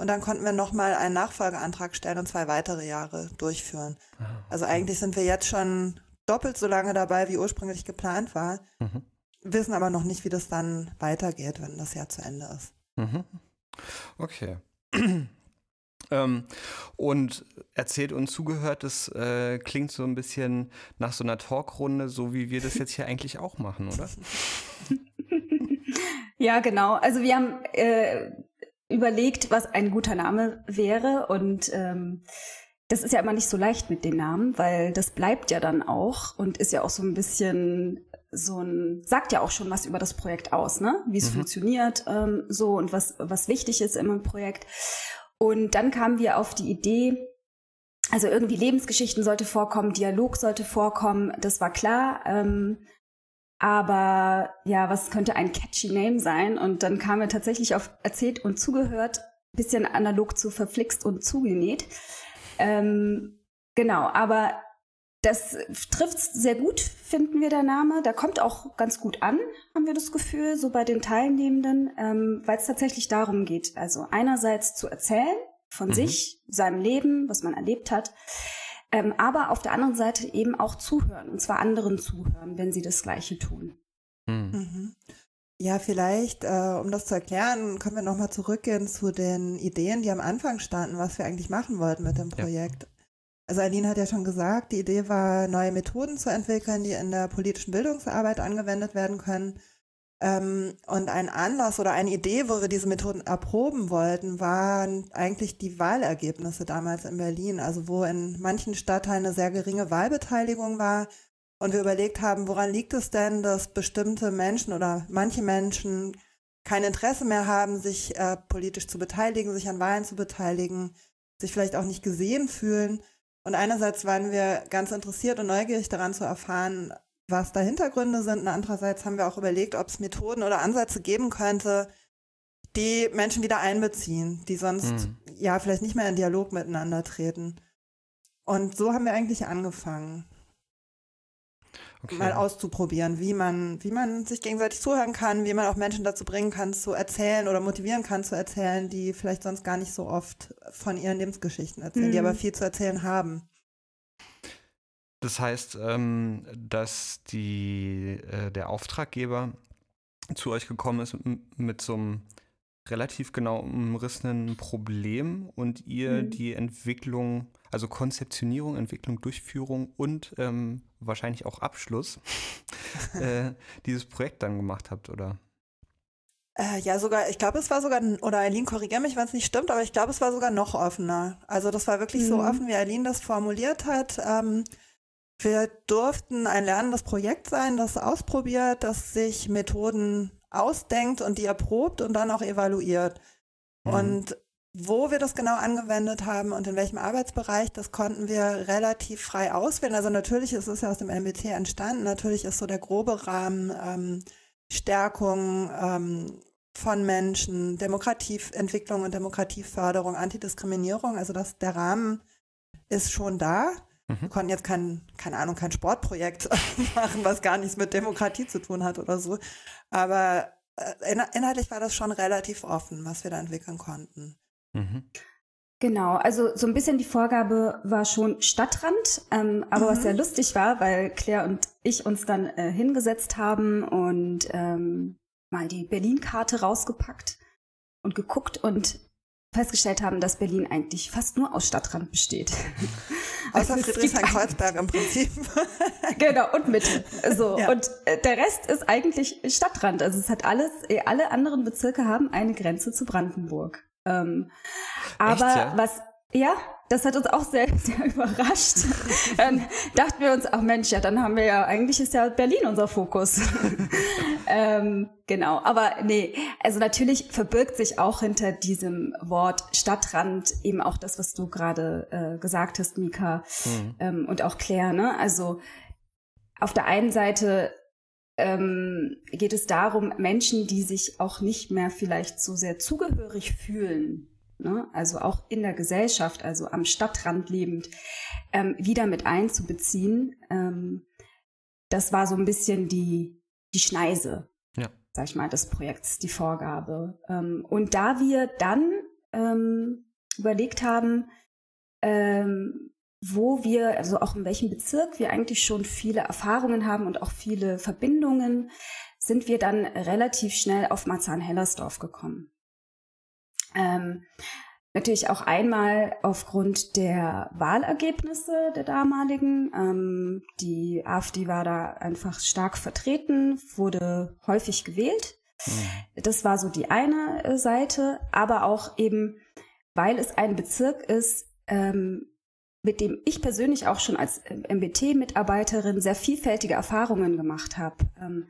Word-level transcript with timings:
Und 0.00 0.06
dann 0.06 0.20
konnten 0.20 0.44
wir 0.44 0.52
nochmal 0.52 0.94
einen 0.94 1.14
Nachfolgeantrag 1.14 1.96
stellen 1.96 2.18
und 2.18 2.28
zwei 2.28 2.46
weitere 2.46 2.86
Jahre 2.86 3.28
durchführen. 3.38 3.96
Ah, 4.20 4.44
also 4.48 4.64
eigentlich 4.64 5.00
sind 5.00 5.16
wir 5.16 5.24
jetzt 5.24 5.48
schon 5.48 5.98
doppelt 6.26 6.56
so 6.56 6.68
lange 6.68 6.94
dabei, 6.94 7.28
wie 7.28 7.38
ursprünglich 7.38 7.84
geplant 7.84 8.36
war. 8.36 8.60
Mhm. 8.78 9.02
Wissen 9.42 9.74
aber 9.74 9.90
noch 9.90 10.04
nicht, 10.04 10.24
wie 10.24 10.28
das 10.28 10.46
dann 10.48 10.92
weitergeht, 11.00 11.60
wenn 11.60 11.76
das 11.78 11.94
Jahr 11.94 12.08
zu 12.08 12.22
Ende 12.22 12.46
ist. 12.54 12.72
Mhm. 12.94 13.24
Okay. 14.18 14.58
Ähm, 16.10 16.44
und 16.96 17.44
erzählt 17.74 18.12
und 18.12 18.28
zugehört, 18.28 18.82
das 18.82 19.08
äh, 19.08 19.58
klingt 19.58 19.92
so 19.92 20.04
ein 20.04 20.14
bisschen 20.14 20.70
nach 20.98 21.12
so 21.12 21.22
einer 21.22 21.38
Talkrunde, 21.38 22.08
so 22.08 22.32
wie 22.32 22.50
wir 22.50 22.60
das 22.60 22.76
jetzt 22.76 22.92
hier 22.92 23.06
eigentlich 23.06 23.38
auch 23.38 23.58
machen, 23.58 23.88
oder? 23.88 24.08
ja, 26.38 26.60
genau. 26.60 26.94
Also 26.94 27.20
wir 27.20 27.36
haben 27.36 27.62
äh, 27.72 28.30
überlegt, 28.88 29.50
was 29.50 29.66
ein 29.66 29.90
guter 29.90 30.14
Name 30.14 30.64
wäre 30.66 31.26
und 31.28 31.70
ähm, 31.72 32.22
das 32.88 33.02
ist 33.02 33.12
ja 33.12 33.20
immer 33.20 33.34
nicht 33.34 33.48
so 33.48 33.58
leicht 33.58 33.90
mit 33.90 34.04
den 34.04 34.16
Namen, 34.16 34.56
weil 34.56 34.92
das 34.92 35.10
bleibt 35.10 35.50
ja 35.50 35.60
dann 35.60 35.82
auch 35.82 36.38
und 36.38 36.56
ist 36.56 36.72
ja 36.72 36.82
auch 36.82 36.90
so 36.90 37.02
ein 37.02 37.12
bisschen 37.12 38.08
so 38.30 38.60
ein, 38.60 39.02
sagt 39.04 39.32
ja 39.32 39.40
auch 39.40 39.50
schon 39.50 39.70
was 39.70 39.86
über 39.86 39.98
das 39.98 40.14
Projekt 40.14 40.52
aus, 40.52 40.80
ne? 40.80 41.02
Wie 41.06 41.18
es 41.18 41.30
mhm. 41.30 41.36
funktioniert, 41.36 42.04
ähm, 42.06 42.44
so 42.48 42.72
und 42.72 42.92
was, 42.92 43.14
was 43.18 43.48
wichtig 43.48 43.80
ist 43.80 43.96
im 43.96 44.22
Projekt. 44.22 44.66
Und 45.38 45.74
dann 45.74 45.90
kamen 45.90 46.18
wir 46.18 46.38
auf 46.38 46.54
die 46.54 46.70
Idee, 46.70 47.28
also 48.10 48.26
irgendwie 48.26 48.56
Lebensgeschichten 48.56 49.22
sollte 49.22 49.44
vorkommen, 49.44 49.92
Dialog 49.92 50.36
sollte 50.36 50.64
vorkommen, 50.64 51.32
das 51.40 51.60
war 51.60 51.72
klar. 51.72 52.20
Ähm, 52.26 52.78
aber 53.58 54.54
ja, 54.64 54.88
was 54.88 55.10
könnte 55.10 55.36
ein 55.36 55.52
catchy 55.52 55.88
Name 55.88 56.20
sein? 56.20 56.58
Und 56.58 56.82
dann 56.82 56.98
kamen 56.98 57.22
wir 57.22 57.28
tatsächlich 57.28 57.74
auf 57.74 57.90
erzählt 58.02 58.44
und 58.44 58.58
zugehört, 58.58 59.20
bisschen 59.52 59.86
analog 59.86 60.38
zu 60.38 60.50
verflixt 60.50 61.04
und 61.04 61.24
zugenäht. 61.24 61.86
Ähm, 62.58 63.40
genau, 63.74 64.02
aber 64.02 64.52
das 65.22 65.56
trifft 65.90 66.18
sehr 66.18 66.54
gut, 66.54 66.80
finden 66.80 67.40
wir 67.40 67.50
der 67.50 67.64
Name. 67.64 68.02
Der 68.02 68.12
kommt 68.12 68.40
auch 68.40 68.76
ganz 68.76 69.00
gut 69.00 69.22
an, 69.22 69.38
haben 69.74 69.86
wir 69.86 69.94
das 69.94 70.12
Gefühl, 70.12 70.56
so 70.56 70.70
bei 70.70 70.84
den 70.84 71.00
Teilnehmenden, 71.00 71.90
ähm, 71.98 72.42
weil 72.44 72.58
es 72.58 72.66
tatsächlich 72.66 73.08
darum 73.08 73.44
geht, 73.44 73.76
also 73.76 74.06
einerseits 74.10 74.74
zu 74.76 74.88
erzählen 74.88 75.36
von 75.68 75.88
mhm. 75.88 75.94
sich, 75.94 76.42
seinem 76.46 76.80
Leben, 76.80 77.28
was 77.28 77.42
man 77.42 77.54
erlebt 77.54 77.90
hat, 77.90 78.14
ähm, 78.92 79.12
aber 79.18 79.50
auf 79.50 79.60
der 79.60 79.72
anderen 79.72 79.96
Seite 79.96 80.32
eben 80.32 80.54
auch 80.54 80.76
zuhören, 80.76 81.28
und 81.28 81.40
zwar 81.40 81.58
anderen 81.58 81.98
zuhören, 81.98 82.56
wenn 82.56 82.72
sie 82.72 82.82
das 82.82 83.02
Gleiche 83.02 83.38
tun. 83.38 83.76
Mhm. 84.26 84.50
Mhm. 84.52 84.96
Ja, 85.60 85.80
vielleicht, 85.80 86.44
äh, 86.44 86.78
um 86.80 86.92
das 86.92 87.06
zu 87.06 87.14
erklären, 87.14 87.80
können 87.80 87.96
wir 87.96 88.02
nochmal 88.02 88.30
zurückgehen 88.30 88.86
zu 88.86 89.10
den 89.10 89.58
Ideen, 89.58 90.02
die 90.02 90.10
am 90.12 90.20
Anfang 90.20 90.60
standen, 90.60 90.96
was 90.96 91.18
wir 91.18 91.24
eigentlich 91.24 91.50
machen 91.50 91.80
wollten 91.80 92.04
mit 92.04 92.16
dem 92.16 92.28
Projekt. 92.28 92.84
Ja. 92.84 92.88
Also 93.48 93.62
Aline 93.62 93.88
hat 93.88 93.96
ja 93.96 94.06
schon 94.06 94.24
gesagt, 94.24 94.72
die 94.72 94.80
Idee 94.80 95.08
war, 95.08 95.48
neue 95.48 95.72
Methoden 95.72 96.18
zu 96.18 96.28
entwickeln, 96.28 96.84
die 96.84 96.92
in 96.92 97.10
der 97.10 97.28
politischen 97.28 97.70
Bildungsarbeit 97.70 98.40
angewendet 98.40 98.94
werden 98.94 99.16
können. 99.16 99.58
Ähm, 100.20 100.74
und 100.86 101.08
ein 101.08 101.30
Anlass 101.30 101.80
oder 101.80 101.92
eine 101.92 102.10
Idee, 102.10 102.50
wo 102.50 102.60
wir 102.60 102.68
diese 102.68 102.88
Methoden 102.88 103.22
erproben 103.22 103.88
wollten, 103.88 104.38
waren 104.38 105.10
eigentlich 105.12 105.56
die 105.56 105.78
Wahlergebnisse 105.78 106.66
damals 106.66 107.06
in 107.06 107.16
Berlin. 107.16 107.58
Also 107.58 107.88
wo 107.88 108.04
in 108.04 108.38
manchen 108.38 108.74
Stadtteilen 108.74 109.24
eine 109.24 109.34
sehr 109.34 109.50
geringe 109.50 109.90
Wahlbeteiligung 109.90 110.78
war. 110.78 111.08
Und 111.58 111.72
wir 111.72 111.80
überlegt 111.80 112.20
haben, 112.20 112.48
woran 112.48 112.70
liegt 112.70 112.92
es 112.92 113.10
denn, 113.10 113.42
dass 113.42 113.68
bestimmte 113.68 114.30
Menschen 114.30 114.74
oder 114.74 115.06
manche 115.08 115.42
Menschen 115.42 116.16
kein 116.64 116.84
Interesse 116.84 117.24
mehr 117.24 117.46
haben, 117.46 117.80
sich 117.80 118.14
äh, 118.18 118.36
politisch 118.48 118.88
zu 118.88 118.98
beteiligen, 118.98 119.54
sich 119.54 119.70
an 119.70 119.80
Wahlen 119.80 120.04
zu 120.04 120.16
beteiligen, 120.16 120.94
sich 121.40 121.50
vielleicht 121.50 121.76
auch 121.76 121.84
nicht 121.84 122.02
gesehen 122.02 122.46
fühlen. 122.46 123.00
Und 123.48 123.54
einerseits 123.54 124.04
waren 124.04 124.30
wir 124.30 124.62
ganz 124.68 124.92
interessiert 124.92 125.40
und 125.40 125.46
neugierig 125.46 125.88
daran 125.88 126.12
zu 126.12 126.22
erfahren, 126.22 126.92
was 127.28 127.50
da 127.50 127.60
Hintergründe 127.60 128.22
sind. 128.22 128.40
Und 128.40 128.48
andererseits 128.48 129.06
haben 129.06 129.16
wir 129.16 129.26
auch 129.26 129.38
überlegt, 129.38 129.74
ob 129.74 129.88
es 129.88 130.00
Methoden 130.00 130.42
oder 130.42 130.60
Ansätze 130.60 131.00
geben 131.00 131.30
könnte, 131.30 131.88
die 132.76 133.08
Menschen 133.14 133.42
wieder 133.42 133.56
einbeziehen, 133.60 134.44
die 134.48 134.56
sonst 134.56 134.92
mhm. 134.92 135.16
ja 135.34 135.58
vielleicht 135.60 135.80
nicht 135.80 135.94
mehr 135.94 136.10
in 136.10 136.16
Dialog 136.16 136.52
miteinander 136.52 137.02
treten. 137.02 137.56
Und 138.44 138.76
so 138.76 138.92
haben 138.92 139.06
wir 139.06 139.14
eigentlich 139.14 139.46
angefangen 139.46 140.26
okay. 142.02 142.16
mal 142.16 142.32
auszuprobieren, 142.32 143.18
wie 143.18 143.34
man, 143.34 143.82
wie 143.82 143.90
man 143.90 144.24
sich 144.24 144.40
gegenseitig 144.40 144.80
zuhören 144.80 145.12
kann, 145.12 145.44
wie 145.44 145.54
man 145.54 145.66
auch 145.66 145.76
Menschen 145.76 146.04
dazu 146.04 146.24
bringen 146.24 146.50
kann, 146.50 146.72
zu 146.72 146.92
erzählen 146.92 147.48
oder 147.48 147.60
motivieren 147.60 148.02
kann 148.02 148.24
zu 148.24 148.34
erzählen, 148.34 148.88
die 148.88 149.12
vielleicht 149.12 149.42
sonst 149.42 149.64
gar 149.64 149.76
nicht 149.76 149.92
so 149.92 150.06
oft 150.06 150.54
von 150.70 150.96
ihren 150.96 151.18
Lebensgeschichten 151.18 151.82
erzählen, 151.82 152.08
mhm. 152.08 152.12
die 152.12 152.18
aber 152.18 152.34
viel 152.34 152.52
zu 152.52 152.64
erzählen 152.64 153.02
haben. 153.02 153.48
Das 155.20 155.40
heißt, 155.40 155.78
ähm, 155.80 156.46
dass 156.56 157.22
die, 157.24 158.20
äh, 158.30 158.52
der 158.52 158.68
Auftraggeber 158.68 159.52
zu 160.34 160.50
euch 160.50 160.68
gekommen 160.68 161.00
ist 161.00 161.16
mit 161.56 161.80
so 161.80 161.94
einem 161.94 162.22
relativ 162.88 163.32
genau 163.32 163.60
umrissenen 163.60 164.56
Problem 164.56 165.50
und 165.54 165.86
ihr 165.86 166.22
mhm. 166.22 166.30
die 166.30 166.54
Entwicklung, 166.54 167.46
also 167.70 167.88
Konzeptionierung, 167.88 168.76
Entwicklung, 168.76 169.20
Durchführung 169.20 169.92
und 169.96 170.34
ähm, 170.38 170.82
wahrscheinlich 171.00 171.46
auch 171.46 171.60
Abschluss 171.60 172.20
äh, 173.14 173.52
dieses 173.86 174.04
Projekt 174.06 174.42
dann 174.42 174.56
gemacht 174.56 174.90
habt, 174.90 175.08
oder? 175.10 175.38
Äh, 176.54 176.80
ja, 176.80 176.98
sogar, 176.98 177.28
ich 177.28 177.38
glaube, 177.38 177.58
es 177.58 177.70
war 177.70 177.80
sogar, 177.80 178.02
oder 178.20 178.38
Eileen, 178.38 178.66
korrigiere 178.66 179.00
mich, 179.00 179.14
wenn 179.14 179.26
es 179.26 179.32
nicht 179.32 179.46
stimmt, 179.46 179.70
aber 179.70 179.82
ich 179.82 179.92
glaube, 179.92 180.10
es 180.10 180.20
war 180.20 180.32
sogar 180.32 180.50
noch 180.50 180.74
offener. 180.74 181.38
Also 181.46 181.70
das 181.70 181.86
war 181.86 182.00
wirklich 182.00 182.22
mhm. 182.22 182.28
so 182.28 182.38
offen, 182.40 182.66
wie 182.66 182.74
Eileen 182.74 183.04
das 183.04 183.20
formuliert 183.20 183.84
hat. 183.84 184.20
Ähm, 184.24 184.64
wir 185.40 185.70
durften 185.86 186.48
ein 186.48 186.64
lernendes 186.64 187.04
Projekt 187.04 187.48
sein, 187.48 187.76
das 187.76 187.96
ausprobiert, 187.96 188.82
das 188.82 189.12
sich 189.12 189.48
Methoden 189.48 190.32
ausdenkt 190.50 191.20
und 191.20 191.38
die 191.38 191.44
erprobt 191.44 192.00
und 192.00 192.12
dann 192.12 192.32
auch 192.32 192.42
evaluiert. 192.42 193.20
Mhm. 193.84 193.92
Und 193.92 194.36
wo 194.80 195.10
wir 195.10 195.18
das 195.18 195.34
genau 195.34 195.56
angewendet 195.56 196.24
haben 196.24 196.52
und 196.52 196.66
in 196.66 196.76
welchem 196.76 196.98
Arbeitsbereich, 196.98 197.72
das 197.72 197.90
konnten 197.90 198.28
wir 198.28 198.68
relativ 198.68 199.20
frei 199.20 199.52
auswählen. 199.52 199.94
Also 199.94 200.08
natürlich 200.08 200.52
ist 200.52 200.68
es 200.68 200.82
ja 200.82 200.90
aus 200.90 200.98
dem 200.98 201.08
MBT 201.08 201.46
entstanden, 201.46 202.04
natürlich 202.04 202.44
ist 202.44 202.58
so 202.58 202.66
der 202.66 202.78
grobe 202.78 203.26
Rahmen 203.26 203.72
ähm, 203.82 204.24
Stärkung 204.70 205.70
ähm, 205.80 206.40
von 206.72 207.04
Menschen, 207.04 207.76
Demokratieentwicklung 207.78 209.02
und 209.02 209.14
Demokratieförderung, 209.14 210.14
Antidiskriminierung. 210.14 211.16
Also 211.16 211.32
das, 211.32 211.58
der 211.58 211.74
Rahmen 211.74 212.22
ist 212.88 213.10
schon 213.10 213.38
da. 213.38 213.72
Mhm. 214.06 214.20
Wir 214.20 214.28
konnten 214.28 214.50
jetzt 214.50 214.64
kein, 214.64 215.00
keine 215.16 215.38
Ahnung, 215.38 215.56
kein 215.56 215.72
Sportprojekt 215.72 216.48
machen, 216.94 217.24
was 217.24 217.42
gar 217.42 217.58
nichts 217.58 217.76
mit 217.76 217.94
Demokratie 217.94 218.46
zu 218.46 218.60
tun 218.60 218.84
hat 218.84 219.00
oder 219.00 219.18
so. 219.18 219.38
Aber 219.90 220.52
äh, 220.76 221.16
inhaltlich 221.34 221.70
war 221.72 221.80
das 221.80 221.96
schon 221.96 222.12
relativ 222.12 222.62
offen, 222.62 223.04
was 223.04 223.24
wir 223.24 223.32
da 223.32 223.40
entwickeln 223.40 223.78
konnten. 223.78 224.38
Mhm. 224.78 225.10
Genau, 225.80 226.16
also 226.16 226.56
so 226.56 226.66
ein 226.66 226.74
bisschen 226.74 226.98
die 226.98 227.04
Vorgabe 227.04 227.80
war 227.84 228.04
schon 228.04 228.42
Stadtrand, 228.42 229.22
ähm, 229.30 229.64
aber 229.70 229.86
mhm. 229.86 229.90
was 229.90 230.02
sehr 230.02 230.14
lustig 230.14 230.56
war, 230.56 230.80
weil 230.80 231.10
Claire 231.10 231.44
und 231.44 231.68
ich 231.84 232.04
uns 232.04 232.26
dann 232.26 232.46
äh, 232.46 232.72
hingesetzt 232.72 233.36
haben 233.36 233.84
und 233.84 234.48
ähm, 234.50 235.18
mal 235.50 235.68
die 235.68 235.84
Berlin-Karte 235.84 236.60
rausgepackt 236.60 237.38
und 238.02 238.16
geguckt 238.16 238.58
und 238.58 238.98
festgestellt 239.54 240.02
haben, 240.02 240.20
dass 240.20 240.36
Berlin 240.36 240.66
eigentlich 240.68 241.10
fast 241.10 241.36
nur 241.36 241.54
aus 241.54 241.68
Stadtrand 241.68 242.10
besteht. 242.10 242.52
Außer 243.52 243.74
also 243.74 243.84
Friedrichshain-Kreuzberg 243.84 244.76
im 244.76 244.86
Prinzip. 244.88 245.30
genau, 246.18 246.52
und 246.54 246.68
Mitte. 246.68 247.04
So. 247.34 247.56
Ja. 247.56 247.70
Und 247.70 247.88
äh, 248.04 248.20
der 248.20 248.36
Rest 248.36 248.66
ist 248.66 248.88
eigentlich 248.88 249.40
Stadtrand. 249.46 250.02
Also 250.02 250.18
es 250.18 250.28
hat 250.28 250.44
alles, 250.44 250.70
eh, 250.88 251.00
alle 251.06 251.30
anderen 251.30 251.64
Bezirke 251.64 252.04
haben 252.04 252.30
eine 252.32 252.52
Grenze 252.52 252.92
zu 252.92 253.04
Brandenburg. 253.04 253.87
Ähm, 254.08 254.50
aber 255.18 255.46
Echt, 255.46 255.56
ja? 255.56 255.72
was 255.76 256.00
ja, 256.32 256.54
das 256.90 257.04
hat 257.04 257.16
uns 257.16 257.26
auch 257.26 257.44
sehr, 257.44 257.68
sehr 257.78 258.04
überrascht. 258.04 258.78
dann 259.36 259.66
dachten 259.94 260.20
wir 260.20 260.32
uns, 260.32 260.46
ach 260.46 260.60
Mensch, 260.60 260.90
ja, 260.90 261.00
dann 261.00 261.22
haben 261.22 261.36
wir 261.36 261.44
ja, 261.44 261.64
eigentlich 261.64 262.00
ist 262.00 262.14
ja 262.14 262.28
Berlin 262.28 262.66
unser 262.66 262.88
Fokus. 262.88 263.40
ähm, 264.46 265.08
genau, 265.26 265.60
aber 265.64 265.92
nee, 266.02 266.34
also 266.62 266.78
natürlich 266.78 267.28
verbirgt 267.30 267.76
sich 267.76 267.98
auch 267.98 268.20
hinter 268.20 268.52
diesem 268.52 269.14
Wort 269.22 269.64
Stadtrand 269.72 270.52
eben 270.64 270.82
auch 270.82 270.98
das, 270.98 271.18
was 271.18 271.32
du 271.32 271.48
gerade 271.48 272.08
äh, 272.10 272.38
gesagt 272.38 272.78
hast, 272.78 272.98
Mika, 272.98 273.42
mhm. 273.64 273.94
ähm, 273.98 274.26
und 274.28 274.42
auch 274.42 274.58
Claire, 274.58 274.92
ne? 274.92 275.18
Also 275.18 275.60
auf 276.60 276.72
der 276.72 276.86
einen 276.86 277.12
Seite 277.12 277.72
ähm, 278.38 279.16
geht 279.26 279.52
es 279.52 279.66
darum, 279.66 280.14
Menschen, 280.16 280.66
die 280.66 280.82
sich 280.82 281.20
auch 281.20 281.40
nicht 281.40 281.70
mehr 281.70 281.90
vielleicht 281.90 282.40
so 282.40 282.54
sehr 282.54 282.78
zugehörig 282.78 283.52
fühlen, 283.52 284.28
ne, 284.58 284.88
also 284.92 285.18
auch 285.18 285.42
in 285.50 285.62
der 285.62 285.74
Gesellschaft, 285.74 286.44
also 286.44 286.68
am 286.70 286.84
Stadtrand 286.84 287.50
lebend, 287.50 287.90
ähm, 288.52 288.76
wieder 288.78 289.06
mit 289.06 289.26
einzubeziehen. 289.26 290.36
Ähm, 290.50 291.04
das 291.88 292.12
war 292.12 292.26
so 292.28 292.36
ein 292.36 292.44
bisschen 292.44 292.88
die, 292.88 293.42
die 293.74 293.80
Schneise, 293.80 294.48
ja. 294.76 294.88
sag 295.12 295.24
ich 295.24 295.34
mal, 295.34 295.48
des 295.48 295.68
Projekts, 295.68 296.20
die 296.20 296.28
Vorgabe. 296.28 297.18
Ähm, 297.28 297.66
und 297.68 297.94
da 297.94 298.20
wir 298.20 298.46
dann 298.58 298.92
ähm, 299.32 300.06
überlegt 300.38 300.82
haben, 300.82 301.28
ähm, 302.02 302.92
wo 303.20 303.64
wir, 303.64 303.98
also 303.98 304.20
auch 304.20 304.36
in 304.36 304.44
welchem 304.44 304.70
Bezirk 304.70 305.18
wir 305.18 305.30
eigentlich 305.30 305.64
schon 305.64 305.84
viele 305.84 306.20
Erfahrungen 306.20 306.86
haben 306.86 307.06
und 307.06 307.22
auch 307.22 307.32
viele 307.32 307.78
Verbindungen, 307.78 308.70
sind 309.18 309.48
wir 309.48 309.58
dann 309.58 309.84
relativ 309.84 310.54
schnell 310.54 310.86
auf 310.86 311.06
Marzahn-Hellersdorf 311.06 311.98
gekommen. 311.98 312.52
Ähm, 313.74 314.24
natürlich 314.94 315.28
auch 315.28 315.42
einmal 315.42 316.16
aufgrund 316.22 316.96
der 316.96 317.50
Wahlergebnisse 317.54 318.72
der 318.74 318.84
damaligen. 318.84 319.70
Ähm, 319.74 320.42
die 320.60 321.02
AfD 321.04 321.46
war 321.46 321.64
da 321.64 321.94
einfach 321.94 322.40
stark 322.40 322.78
vertreten, 322.78 323.60
wurde 323.74 324.36
häufig 324.46 324.84
gewählt. 324.84 325.38
Mhm. 325.66 326.22
Das 326.22 326.44
war 326.44 326.56
so 326.56 326.68
die 326.68 326.90
eine 326.90 327.44
äh, 327.44 327.58
Seite, 327.58 328.20
aber 328.32 328.64
auch 328.64 328.96
eben, 328.96 329.36
weil 329.94 330.18
es 330.18 330.38
ein 330.38 330.54
Bezirk 330.54 331.02
ist, 331.02 331.46
ähm, 331.66 332.26
mit 332.82 333.00
dem 333.00 333.20
ich 333.24 333.42
persönlich 333.42 333.86
auch 333.86 334.00
schon 334.00 334.16
als 334.16 334.42
MBT-Mitarbeiterin 334.48 336.00
sehr 336.00 336.14
vielfältige 336.14 336.74
Erfahrungen 336.74 337.36
gemacht 337.36 337.76
habe. 337.76 337.96
Ähm, 338.20 338.48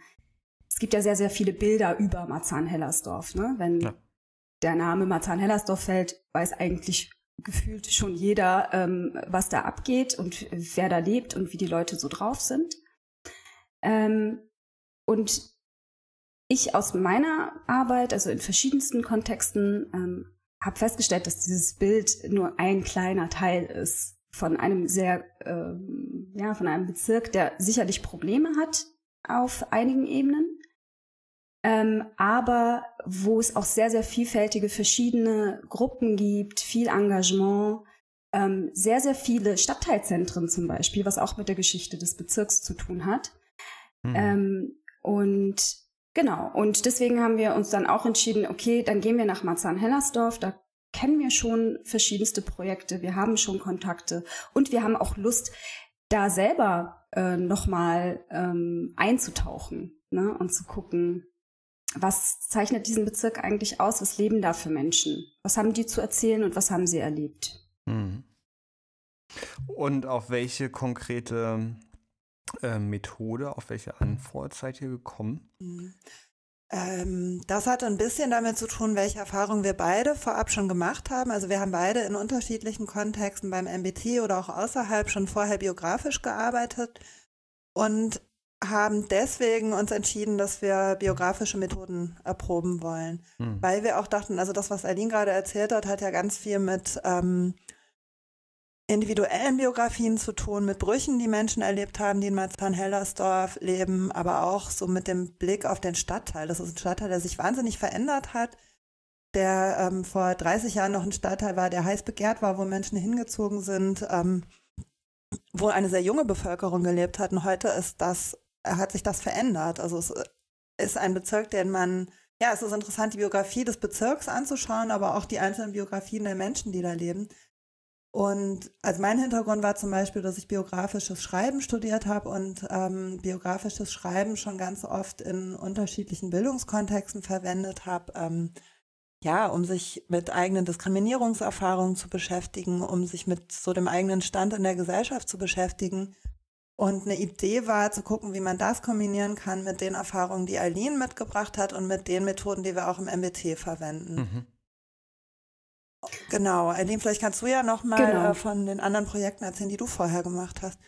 es 0.69 0.78
gibt 0.78 0.92
ja 0.94 1.02
sehr, 1.02 1.16
sehr 1.16 1.30
viele 1.30 1.52
Bilder 1.52 1.98
über 1.98 2.26
Marzahn-Hellersdorf. 2.26 3.34
Ne? 3.34 3.54
Wenn 3.58 3.80
ja 3.80 3.94
der 4.62 4.75
Name 4.75 5.06
Marzahn-Hellersdorf 5.06 5.80
fällt, 5.80 6.25
weiß 6.32 6.54
eigentlich 6.54 7.12
gefühlt 7.38 7.86
schon 7.92 8.14
jeder, 8.14 8.70
ähm, 8.72 9.19
was 9.28 9.48
da 9.48 9.62
abgeht 9.62 10.19
und 10.19 10.46
wer 10.50 10.88
da 10.88 10.98
lebt 10.98 11.34
und 11.34 11.52
wie 11.52 11.56
die 11.56 11.66
Leute 11.66 11.96
so 11.96 12.08
drauf 12.08 12.40
sind. 12.40 12.75
Ähm, 13.82 14.40
und 15.06 15.56
ich 16.48 16.75
aus 16.75 16.94
meiner 16.94 17.52
Arbeit, 17.66 18.12
also 18.12 18.30
in 18.30 18.38
verschiedensten 18.38 19.02
Kontexten, 19.02 19.90
ähm, 19.94 20.34
habe 20.60 20.76
festgestellt, 20.76 21.26
dass 21.26 21.44
dieses 21.44 21.75
Bild 21.75 22.10
nur 22.30 22.58
ein 22.58 22.82
kleiner 22.82 23.28
Teil 23.28 23.64
ist 23.66 24.18
von 24.30 24.56
einem 24.56 24.88
sehr, 24.88 25.25
ähm, 25.44 26.32
ja, 26.34 26.54
von 26.54 26.66
einem 26.66 26.86
Bezirk, 26.86 27.32
der 27.32 27.52
sicherlich 27.58 28.02
Probleme 28.02 28.50
hat 28.61 28.87
auf 29.26 29.73
einigen 29.73 30.06
Ebenen, 30.06 30.58
ähm, 31.64 32.04
aber 32.16 32.85
wo 33.04 33.40
es 33.40 33.56
auch 33.56 33.64
sehr, 33.64 33.90
sehr 33.90 34.02
vielfältige 34.02 34.68
verschiedene 34.68 35.61
Gruppen 35.68 36.16
gibt, 36.16 36.61
viel 36.61 36.88
Engagement, 36.88 37.82
ähm, 38.32 38.70
sehr, 38.75 39.00
sehr 39.00 39.14
viele 39.14 39.56
Stadtteilzentren 39.56 40.49
zum 40.49 40.68
Beispiel, 40.68 41.04
was 41.04 41.18
auch 41.18 41.37
mit 41.37 41.49
der 41.49 41.56
Geschichte 41.56 41.99
des 41.99 42.16
Bezirks 42.16 42.62
zu 42.62 42.75
tun 42.75 43.06
hat. 43.06 43.32
Mhm. 44.02 44.14
Ähm, 44.14 44.82
und 45.02 45.76
genau, 46.14 46.50
und 46.54 46.85
deswegen 46.85 47.20
haben 47.20 47.38
wir 47.38 47.54
uns 47.54 47.70
dann 47.70 47.87
auch 47.87 48.06
entschieden, 48.06 48.47
okay, 48.47 48.82
dann 48.82 49.00
gehen 49.00 49.18
wir 49.18 49.25
nach 49.25 49.42
Marzahn-Hellersdorf, 49.42 50.38
da 50.38 50.61
kennen 50.92 51.18
wir 51.18 51.30
schon 51.30 51.78
verschiedenste 51.85 52.42
Projekte, 52.42 53.02
wir 53.02 53.14
haben 53.14 53.37
schon 53.37 53.59
Kontakte 53.59 54.25
und 54.54 54.73
wir 54.73 54.83
haben 54.83 54.97
auch 54.97 55.16
Lust, 55.16 55.52
da 56.09 56.30
selber 56.30 57.07
äh, 57.12 57.37
nochmal 57.37 58.25
ähm, 58.30 58.95
einzutauchen 58.97 60.00
ne, 60.11 60.37
und 60.38 60.52
zu 60.52 60.64
gucken, 60.64 61.26
was 61.95 62.40
zeichnet 62.40 62.87
diesen 62.87 63.04
Bezirk 63.04 63.42
eigentlich 63.42 63.80
aus? 63.80 64.02
Was 64.02 64.18
leben 64.18 64.42
da 64.42 64.52
für 64.52 64.71
Menschen? 64.71 65.25
Was 65.42 65.57
haben 65.57 65.73
die 65.73 65.87
zu 65.87 66.00
erzählen 66.00 66.45
und 66.45 66.54
was 66.54 66.71
haben 66.71 66.87
sie 66.87 66.99
erlebt? 66.99 67.66
Mhm. 67.87 68.25
Und 69.66 70.07
auf 70.07 70.30
welche 70.30 70.71
konkrete 70.71 71.76
äh, 72.62 72.78
Methode, 72.78 73.57
auf 73.57 73.71
welche 73.71 74.00
Antwort 74.00 74.54
seid 74.54 74.80
ihr 74.80 74.88
gekommen? 74.88 75.50
Mhm. 75.59 75.95
Ähm, 76.70 77.40
das 77.46 77.66
hat 77.66 77.82
ein 77.82 77.96
bisschen 77.96 78.30
damit 78.30 78.58
zu 78.58 78.66
tun, 78.66 78.94
welche 78.94 79.20
Erfahrungen 79.20 79.64
wir 79.64 79.72
beide 79.72 80.14
vorab 80.14 80.50
schon 80.50 80.68
gemacht 80.68 81.10
haben. 81.10 81.30
Also 81.30 81.48
wir 81.48 81.60
haben 81.60 81.72
beide 81.72 82.00
in 82.00 82.14
unterschiedlichen 82.14 82.87
Kontexten 82.87 83.50
beim 83.50 83.64
MBT 83.64 84.20
oder 84.22 84.38
auch 84.38 84.50
außerhalb 84.50 85.08
schon 85.08 85.28
vorher 85.28 85.58
biografisch 85.58 86.20
gearbeitet. 86.20 87.00
Und 87.72 88.20
haben 88.62 89.08
deswegen 89.08 89.72
uns 89.72 89.90
entschieden, 89.90 90.37
dass 90.37 90.62
wir 90.62 90.96
biografische 90.98 91.58
Methoden 91.58 92.16
erproben 92.25 92.82
wollen, 92.82 93.22
hm. 93.37 93.62
weil 93.62 93.84
wir 93.84 94.00
auch 94.00 94.08
dachten, 94.08 94.38
also 94.38 94.52
das, 94.52 94.70
was 94.70 94.84
Aline 94.84 95.10
gerade 95.10 95.30
erzählt 95.30 95.72
hat, 95.72 95.87
hat 95.87 96.00
ja 96.00 96.10
ganz 96.10 96.37
viel 96.37 96.58
mit 96.58 97.00
ähm, 97.04 97.54
individuellen 98.88 99.59
Biografien 99.59 100.16
zu 100.16 100.33
tun, 100.33 100.64
mit 100.64 100.78
Brüchen, 100.78 101.18
die 101.18 101.28
Menschen 101.28 101.62
erlebt 101.62 102.00
haben, 102.00 102.21
die 102.21 102.28
in 102.28 102.35
Marzahn-Hellersdorf 102.35 103.59
leben, 103.61 104.11
aber 104.11 104.45
auch 104.45 104.71
so 104.71 104.87
mit 104.87 105.07
dem 105.07 105.35
Blick 105.35 105.66
auf 105.66 105.78
den 105.78 105.95
Stadtteil. 105.95 106.49
Das 106.49 106.59
ist 106.59 106.75
ein 106.75 106.78
Stadtteil, 106.78 107.11
der 107.11 107.21
sich 107.21 107.38
wahnsinnig 107.38 107.78
verändert 107.78 108.33
hat, 108.33 108.57
der 109.35 109.76
ähm, 109.78 110.04
vor 110.04 110.35
30 110.35 110.75
Jahren 110.75 110.92
noch 110.92 111.02
ein 111.02 111.12
Stadtteil 111.12 111.54
war, 111.54 111.68
der 111.68 111.85
heiß 111.85 112.02
begehrt 112.02 112.40
war, 112.40 112.57
wo 112.57 112.64
Menschen 112.64 112.97
hingezogen 112.97 113.61
sind, 113.61 114.07
ähm, 114.11 114.45
wo 115.52 115.68
eine 115.68 115.90
sehr 115.90 116.02
junge 116.02 116.25
Bevölkerung 116.25 116.83
gelebt 116.83 117.18
hat. 117.18 117.33
Und 117.33 117.45
heute 117.45 117.68
ist 117.68 118.00
das 118.00 118.38
hat 118.66 118.92
sich 118.92 119.02
das 119.02 119.21
verändert. 119.21 119.80
Also 119.80 119.99
es 119.99 120.12
ist 120.78 120.97
ein 120.97 121.14
Bezirk, 121.14 121.50
den 121.50 121.71
man 121.71 122.11
ja, 122.40 122.52
es 122.52 122.62
ist 122.62 122.73
interessant, 122.73 123.14
die 123.14 123.18
Biografie 123.18 123.64
des 123.64 123.78
Bezirks 123.78 124.28
anzuschauen, 124.28 124.92
aber 124.92 125.16
auch 125.16 125.25
die 125.25 125.40
einzelnen 125.40 125.73
Biografien 125.73 126.23
der 126.23 126.37
Menschen, 126.37 126.71
die 126.71 126.83
da 126.83 126.92
leben. 126.92 127.28
Und 128.11 128.71
also 128.83 129.03
mein 129.03 129.19
Hintergrund 129.19 129.62
war 129.62 129.77
zum 129.77 129.91
Beispiel, 129.91 130.23
dass 130.23 130.38
ich 130.38 130.49
biografisches 130.49 131.23
Schreiben 131.23 131.61
studiert 131.61 132.07
habe 132.07 132.31
und 132.31 132.67
ähm, 132.71 133.19
biografisches 133.21 133.93
Schreiben 133.93 134.37
schon 134.37 134.57
ganz 134.57 134.85
oft 134.85 135.21
in 135.21 135.55
unterschiedlichen 135.55 136.31
Bildungskontexten 136.31 137.23
verwendet 137.23 137.85
habe. 137.85 138.12
Ähm, 138.17 138.53
ja, 139.23 139.49
um 139.49 139.65
sich 139.65 140.05
mit 140.09 140.31
eigenen 140.31 140.65
Diskriminierungserfahrungen 140.65 141.97
zu 141.97 142.09
beschäftigen, 142.09 142.83
um 142.83 143.07
sich 143.07 143.27
mit 143.27 143.50
so 143.50 143.73
dem 143.73 143.88
eigenen 143.88 144.23
Stand 144.23 144.53
in 144.53 144.62
der 144.62 144.77
Gesellschaft 144.77 145.29
zu 145.29 145.38
beschäftigen. 145.38 146.15
Und 146.77 147.03
eine 147.03 147.17
Idee 147.17 147.67
war 147.67 147.91
zu 147.91 148.03
gucken, 148.03 148.33
wie 148.33 148.41
man 148.41 148.57
das 148.57 148.83
kombinieren 148.83 149.35
kann 149.35 149.65
mit 149.65 149.81
den 149.81 149.95
Erfahrungen, 149.95 150.47
die 150.47 150.61
Eileen 150.61 150.97
mitgebracht 150.99 151.59
hat 151.59 151.73
und 151.73 151.88
mit 151.88 152.07
den 152.07 152.25
Methoden, 152.25 152.62
die 152.62 152.77
wir 152.77 152.88
auch 152.88 153.00
im 153.00 153.07
MBT 153.07 153.59
verwenden. 153.59 154.15
Mhm. 154.15 154.47
Genau, 156.31 156.69
Eileen, 156.69 157.00
vielleicht 157.00 157.21
kannst 157.21 157.43
du 157.43 157.47
ja 157.47 157.62
noch 157.62 157.85
mal 157.85 157.97
genau. 157.97 158.31
Äh, 158.31 158.35
von 158.35 158.67
den 158.67 158.81
anderen 158.81 159.07
Projekten 159.07 159.45
erzählen, 159.45 159.71
die 159.71 159.76
du 159.76 159.87
vorher 159.87 160.23
gemacht 160.23 160.62
hast. 160.62 160.78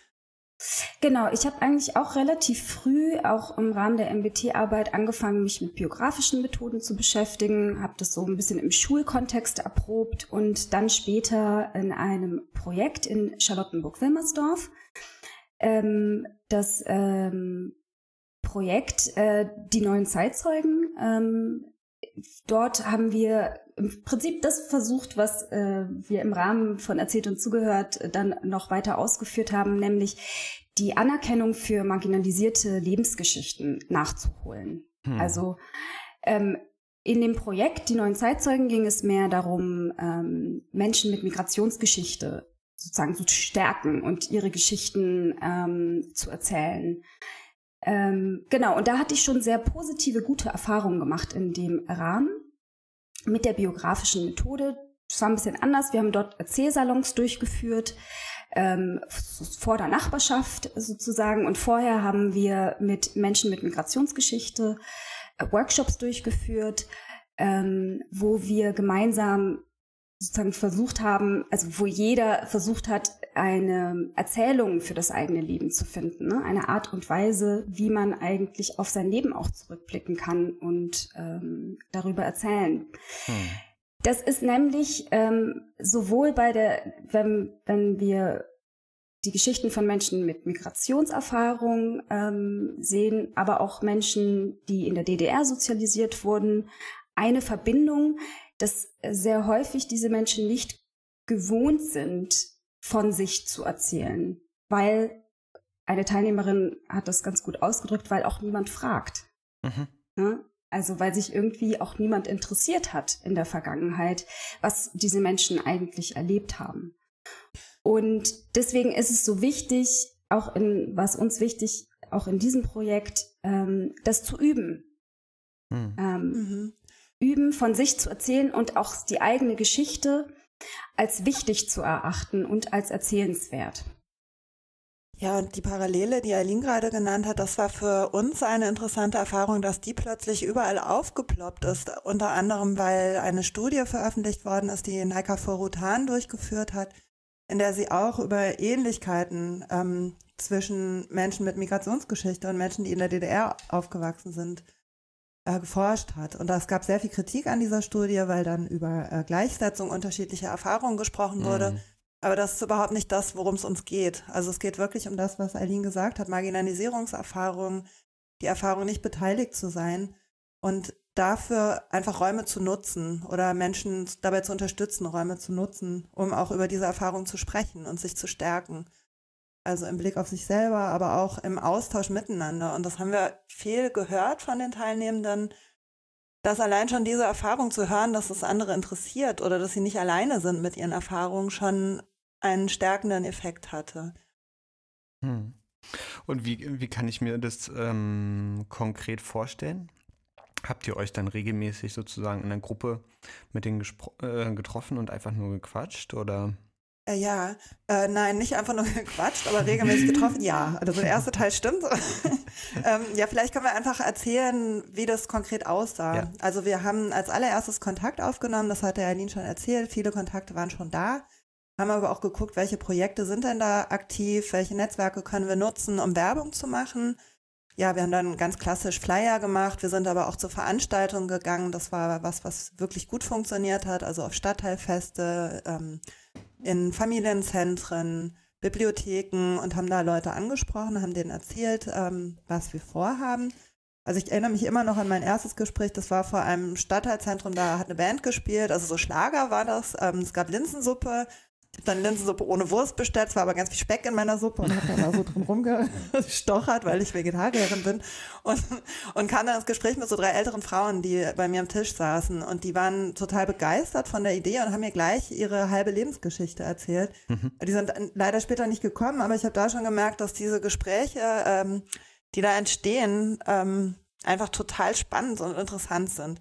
Genau, 1.01 1.33
ich 1.33 1.47
habe 1.47 1.63
eigentlich 1.63 1.97
auch 1.97 2.17
relativ 2.17 2.63
früh, 2.63 3.17
auch 3.21 3.57
im 3.57 3.73
Rahmen 3.73 3.97
der 3.97 4.11
MBT-Arbeit, 4.15 4.93
angefangen, 4.93 5.43
mich 5.43 5.63
mit 5.63 5.75
biografischen 5.75 6.43
Methoden 6.43 6.83
zu 6.83 6.97
beschäftigen, 6.97 7.83
habe 7.83 7.95
das 7.97 8.13
so 8.13 8.27
ein 8.27 8.37
bisschen 8.37 8.59
im 8.59 8.71
Schulkontext 8.71 9.61
erprobt 9.61 10.29
und 10.31 10.75
dann 10.75 10.91
später 10.91 11.71
in 11.75 11.93
einem 11.93 12.43
Projekt 12.53 13.07
in 13.07 13.41
Charlottenburg-Wilmersdorf. 13.41 14.71
Ähm, 15.61 16.27
das 16.51 16.83
ähm, 16.87 17.75
Projekt 18.43 19.17
äh, 19.17 19.47
Die 19.69 19.81
neuen 19.81 20.05
Zeitzeugen. 20.05 20.95
Ähm, 21.01 21.73
dort 22.47 22.87
haben 22.87 23.13
wir 23.13 23.61
im 23.77 24.03
Prinzip 24.05 24.43
das 24.43 24.69
versucht, 24.69 25.17
was 25.17 25.43
äh, 25.51 25.87
wir 25.89 26.23
im 26.23 26.33
Rahmen 26.33 26.79
von 26.79 26.99
Erzählt 26.99 27.27
und 27.27 27.41
Zugehört 27.41 28.15
dann 28.15 28.37
noch 28.43 28.71
weiter 28.71 28.99
ausgeführt 28.99 29.53
haben, 29.53 29.79
nämlich 29.79 30.17
die 30.79 30.97
Anerkennung 30.97 31.55
für 31.55 31.85
marginalisierte 31.85 32.79
Lebensgeschichten 32.79 33.81
nachzuholen. 33.89 34.85
Hm. 35.05 35.21
Also 35.21 35.57
ähm, 36.23 36.59
in 37.03 37.21
dem 37.21 37.35
Projekt 37.35 37.89
Die 37.89 37.95
neuen 37.95 38.15
Zeitzeugen 38.15 38.69
ging 38.69 38.87
es 38.87 39.03
mehr 39.03 39.29
darum, 39.29 39.93
ähm, 39.99 40.63
Menschen 40.73 41.11
mit 41.11 41.23
Migrationsgeschichte 41.23 42.47
sozusagen 42.77 43.15
zu 43.15 43.25
stärken 43.29 44.03
und 44.03 44.31
ihre 44.31 44.51
Geschichten 44.51 45.35
ähm, 45.43 46.13
zu 46.15 46.31
erzählen. 46.31 47.03
Ähm, 47.83 48.45
genau, 48.51 48.77
und 48.77 48.89
da 48.89 48.99
hatte 48.99 49.15
ich 49.15 49.23
schon 49.23 49.41
sehr 49.41 49.59
positive, 49.59 50.23
gute 50.23 50.51
Erfahrungen 50.51 51.01
gemacht 51.01 51.33
in 51.33 51.53
dem 51.53 51.87
Rahmen 51.89 52.29
mit 53.25 53.45
der 53.45 53.55
biografischen 53.55 54.27
Methode. 54.27 54.77
Das 55.09 55.21
war 55.23 55.29
ein 55.29 55.35
bisschen 55.35 55.61
anders. 55.63 55.93
Wir 55.93 56.01
haben 56.01 56.13
dort 56.13 56.39
Erzählsalons 56.39 57.15
durchgeführt, 57.15 57.97
ähm, 58.53 59.01
vor 59.59 59.79
der 59.79 59.89
Nachbarschaft 59.89 60.71
sozusagen. 60.75 61.47
Und 61.47 61.59
vorher 61.59 62.03
haben 62.03 62.35
wir 62.35 62.77
mit 62.81 63.17
Menschen 63.17 63.51
mit 63.51 63.63
Migrationsgeschichte 63.63 64.77
äh, 65.39 65.47
Workshops 65.51 65.99
durchgeführt, 65.99 66.87
ähm, 67.39 68.03
wo 68.11 68.43
wir 68.43 68.73
gemeinsam 68.73 69.65
sozusagen 70.21 70.53
versucht 70.53 71.01
haben, 71.01 71.47
also 71.51 71.67
wo 71.79 71.87
jeder 71.87 72.47
versucht 72.47 72.89
hat, 72.89 73.11
eine 73.35 74.11
Erzählung 74.17 74.83
für 74.83 74.93
das 74.93 75.11
eigene 75.11 75.41
Leben 75.41 75.71
zu 75.71 75.87
finden, 75.87 76.29
ne? 76.29 76.45
eine 76.45 76.69
Art 76.69 76.93
und 76.93 77.09
Weise, 77.09 77.65
wie 77.69 77.89
man 77.89 78.13
eigentlich 78.13 78.79
auf 78.79 78.89
sein 78.89 79.11
Leben 79.11 79.33
auch 79.33 79.51
zurückblicken 79.51 80.17
kann 80.17 80.51
und 80.51 81.09
ähm, 81.17 81.79
darüber 81.91 82.23
erzählen. 82.23 82.87
Hm. 83.25 83.35
Das 84.03 84.21
ist 84.21 84.43
nämlich 84.43 85.07
ähm, 85.11 85.63
sowohl 85.79 86.33
bei 86.33 86.53
der, 86.53 86.93
wenn, 87.11 87.55
wenn 87.65 87.99
wir 87.99 88.45
die 89.25 89.33
Geschichten 89.33 89.71
von 89.71 89.87
Menschen 89.87 90.27
mit 90.27 90.45
Migrationserfahrung 90.45 92.03
ähm, 92.11 92.77
sehen, 92.79 93.33
aber 93.37 93.61
auch 93.61 93.81
Menschen, 93.81 94.59
die 94.69 94.87
in 94.87 94.95
der 94.95 95.05
DDR 95.05 95.45
sozialisiert 95.45 96.25
wurden, 96.25 96.69
eine 97.15 97.43
Verbindung, 97.43 98.19
dass 98.61 98.89
sehr 99.11 99.47
häufig 99.47 99.89
diese 99.89 100.11
Menschen 100.11 100.47
nicht 100.47 100.79
gewohnt 101.27 101.81
sind, 101.81 102.37
von 102.81 103.13
sich 103.13 103.47
zu 103.47 103.65
erzählen, 103.65 104.41
weil 104.69 105.25
eine 105.87 106.05
Teilnehmerin 106.05 106.77
hat 106.89 107.09
das 107.09 107.23
ganz 107.23 107.43
gut 107.43 107.63
ausgedrückt, 107.63 108.11
weil 108.11 108.23
auch 108.23 108.41
niemand 108.41 108.71
fragt. 108.71 109.25
Mhm. 109.63 109.89
Ja? 110.17 110.41
Also 110.71 111.01
weil 111.01 111.15
sich 111.15 111.35
irgendwie 111.35 111.81
auch 111.81 111.99
niemand 111.99 112.27
interessiert 112.27 112.93
hat 112.93 113.19
in 113.25 113.35
der 113.35 113.45
Vergangenheit, 113.45 114.27
was 114.61 114.91
diese 114.93 115.21
Menschen 115.21 115.59
eigentlich 115.59 116.17
erlebt 116.17 116.61
haben. 116.61 116.95
Und 117.83 118.57
deswegen 118.57 118.93
ist 118.93 119.11
es 119.11 119.25
so 119.25 119.41
wichtig, 119.41 120.13
auch 120.29 120.55
in, 120.55 120.97
was 120.97 121.17
uns 121.17 121.41
wichtig, 121.41 121.89
auch 122.11 122.29
in 122.29 122.39
diesem 122.39 122.63
Projekt, 122.63 123.27
ähm, 123.43 123.95
das 124.05 124.23
zu 124.23 124.39
üben. 124.39 124.85
Mhm. 125.71 125.97
Ähm, 125.99 126.31
mhm 126.31 126.73
üben, 127.21 127.53
von 127.53 127.75
sich 127.75 127.99
zu 127.99 128.11
erzählen 128.11 128.53
und 128.53 128.77
auch 128.77 129.05
die 129.05 129.21
eigene 129.21 129.55
Geschichte 129.55 130.27
als 130.97 131.25
wichtig 131.25 131.71
zu 131.71 131.83
erachten 131.83 132.45
und 132.45 132.73
als 132.73 132.91
erzählenswert. 132.91 133.85
Ja, 135.21 135.39
und 135.39 135.55
die 135.55 135.61
Parallele, 135.61 136.23
die 136.23 136.33
Eileen 136.33 136.63
gerade 136.63 136.91
genannt 136.91 137.27
hat, 137.27 137.39
das 137.39 137.59
war 137.59 137.69
für 137.69 138.09
uns 138.09 138.43
eine 138.43 138.69
interessante 138.69 139.19
Erfahrung, 139.19 139.61
dass 139.61 139.83
die 139.83 139.93
plötzlich 139.93 140.43
überall 140.43 140.79
aufgeploppt 140.79 141.67
ist. 141.67 141.93
Unter 142.05 142.31
anderem, 142.31 142.79
weil 142.79 143.19
eine 143.19 143.43
Studie 143.43 143.85
veröffentlicht 143.85 144.47
worden 144.47 144.71
ist, 144.71 144.87
die 144.87 145.05
Naika 145.05 145.37
Forutan 145.37 146.07
durchgeführt 146.07 146.73
hat, 146.73 146.95
in 147.49 147.59
der 147.59 147.75
sie 147.75 147.91
auch 147.91 148.19
über 148.19 148.61
Ähnlichkeiten 148.61 149.63
ähm, 149.71 150.17
zwischen 150.39 151.07
Menschen 151.11 151.45
mit 151.45 151.59
Migrationsgeschichte 151.59 152.49
und 152.49 152.57
Menschen, 152.57 152.85
die 152.85 152.93
in 152.93 152.99
der 152.99 153.09
DDR 153.09 153.59
aufgewachsen 153.69 154.33
sind, 154.33 154.65
äh, 155.57 155.61
geforscht 155.61 156.17
hat. 156.17 156.37
Und 156.37 156.51
es 156.51 156.67
gab 156.67 156.85
sehr 156.85 157.01
viel 157.01 157.11
Kritik 157.11 157.47
an 157.47 157.61
dieser 157.61 157.83
Studie, 157.83 158.23
weil 158.27 158.45
dann 158.45 158.67
über 158.67 159.11
äh, 159.11 159.25
Gleichsetzung 159.25 159.91
unterschiedlicher 159.91 160.49
Erfahrungen 160.49 160.97
gesprochen 160.97 161.45
wurde. 161.45 161.73
Mhm. 161.73 161.81
Aber 162.23 162.37
das 162.37 162.55
ist 162.55 162.63
überhaupt 162.63 162.93
nicht 162.93 163.11
das, 163.13 163.35
worum 163.35 163.55
es 163.55 163.65
uns 163.65 163.85
geht. 163.85 164.25
Also 164.29 164.51
es 164.51 164.59
geht 164.59 164.79
wirklich 164.79 165.09
um 165.09 165.17
das, 165.17 165.39
was 165.39 165.57
Eileen 165.57 165.83
gesagt 165.83 166.19
hat, 166.19 166.29
Marginalisierungserfahrung, 166.29 167.85
die 168.43 168.47
Erfahrung, 168.47 168.85
nicht 168.85 169.03
beteiligt 169.03 169.55
zu 169.55 169.71
sein 169.71 170.15
und 170.61 170.95
dafür 171.15 171.83
einfach 171.91 172.21
Räume 172.21 172.45
zu 172.45 172.61
nutzen 172.61 173.25
oder 173.29 173.55
Menschen 173.55 174.09
dabei 174.21 174.43
zu 174.43 174.53
unterstützen, 174.53 175.07
Räume 175.07 175.39
zu 175.39 175.53
nutzen, 175.53 176.09
um 176.13 176.33
auch 176.33 176.51
über 176.51 176.69
diese 176.69 176.85
Erfahrung 176.85 177.27
zu 177.27 177.37
sprechen 177.37 177.87
und 177.87 177.99
sich 177.99 178.17
zu 178.17 178.27
stärken. 178.27 178.87
Also 179.71 179.87
im 179.87 179.99
Blick 179.99 180.17
auf 180.17 180.27
sich 180.27 180.47
selber, 180.47 180.79
aber 180.79 181.23
auch 181.23 181.39
im 181.39 181.57
Austausch 181.57 182.11
miteinander. 182.11 182.75
Und 182.75 182.85
das 182.85 182.99
haben 182.99 183.13
wir 183.13 183.39
viel 183.47 183.91
gehört 183.91 184.43
von 184.43 184.59
den 184.59 184.73
Teilnehmenden, 184.73 185.55
dass 186.43 186.59
allein 186.59 186.89
schon 186.89 187.05
diese 187.05 187.23
Erfahrung 187.23 187.71
zu 187.71 187.89
hören, 187.89 188.13
dass 188.13 188.31
es 188.31 188.43
andere 188.43 188.75
interessiert 188.75 189.41
oder 189.41 189.61
dass 189.61 189.73
sie 189.73 189.81
nicht 189.81 190.01
alleine 190.01 190.41
sind 190.41 190.61
mit 190.61 190.77
ihren 190.77 190.91
Erfahrungen, 190.91 191.51
schon 191.51 192.03
einen 192.41 192.69
stärkenden 192.69 193.25
Effekt 193.25 193.71
hatte. 193.71 194.15
Hm. 195.25 195.55
Und 196.27 196.45
wie, 196.45 196.81
wie 196.81 196.89
kann 196.89 197.07
ich 197.07 197.21
mir 197.21 197.39
das 197.39 197.71
ähm, 197.75 198.67
konkret 198.69 199.21
vorstellen? 199.21 199.89
Habt 200.67 200.89
ihr 200.89 200.97
euch 200.97 201.13
dann 201.13 201.29
regelmäßig 201.29 201.93
sozusagen 201.93 202.43
in 202.43 202.49
der 202.49 202.59
Gruppe 202.59 203.05
mit 203.53 203.65
denen 203.65 203.87
äh, 204.21 204.53
getroffen 204.53 204.99
und 204.99 205.11
einfach 205.11 205.31
nur 205.31 205.53
gequatscht 205.53 206.13
oder? 206.13 206.55
Äh, 207.07 207.15
ja, 207.15 207.57
äh, 207.89 208.09
nein, 208.09 208.39
nicht 208.39 208.57
einfach 208.57 208.75
nur 208.75 208.85
gequatscht, 208.95 209.47
aber 209.49 209.67
regelmäßig 209.67 210.13
getroffen, 210.13 210.43
ja. 210.43 210.77
Also 210.81 210.93
der 210.93 211.05
erste 211.05 211.31
Teil 211.31 211.51
stimmt. 211.51 211.83
ähm, 212.85 213.03
ja, 213.15 213.27
vielleicht 213.27 213.53
können 213.53 213.65
wir 213.65 213.75
einfach 213.75 214.01
erzählen, 214.01 214.83
wie 214.93 215.07
das 215.07 215.29
konkret 215.29 215.67
aussah. 215.67 216.17
Ja. 216.17 216.31
Also 216.41 216.65
wir 216.65 216.83
haben 216.83 217.13
als 217.13 217.31
allererstes 217.31 217.81
Kontakt 217.81 218.21
aufgenommen, 218.21 218.69
das 218.69 218.83
hat 218.83 218.97
der 218.97 219.09
Eileen 219.09 219.29
schon 219.29 219.43
erzählt. 219.43 219.91
Viele 219.91 220.13
Kontakte 220.13 220.55
waren 220.55 220.71
schon 220.71 220.91
da. 220.91 221.23
Haben 221.79 221.91
aber 221.91 222.11
auch 222.11 222.21
geguckt, 222.21 222.57
welche 222.57 222.77
Projekte 222.77 223.25
sind 223.25 223.45
denn 223.45 223.59
da 223.59 223.87
aktiv, 223.89 224.53
welche 224.53 224.77
Netzwerke 224.77 225.23
können 225.23 225.49
wir 225.49 225.57
nutzen, 225.57 225.99
um 225.99 226.15
Werbung 226.15 226.53
zu 226.53 226.67
machen. 226.67 227.17
Ja, 227.77 227.95
wir 227.95 228.03
haben 228.03 228.11
dann 228.11 228.37
ganz 228.37 228.59
klassisch 228.59 229.01
Flyer 229.01 229.41
gemacht. 229.41 229.81
Wir 229.81 229.89
sind 229.89 230.07
aber 230.07 230.29
auch 230.29 230.37
zu 230.37 230.51
Veranstaltungen 230.51 231.29
gegangen. 231.29 231.73
Das 231.73 231.93
war 231.93 232.23
was, 232.23 232.45
was 232.45 232.73
wirklich 232.77 233.09
gut 233.09 233.25
funktioniert 233.25 233.87
hat. 233.87 234.05
Also 234.05 234.23
auf 234.23 234.35
Stadtteilfeste, 234.35 235.63
ähm, 235.65 236.03
in 236.63 236.93
Familienzentren, 236.93 238.37
Bibliotheken 238.61 239.59
und 239.59 239.75
haben 239.75 239.89
da 239.89 240.03
Leute 240.03 240.33
angesprochen, 240.33 241.01
haben 241.01 241.15
denen 241.15 241.31
erzählt, 241.31 241.89
ähm, 241.93 242.39
was 242.47 242.73
wir 242.73 242.81
vorhaben. 242.81 243.53
Also 244.05 244.19
ich 244.19 244.31
erinnere 244.31 244.51
mich 244.51 244.65
immer 244.65 244.85
noch 244.85 244.97
an 244.97 245.09
mein 245.09 245.23
erstes 245.23 245.57
Gespräch, 245.57 245.93
das 245.93 246.11
war 246.11 246.25
vor 246.25 246.43
einem 246.43 246.77
Stadtteilzentrum, 246.77 247.55
da 247.55 247.79
hat 247.79 247.87
eine 247.87 247.95
Band 247.95 248.23
gespielt, 248.23 248.71
also 248.71 248.87
so 248.87 248.97
Schlager 248.97 249.51
war 249.51 249.65
das. 249.65 249.97
Ähm, 250.01 250.19
es 250.21 250.33
gab 250.33 250.51
Linsensuppe 250.51 251.27
habe 251.77 251.85
dann 251.85 252.03
Linsensuppe 252.03 252.47
ohne 252.47 252.71
Wurst 252.71 252.97
bestellt, 252.97 253.29
es 253.29 253.37
war 253.37 253.45
aber 253.45 253.55
ganz 253.55 253.69
viel 253.69 253.79
Speck 253.79 254.05
in 254.05 254.15
meiner 254.15 254.39
Suppe 254.39 254.63
und 254.63 254.75
habe 254.75 254.87
dann 254.89 255.01
da 255.01 255.13
so 255.17 255.23
drin 255.23 255.43
rumgestochert, 255.43 256.85
weil 256.85 257.01
ich 257.01 257.15
Vegetarierin 257.15 257.83
bin. 257.83 258.03
Und, 258.43 258.63
und 259.15 259.29
kam 259.29 259.47
dann 259.47 259.57
ins 259.57 259.67
Gespräch 259.67 259.97
mit 259.97 260.09
so 260.09 260.17
drei 260.17 260.31
älteren 260.31 260.63
Frauen, 260.63 261.01
die 261.01 261.25
bei 261.37 261.49
mir 261.49 261.61
am 261.61 261.69
Tisch 261.69 261.95
saßen. 261.95 262.43
Und 262.43 262.65
die 262.65 262.75
waren 262.75 263.15
total 263.15 263.47
begeistert 263.47 264.09
von 264.09 264.25
der 264.25 264.35
Idee 264.35 264.61
und 264.61 264.73
haben 264.73 264.81
mir 264.81 264.91
gleich 264.91 265.31
ihre 265.31 265.71
halbe 265.71 265.91
Lebensgeschichte 265.91 266.63
erzählt. 266.63 267.13
Mhm. 267.29 267.53
Die 267.63 267.73
sind 267.73 267.93
leider 268.15 268.41
später 268.41 268.67
nicht 268.67 268.83
gekommen, 268.83 269.21
aber 269.21 269.35
ich 269.35 269.45
habe 269.45 269.55
da 269.55 269.69
schon 269.69 269.85
gemerkt, 269.85 270.21
dass 270.21 270.33
diese 270.33 270.61
Gespräche, 270.61 271.21
ähm, 271.47 271.83
die 272.35 272.41
da 272.41 272.57
entstehen, 272.57 273.39
ähm, 273.47 273.95
einfach 274.25 274.49
total 274.49 274.95
spannend 274.95 275.41
und 275.41 275.57
interessant 275.57 276.11
sind. 276.11 276.41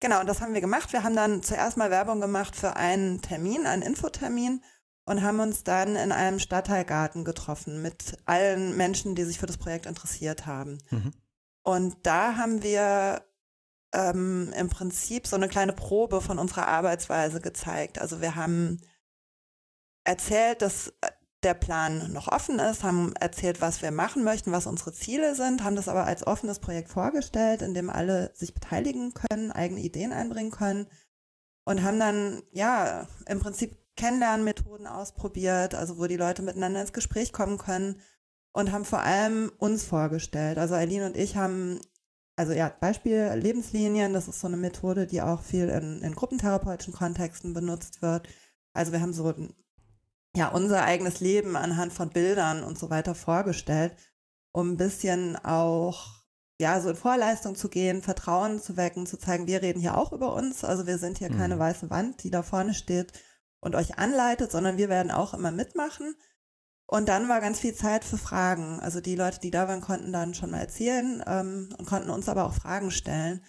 Genau, 0.00 0.20
und 0.20 0.28
das 0.28 0.40
haben 0.40 0.54
wir 0.54 0.60
gemacht. 0.60 0.92
Wir 0.92 1.02
haben 1.02 1.16
dann 1.16 1.42
zuerst 1.42 1.76
mal 1.76 1.90
Werbung 1.90 2.20
gemacht 2.20 2.54
für 2.54 2.76
einen 2.76 3.20
Termin, 3.20 3.66
einen 3.66 3.82
Infotermin 3.82 4.62
und 5.04 5.22
haben 5.22 5.40
uns 5.40 5.64
dann 5.64 5.96
in 5.96 6.12
einem 6.12 6.38
Stadtteilgarten 6.38 7.24
getroffen 7.24 7.82
mit 7.82 8.16
allen 8.26 8.76
Menschen, 8.76 9.14
die 9.14 9.24
sich 9.24 9.38
für 9.38 9.46
das 9.46 9.56
Projekt 9.56 9.86
interessiert 9.86 10.46
haben. 10.46 10.78
Mhm. 10.90 11.12
Und 11.62 11.96
da 12.06 12.36
haben 12.36 12.62
wir 12.62 13.22
ähm, 13.92 14.52
im 14.56 14.68
Prinzip 14.68 15.26
so 15.26 15.36
eine 15.36 15.48
kleine 15.48 15.72
Probe 15.72 16.20
von 16.20 16.38
unserer 16.38 16.68
Arbeitsweise 16.68 17.40
gezeigt. 17.40 17.98
Also 18.00 18.20
wir 18.20 18.36
haben 18.36 18.80
erzählt, 20.04 20.62
dass 20.62 20.92
der 21.44 21.54
Plan 21.54 22.12
noch 22.12 22.28
offen 22.28 22.58
ist, 22.58 22.82
haben 22.82 23.14
erzählt, 23.16 23.60
was 23.60 23.80
wir 23.80 23.92
machen 23.92 24.24
möchten, 24.24 24.50
was 24.50 24.66
unsere 24.66 24.92
Ziele 24.92 25.34
sind, 25.34 25.62
haben 25.62 25.76
das 25.76 25.88
aber 25.88 26.04
als 26.04 26.26
offenes 26.26 26.58
Projekt 26.58 26.88
vorgestellt, 26.88 27.62
in 27.62 27.74
dem 27.74 27.90
alle 27.90 28.32
sich 28.34 28.54
beteiligen 28.54 29.14
können, 29.14 29.52
eigene 29.52 29.80
Ideen 29.80 30.12
einbringen 30.12 30.50
können 30.50 30.88
und 31.64 31.82
haben 31.82 32.00
dann, 32.00 32.42
ja, 32.50 33.06
im 33.26 33.38
Prinzip 33.38 33.76
Kennenlernmethoden 33.96 34.86
ausprobiert, 34.86 35.74
also 35.74 35.98
wo 35.98 36.06
die 36.06 36.16
Leute 36.16 36.42
miteinander 36.42 36.80
ins 36.80 36.92
Gespräch 36.92 37.32
kommen 37.32 37.58
können 37.58 38.00
und 38.52 38.72
haben 38.72 38.84
vor 38.84 39.00
allem 39.00 39.52
uns 39.58 39.84
vorgestellt. 39.84 40.58
Also 40.58 40.74
Eileen 40.74 41.02
und 41.02 41.16
ich 41.16 41.36
haben, 41.36 41.80
also 42.36 42.52
ja, 42.52 42.72
Beispiel 42.80 43.32
Lebenslinien, 43.34 44.12
das 44.12 44.28
ist 44.28 44.40
so 44.40 44.46
eine 44.46 44.56
Methode, 44.56 45.06
die 45.06 45.20
auch 45.20 45.42
viel 45.42 45.68
in, 45.68 46.02
in 46.02 46.14
gruppentherapeutischen 46.14 46.94
Kontexten 46.94 47.54
benutzt 47.54 48.00
wird. 48.02 48.28
Also 48.72 48.92
wir 48.92 49.00
haben 49.00 49.12
so 49.12 49.34
ja, 50.36 50.48
unser 50.48 50.84
eigenes 50.84 51.20
Leben 51.20 51.56
anhand 51.56 51.92
von 51.92 52.10
Bildern 52.10 52.62
und 52.62 52.78
so 52.78 52.90
weiter 52.90 53.14
vorgestellt, 53.14 53.96
um 54.52 54.72
ein 54.72 54.76
bisschen 54.76 55.36
auch, 55.36 56.22
ja, 56.60 56.80
so 56.80 56.90
in 56.90 56.96
Vorleistung 56.96 57.54
zu 57.54 57.68
gehen, 57.68 58.02
Vertrauen 58.02 58.60
zu 58.60 58.76
wecken, 58.76 59.06
zu 59.06 59.16
zeigen, 59.18 59.46
wir 59.46 59.62
reden 59.62 59.80
hier 59.80 59.96
auch 59.96 60.12
über 60.12 60.34
uns. 60.34 60.64
Also 60.64 60.86
wir 60.86 60.98
sind 60.98 61.18
hier 61.18 61.30
mhm. 61.30 61.38
keine 61.38 61.58
weiße 61.58 61.90
Wand, 61.90 62.22
die 62.24 62.30
da 62.30 62.42
vorne 62.42 62.74
steht 62.74 63.12
und 63.60 63.74
euch 63.74 63.98
anleitet, 63.98 64.52
sondern 64.52 64.76
wir 64.76 64.88
werden 64.88 65.10
auch 65.10 65.34
immer 65.34 65.50
mitmachen. 65.50 66.14
Und 66.86 67.08
dann 67.08 67.28
war 67.28 67.40
ganz 67.40 67.60
viel 67.60 67.74
Zeit 67.74 68.02
für 68.02 68.16
Fragen. 68.16 68.80
Also 68.80 69.00
die 69.00 69.14
Leute, 69.14 69.40
die 69.40 69.50
da 69.50 69.68
waren, 69.68 69.82
konnten 69.82 70.12
dann 70.12 70.34
schon 70.34 70.50
mal 70.50 70.60
erzählen 70.60 71.22
ähm, 71.26 71.68
und 71.76 71.86
konnten 71.86 72.10
uns 72.10 72.28
aber 72.28 72.46
auch 72.46 72.54
Fragen 72.54 72.90
stellen. 72.90 73.44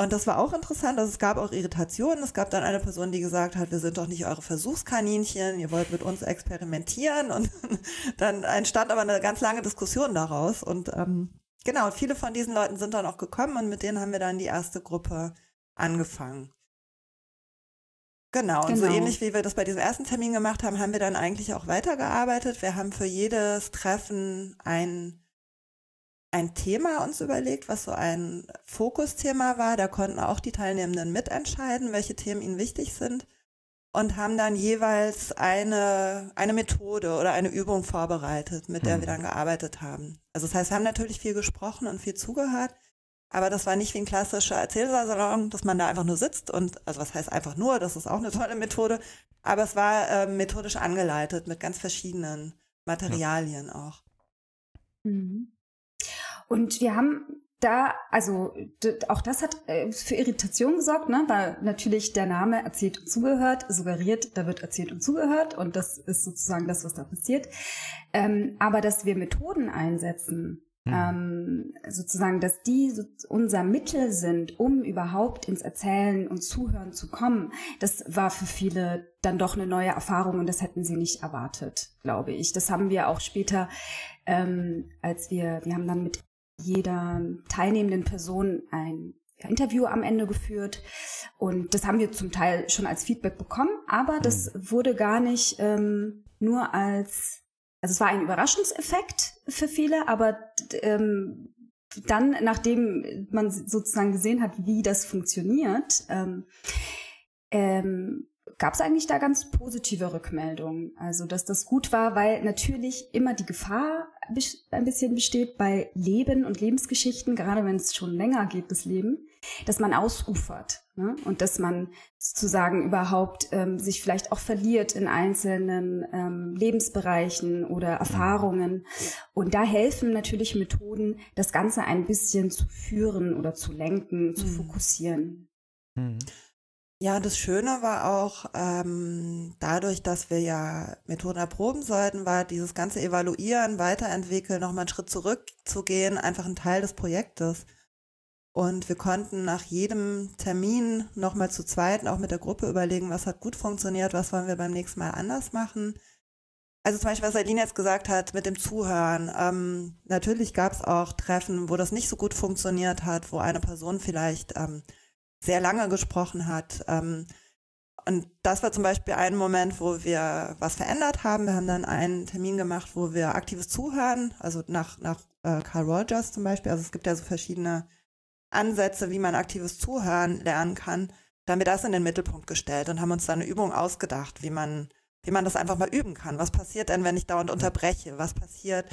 Und 0.00 0.14
das 0.14 0.26
war 0.26 0.38
auch 0.38 0.54
interessant. 0.54 0.98
Also 0.98 1.10
es 1.10 1.18
gab 1.18 1.36
auch 1.36 1.52
Irritationen. 1.52 2.24
Es 2.24 2.32
gab 2.32 2.48
dann 2.48 2.62
eine 2.62 2.80
Person, 2.80 3.12
die 3.12 3.20
gesagt 3.20 3.54
hat, 3.54 3.70
wir 3.70 3.80
sind 3.80 3.98
doch 3.98 4.06
nicht 4.06 4.24
eure 4.24 4.40
Versuchskaninchen, 4.40 5.60
ihr 5.60 5.70
wollt 5.70 5.90
mit 5.90 6.02
uns 6.02 6.22
experimentieren. 6.22 7.30
Und 7.30 7.50
dann 8.16 8.42
entstand 8.42 8.90
aber 8.90 9.02
eine 9.02 9.20
ganz 9.20 9.42
lange 9.42 9.60
Diskussion 9.60 10.14
daraus. 10.14 10.62
Und 10.62 10.90
ähm, 10.94 11.34
genau, 11.66 11.90
viele 11.90 12.14
von 12.14 12.32
diesen 12.32 12.54
Leuten 12.54 12.78
sind 12.78 12.94
dann 12.94 13.04
auch 13.04 13.18
gekommen 13.18 13.58
und 13.58 13.68
mit 13.68 13.82
denen 13.82 14.00
haben 14.00 14.12
wir 14.12 14.18
dann 14.18 14.38
die 14.38 14.46
erste 14.46 14.80
Gruppe 14.80 15.34
angefangen. 15.74 16.50
Genau, 18.32 18.62
und 18.62 18.76
genau. 18.76 18.86
so 18.86 18.86
ähnlich 18.86 19.20
wie 19.20 19.34
wir 19.34 19.42
das 19.42 19.52
bei 19.52 19.64
diesem 19.64 19.80
ersten 19.80 20.04
Termin 20.04 20.32
gemacht 20.32 20.62
haben, 20.62 20.78
haben 20.78 20.94
wir 20.94 21.00
dann 21.00 21.14
eigentlich 21.14 21.52
auch 21.52 21.66
weitergearbeitet. 21.66 22.62
Wir 22.62 22.74
haben 22.74 22.92
für 22.92 23.04
jedes 23.04 23.70
Treffen 23.70 24.56
ein 24.64 25.22
ein 26.30 26.54
Thema 26.54 27.02
uns 27.04 27.20
überlegt, 27.20 27.68
was 27.68 27.84
so 27.84 27.92
ein 27.92 28.46
Fokusthema 28.64 29.58
war. 29.58 29.76
Da 29.76 29.88
konnten 29.88 30.18
auch 30.18 30.40
die 30.40 30.52
Teilnehmenden 30.52 31.12
mitentscheiden, 31.12 31.92
welche 31.92 32.14
Themen 32.14 32.42
ihnen 32.42 32.58
wichtig 32.58 32.92
sind 32.94 33.26
und 33.92 34.16
haben 34.16 34.36
dann 34.36 34.54
jeweils 34.54 35.32
eine, 35.32 36.30
eine 36.36 36.52
Methode 36.52 37.18
oder 37.18 37.32
eine 37.32 37.48
Übung 37.48 37.82
vorbereitet, 37.82 38.68
mit 38.68 38.86
der 38.86 38.96
mhm. 38.96 39.00
wir 39.00 39.06
dann 39.06 39.22
gearbeitet 39.22 39.80
haben. 39.80 40.20
Also 40.32 40.46
das 40.46 40.54
heißt, 40.54 40.70
wir 40.70 40.76
haben 40.76 40.84
natürlich 40.84 41.20
viel 41.20 41.34
gesprochen 41.34 41.88
und 41.88 42.00
viel 42.00 42.14
zugehört, 42.14 42.74
aber 43.30 43.50
das 43.50 43.66
war 43.66 43.76
nicht 43.76 43.94
wie 43.94 43.98
ein 43.98 44.04
klassischer 44.04 44.56
Erzählsalon, 44.56 45.50
dass 45.50 45.64
man 45.64 45.78
da 45.78 45.88
einfach 45.88 46.04
nur 46.04 46.16
sitzt 46.16 46.50
und, 46.50 46.86
also 46.86 47.00
was 47.00 47.14
heißt 47.14 47.32
einfach 47.32 47.56
nur, 47.56 47.78
das 47.78 47.96
ist 47.96 48.06
auch 48.06 48.18
eine 48.18 48.30
tolle 48.30 48.54
Methode, 48.54 49.00
aber 49.42 49.64
es 49.64 49.74
war 49.74 50.08
äh, 50.08 50.26
methodisch 50.26 50.76
angeleitet 50.76 51.48
mit 51.48 51.58
ganz 51.58 51.78
verschiedenen 51.78 52.54
Materialien 52.84 53.66
ja. 53.66 53.74
auch. 53.74 54.04
Mhm. 55.02 55.52
Und 56.50 56.80
wir 56.80 56.96
haben 56.96 57.40
da, 57.60 57.94
also 58.10 58.54
auch 59.08 59.20
das 59.20 59.42
hat 59.42 59.56
äh, 59.68 59.92
für 59.92 60.16
Irritation 60.16 60.76
gesorgt, 60.76 61.08
ne? 61.08 61.24
weil 61.28 61.58
natürlich 61.62 62.12
der 62.12 62.26
Name 62.26 62.64
erzählt 62.64 62.98
und 62.98 63.08
zugehört, 63.08 63.66
suggeriert, 63.68 64.36
da 64.36 64.46
wird 64.46 64.60
erzählt 64.60 64.90
und 64.90 65.02
zugehört 65.02 65.56
und 65.56 65.76
das 65.76 65.98
ist 65.98 66.24
sozusagen 66.24 66.66
das, 66.66 66.84
was 66.84 66.94
da 66.94 67.04
passiert. 67.04 67.48
Ähm, 68.12 68.56
aber 68.58 68.80
dass 68.80 69.04
wir 69.04 69.14
Methoden 69.14 69.68
einsetzen, 69.68 70.62
mhm. 70.86 70.92
ähm, 70.92 71.72
sozusagen, 71.88 72.40
dass 72.40 72.62
die 72.62 72.90
so 72.90 73.02
unser 73.28 73.62
Mittel 73.62 74.10
sind, 74.10 74.58
um 74.58 74.82
überhaupt 74.82 75.46
ins 75.46 75.60
Erzählen 75.62 76.26
und 76.26 76.42
Zuhören 76.42 76.92
zu 76.92 77.10
kommen, 77.10 77.52
das 77.78 78.02
war 78.08 78.30
für 78.30 78.46
viele 78.46 79.06
dann 79.22 79.38
doch 79.38 79.54
eine 79.54 79.66
neue 79.66 79.90
Erfahrung 79.90 80.40
und 80.40 80.48
das 80.48 80.62
hätten 80.62 80.82
sie 80.82 80.96
nicht 80.96 81.22
erwartet, 81.22 81.90
glaube 82.02 82.32
ich. 82.32 82.54
Das 82.54 82.70
haben 82.70 82.88
wir 82.88 83.08
auch 83.08 83.20
später, 83.20 83.68
ähm, 84.24 84.88
als 85.02 85.30
wir, 85.30 85.60
wir 85.64 85.74
haben 85.74 85.86
dann 85.86 86.02
mit 86.02 86.20
jeder 86.62 87.20
teilnehmenden 87.48 88.04
Person 88.04 88.62
ein 88.70 89.14
Interview 89.48 89.86
am 89.86 90.02
Ende 90.02 90.26
geführt 90.26 90.82
und 91.38 91.72
das 91.72 91.86
haben 91.86 91.98
wir 91.98 92.12
zum 92.12 92.30
Teil 92.30 92.68
schon 92.68 92.86
als 92.86 93.04
Feedback 93.04 93.38
bekommen, 93.38 93.70
aber 93.86 94.20
das 94.20 94.52
mhm. 94.52 94.70
wurde 94.70 94.94
gar 94.94 95.20
nicht 95.20 95.56
ähm, 95.58 96.24
nur 96.38 96.74
als, 96.74 97.42
also 97.80 97.92
es 97.92 98.00
war 98.00 98.08
ein 98.08 98.22
Überraschungseffekt 98.22 99.34
für 99.48 99.68
viele, 99.68 100.08
aber 100.08 100.38
ähm, 100.82 101.54
dann, 102.06 102.36
nachdem 102.42 103.28
man 103.30 103.50
sozusagen 103.50 104.12
gesehen 104.12 104.42
hat, 104.42 104.52
wie 104.64 104.82
das 104.82 105.04
funktioniert, 105.04 106.04
ähm, 106.08 106.46
ähm, 107.50 108.29
gab 108.58 108.74
es 108.74 108.80
eigentlich 108.80 109.06
da 109.06 109.18
ganz 109.18 109.50
positive 109.50 110.12
Rückmeldungen. 110.12 110.92
Also, 110.96 111.26
dass 111.26 111.44
das 111.44 111.64
gut 111.66 111.92
war, 111.92 112.14
weil 112.14 112.42
natürlich 112.42 113.08
immer 113.12 113.34
die 113.34 113.46
Gefahr 113.46 114.08
ein 114.70 114.84
bisschen 114.84 115.14
besteht 115.14 115.56
bei 115.58 115.90
Leben 115.94 116.44
und 116.44 116.60
Lebensgeschichten, 116.60 117.36
gerade 117.36 117.64
wenn 117.64 117.76
es 117.76 117.94
schon 117.94 118.14
länger 118.14 118.46
geht, 118.46 118.70
das 118.70 118.84
Leben, 118.84 119.26
dass 119.66 119.78
man 119.78 119.94
ausufert 119.94 120.82
ne? 120.96 121.16
und 121.24 121.40
dass 121.40 121.58
man 121.58 121.88
sozusagen 122.18 122.84
überhaupt 122.84 123.48
ähm, 123.52 123.78
sich 123.78 124.02
vielleicht 124.02 124.30
auch 124.32 124.38
verliert 124.38 124.94
in 124.94 125.08
einzelnen 125.08 126.06
ähm, 126.12 126.54
Lebensbereichen 126.56 127.64
oder 127.64 127.88
Erfahrungen. 127.88 128.86
Und 129.32 129.54
da 129.54 129.64
helfen 129.64 130.12
natürlich 130.12 130.54
Methoden, 130.54 131.18
das 131.34 131.52
Ganze 131.52 131.84
ein 131.84 132.06
bisschen 132.06 132.50
zu 132.50 132.66
führen 132.66 133.36
oder 133.36 133.54
zu 133.54 133.72
lenken, 133.72 134.36
zu 134.36 134.46
mhm. 134.46 134.50
fokussieren. 134.50 135.48
Mhm. 135.94 136.18
Ja, 137.02 137.18
das 137.18 137.38
Schöne 137.38 137.78
war 137.80 138.10
auch, 138.12 138.44
ähm, 138.52 139.54
dadurch, 139.58 140.02
dass 140.02 140.28
wir 140.28 140.38
ja 140.40 140.98
Methoden 141.06 141.38
erproben 141.38 141.82
sollten, 141.82 142.26
war 142.26 142.44
dieses 142.44 142.74
ganze 142.74 143.00
Evaluieren, 143.00 143.78
Weiterentwickeln, 143.78 144.60
nochmal 144.60 144.80
einen 144.82 144.88
Schritt 144.88 145.08
zurückzugehen, 145.08 146.18
einfach 146.18 146.44
ein 146.44 146.56
Teil 146.56 146.82
des 146.82 146.92
Projektes. 146.92 147.64
Und 148.52 148.88
wir 148.90 148.96
konnten 148.96 149.44
nach 149.44 149.62
jedem 149.62 150.36
Termin 150.36 151.08
nochmal 151.14 151.50
zu 151.50 151.64
zweit 151.64 152.06
auch 152.06 152.18
mit 152.18 152.30
der 152.32 152.38
Gruppe 152.38 152.68
überlegen, 152.68 153.08
was 153.08 153.26
hat 153.26 153.40
gut 153.40 153.56
funktioniert, 153.56 154.12
was 154.12 154.32
wollen 154.32 154.48
wir 154.48 154.56
beim 154.56 154.72
nächsten 154.72 155.00
Mal 155.00 155.10
anders 155.12 155.54
machen. 155.54 155.94
Also 156.82 156.98
zum 156.98 157.08
Beispiel, 157.10 157.28
was 157.28 157.36
Aline 157.36 157.60
jetzt 157.60 157.74
gesagt 157.74 158.10
hat 158.10 158.34
mit 158.34 158.44
dem 158.46 158.58
Zuhören. 158.58 159.30
Ähm, 159.38 159.98
natürlich 160.04 160.52
gab 160.52 160.72
es 160.72 160.82
auch 160.82 161.14
Treffen, 161.14 161.70
wo 161.70 161.76
das 161.78 161.92
nicht 161.92 162.08
so 162.10 162.16
gut 162.16 162.34
funktioniert 162.34 163.04
hat, 163.04 163.32
wo 163.32 163.38
eine 163.38 163.60
Person 163.60 164.00
vielleicht 164.00 164.54
ähm, 164.56 164.82
sehr 165.42 165.60
lange 165.60 165.88
gesprochen 165.88 166.46
hat. 166.46 166.84
Ähm, 166.86 167.26
und 168.06 168.26
das 168.42 168.62
war 168.62 168.72
zum 168.72 168.82
Beispiel 168.82 169.14
ein 169.14 169.36
Moment, 169.36 169.80
wo 169.80 170.02
wir 170.04 170.56
was 170.58 170.76
verändert 170.76 171.22
haben. 171.22 171.46
Wir 171.46 171.54
haben 171.54 171.66
dann 171.66 171.84
einen 171.84 172.26
Termin 172.26 172.56
gemacht, 172.56 172.90
wo 172.94 173.12
wir 173.14 173.34
aktives 173.34 173.68
Zuhören, 173.68 174.34
also 174.38 174.62
nach, 174.66 174.98
nach 174.98 175.20
äh, 175.42 175.60
Carl 175.60 175.84
Rogers 175.84 176.32
zum 176.32 176.44
Beispiel, 176.44 176.72
also 176.72 176.82
es 176.82 176.92
gibt 176.92 177.06
ja 177.06 177.14
so 177.14 177.24
verschiedene 177.24 177.86
Ansätze, 178.50 179.10
wie 179.10 179.18
man 179.18 179.34
aktives 179.34 179.78
Zuhören 179.78 180.40
lernen 180.40 180.74
kann. 180.74 181.12
Da 181.44 181.52
haben 181.52 181.60
wir 181.60 181.64
das 181.64 181.84
in 181.84 181.92
den 181.92 182.02
Mittelpunkt 182.02 182.46
gestellt 182.46 182.88
und 182.88 183.00
haben 183.00 183.10
uns 183.12 183.26
dann 183.26 183.40
eine 183.40 183.48
Übung 183.48 183.72
ausgedacht, 183.72 184.42
wie 184.42 184.50
man, 184.50 184.88
wie 185.22 185.30
man 185.30 185.44
das 185.44 185.56
einfach 185.56 185.78
mal 185.78 185.94
üben 185.94 186.14
kann. 186.14 186.38
Was 186.38 186.50
passiert 186.50 186.88
denn, 186.88 187.04
wenn 187.04 187.16
ich 187.16 187.26
dauernd 187.26 187.50
unterbreche? 187.50 188.18
Was 188.18 188.34
passiert, 188.34 188.86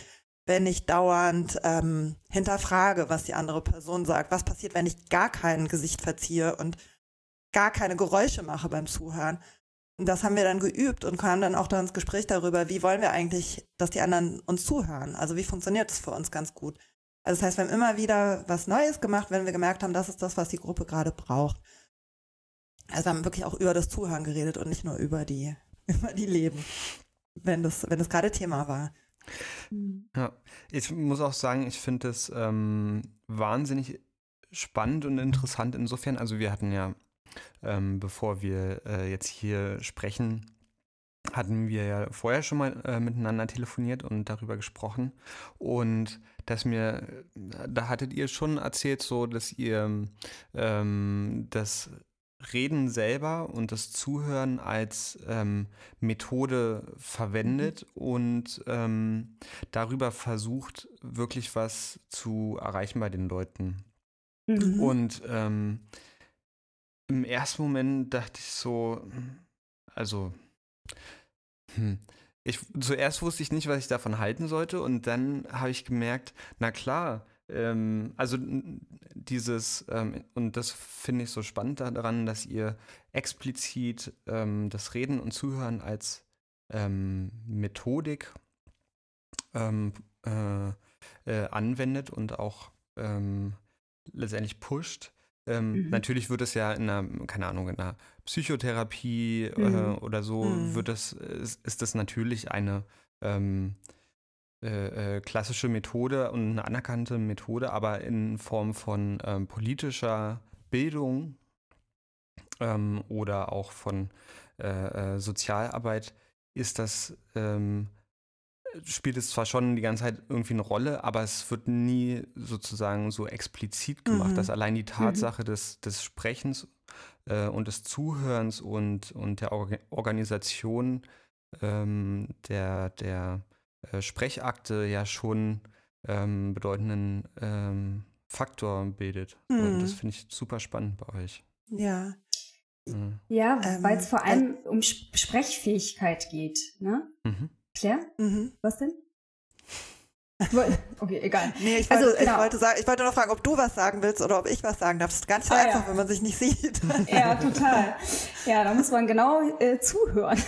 wenn 0.48 0.66
ich 0.66 0.86
dauernd 0.86 1.60
ähm, 1.64 2.16
hinterfrage, 2.30 3.10
was 3.10 3.24
die 3.24 3.34
andere 3.34 3.62
Person 3.62 4.06
sagt? 4.06 4.32
Was 4.32 4.44
passiert, 4.44 4.74
wenn 4.74 4.86
ich 4.86 5.10
gar 5.10 5.30
kein 5.30 5.68
Gesicht 5.68 6.02
verziehe 6.02 6.56
und 6.56 6.78
gar 7.52 7.72
keine 7.72 7.96
Geräusche 7.96 8.44
mache 8.44 8.70
beim 8.70 8.88
Zuhören? 8.88 9.40
das 10.00 10.24
haben 10.24 10.36
wir 10.36 10.44
dann 10.44 10.60
geübt 10.60 11.06
und 11.06 11.18
kamen 11.18 11.42
dann 11.42 11.56
auch 11.56 11.68
da 11.68 11.80
ins 11.80 11.94
Gespräch 11.94 12.28
darüber, 12.28 12.70
wie 12.70 12.84
wollen 12.84 13.02
wir 13.02 13.12
eigentlich, 13.12 13.68
dass 13.78 13.90
die 13.90 14.02
anderen 14.02 14.40
uns 14.42 14.64
zuhören? 14.64 15.16
Also 15.16 15.36
wie 15.36 15.44
funktioniert 15.44 15.90
das 15.90 16.00
für 16.00 16.12
uns 16.12 16.30
ganz 16.30 16.54
gut? 16.54 16.78
Also 17.24 17.42
das 17.42 17.48
heißt, 17.48 17.58
wir 17.58 17.66
haben 17.66 17.74
immer 17.74 17.98
wieder 17.98 18.44
was 18.48 18.68
Neues 18.68 19.02
gemacht, 19.02 19.32
wenn 19.32 19.46
wir 19.46 19.52
gemerkt 19.52 19.84
haben, 19.84 19.94
das 19.94 20.08
ist 20.08 20.22
das, 20.22 20.38
was 20.38 20.50
die 20.50 20.58
Gruppe 20.58 20.86
gerade 20.86 21.12
braucht. 21.12 21.60
Also 22.90 23.06
wir 23.06 23.10
haben 23.10 23.26
wirklich 23.26 23.44
auch 23.44 23.56
über 23.56 23.74
das 23.74 23.90
Zuhören 23.90 24.24
geredet 24.24 24.58
und 24.58 24.70
nicht 24.70 24.84
nur 24.84 24.98
über 24.98 25.26
die, 25.26 25.56
über 25.88 26.14
die 26.14 26.28
Leben, 26.28 26.64
wenn 27.34 27.64
das, 27.64 27.90
wenn 27.90 28.00
das 28.00 28.10
gerade 28.10 28.32
Thema 28.32 28.68
war. 28.68 28.94
Ja, 30.16 30.34
ich 30.72 30.92
muss 30.92 31.22
auch 31.22 31.34
sagen, 31.34 31.68
ich 31.68 31.80
finde 31.80 32.10
es 32.10 32.32
ähm, 32.34 33.02
wahnsinnig 33.28 34.00
spannend 34.52 35.06
und 35.06 35.18
interessant 35.18 35.76
insofern. 35.76 36.18
Also 36.18 36.40
wir 36.40 36.52
hatten 36.52 36.72
ja, 36.72 36.96
ähm, 37.62 38.00
bevor 38.00 38.42
wir 38.42 38.82
äh, 38.86 39.10
jetzt 39.10 39.28
hier 39.28 39.82
sprechen, 39.84 40.46
hatten 41.34 41.68
wir 41.68 41.86
ja 41.86 42.12
vorher 42.12 42.42
schon 42.42 42.58
mal 42.58 42.82
äh, 42.86 43.00
miteinander 43.00 43.48
telefoniert 43.48 44.04
und 44.04 44.26
darüber 44.26 44.56
gesprochen. 44.56 45.12
Und 45.58 46.20
dass 46.46 46.64
mir, 46.64 47.26
da 47.36 47.90
hattet 47.90 48.14
ihr 48.14 48.28
schon 48.28 48.58
erzählt, 48.58 49.02
so 49.02 49.26
dass 49.26 49.52
ihr 49.52 50.08
ähm, 50.54 51.48
das 51.50 51.90
Reden 52.54 52.90
selber 52.90 53.50
und 53.50 53.72
das 53.72 53.92
Zuhören 53.92 54.60
als 54.60 55.18
ähm, 55.28 55.68
Methode 56.00 56.94
verwendet 56.98 57.86
mhm. 57.96 58.02
und 58.02 58.64
ähm, 58.68 59.38
darüber 59.72 60.12
versucht, 60.12 60.88
wirklich 61.02 61.56
was 61.56 62.00
zu 62.10 62.58
erreichen 62.62 63.00
bei 63.00 63.10
den 63.10 63.28
Leuten. 63.28 63.84
Mhm. 64.46 64.80
Und 64.80 65.22
ähm, 65.28 65.80
im 67.08 67.24
ersten 67.24 67.64
Moment 67.64 68.14
dachte 68.14 68.40
ich 68.40 68.52
so, 68.52 69.10
also, 69.96 70.32
hm, 71.74 72.00
ich, 72.44 72.60
zuerst 72.80 73.22
wusste 73.22 73.44
ich 73.44 73.52
nicht, 73.52 73.68
was 73.68 73.80
ich 73.80 73.88
davon 73.88 74.20
halten 74.20 74.48
sollte 74.48 74.82
und 74.82 75.08
dann 75.08 75.48
habe 75.52 75.72
ich 75.72 75.86
gemerkt, 75.86 76.34
na 76.60 76.72
klar, 76.72 77.26
ähm, 77.50 78.14
also 78.18 78.38
dieses, 79.14 79.86
ähm, 79.90 80.24
und 80.34 80.58
das 80.58 80.72
finde 80.72 81.24
ich 81.24 81.32
so 81.32 81.42
spannend 81.42 81.80
daran, 81.80 82.26
dass 82.26 82.46
ihr 82.46 82.78
explizit 83.12 84.14
ähm, 84.26 84.70
das 84.70 84.94
Reden 84.94 85.20
und 85.20 85.32
Zuhören 85.34 85.82
als 85.82 86.26
ähm, 86.72 87.32
Methodik 87.46 88.34
ähm, 89.54 89.94
äh, 90.26 90.70
äh, 91.26 91.48
anwendet 91.50 92.10
und 92.10 92.38
auch 92.38 92.72
ähm, 92.98 93.54
letztendlich 94.12 94.60
pusht. 94.60 95.12
Mhm. 95.46 95.92
Natürlich 95.92 96.30
wird 96.30 96.42
es 96.42 96.56
ja 96.56 96.74
in 96.74 96.90
einer, 96.90 97.26
keine 97.26 97.48
Ahnung, 97.48 97.70
in 97.70 97.80
einer 97.80 97.96
Psychotherapie 98.26 99.46
äh, 99.46 99.58
mhm. 99.58 99.76
äh, 99.76 99.98
oder 100.00 100.22
so, 100.22 100.44
mhm. 100.44 100.76
wird 100.76 100.90
das, 100.90 101.14
ist, 101.14 101.66
ist 101.66 101.82
das 101.82 101.96
natürlich 101.96 102.52
eine 102.52 102.84
äh, 104.64 105.18
äh, 105.18 105.22
klassische 105.22 105.70
Methode 105.70 106.32
und 106.32 106.52
eine 106.52 106.66
anerkannte 106.66 107.20
Methode, 107.20 107.72
aber 107.72 108.02
in 108.02 108.40
Form 108.40 108.74
von 108.74 109.20
ähm, 109.24 109.46
politischer 109.46 110.42
Bildung 110.72 111.36
ähm, 112.60 113.04
oder 113.08 113.52
auch 113.54 113.72
von 113.72 114.10
äh, 114.60 115.16
äh, 115.16 115.20
Sozialarbeit 115.20 116.16
ist 116.56 116.80
das, 116.80 117.16
ähm, 117.36 117.88
spielt 118.84 119.18
es 119.18 119.30
zwar 119.30 119.46
schon 119.46 119.76
die 119.76 119.84
ganze 119.84 120.06
Zeit 120.06 120.24
irgendwie 120.28 120.54
eine 120.54 120.64
Rolle, 120.64 121.04
aber 121.04 121.22
es 121.22 121.50
wird 121.52 121.68
nie 121.68 122.24
sozusagen 122.34 123.12
so 123.12 123.28
explizit 123.28 124.06
gemacht, 124.06 124.32
mhm. 124.32 124.36
dass 124.36 124.50
allein 124.50 124.74
die 124.74 124.82
mhm. 124.82 124.88
Tatsache 124.88 125.44
mhm. 125.44 125.46
des, 125.46 125.80
des 125.82 126.02
Sprechens 126.02 126.68
äh, 127.26 127.48
und 127.48 127.68
des 127.68 127.84
Zuhörens 127.84 128.60
und, 128.60 129.12
und 129.12 129.42
der 129.42 129.52
Or 129.52 129.70
Organisation 129.92 131.04
ähm, 131.62 132.30
der, 132.50 132.90
der 132.90 133.42
äh, 133.92 134.02
Sprechakte 134.02 134.86
ja 134.86 135.06
schon 135.06 135.62
ähm, 136.08 136.54
bedeutenden 136.54 137.28
ähm, 137.42 138.04
Faktor 138.28 138.86
bildet. 138.86 139.38
Mhm. 139.50 139.60
Und 139.60 139.82
das 139.82 139.94
finde 139.94 140.16
ich 140.16 140.28
super 140.30 140.60
spannend 140.60 140.98
bei 140.98 141.24
euch. 141.24 141.44
Ja. 141.70 142.14
Ja, 143.28 143.60
ähm, 143.64 143.84
weil 143.84 143.98
es 143.98 144.08
vor 144.08 144.24
allem 144.24 144.58
äh, 144.64 144.68
um 144.68 144.82
Sprechfähigkeit 144.82 146.30
geht. 146.30 146.60
Ne? 146.80 147.06
Mhm. 147.24 147.50
Claire? 147.74 148.00
Mhm. 148.18 148.54
Was 148.62 148.78
denn? 148.78 148.94
Okay, 151.00 151.20
egal. 151.24 151.52
Nee, 151.60 151.78
ich 151.78 151.90
wollte, 151.90 152.06
also, 152.06 152.18
genau. 152.20 152.32
ich, 152.34 152.38
wollte 152.38 152.58
sagen, 152.58 152.78
ich 152.80 152.88
wollte 152.88 153.04
nur 153.04 153.12
fragen, 153.12 153.32
ob 153.32 153.44
du 153.44 153.58
was 153.58 153.74
sagen 153.74 154.04
willst 154.04 154.22
oder 154.22 154.38
ob 154.38 154.48
ich 154.48 154.64
was 154.64 154.78
sagen 154.78 155.00
darf. 155.00 155.10
Das 155.10 155.20
ist 155.20 155.28
ganz 155.28 155.52
ah, 155.52 155.56
einfach, 155.56 155.82
ja. 155.82 155.88
wenn 155.88 155.96
man 155.96 156.08
sich 156.08 156.22
nicht 156.22 156.38
sieht. 156.38 156.82
Ja, 157.08 157.36
total. 157.36 157.96
Ja, 158.46 158.64
da 158.64 158.74
muss 158.74 158.92
man 158.92 159.08
genau 159.08 159.42
äh, 159.60 159.80
zuhören. 159.80 160.42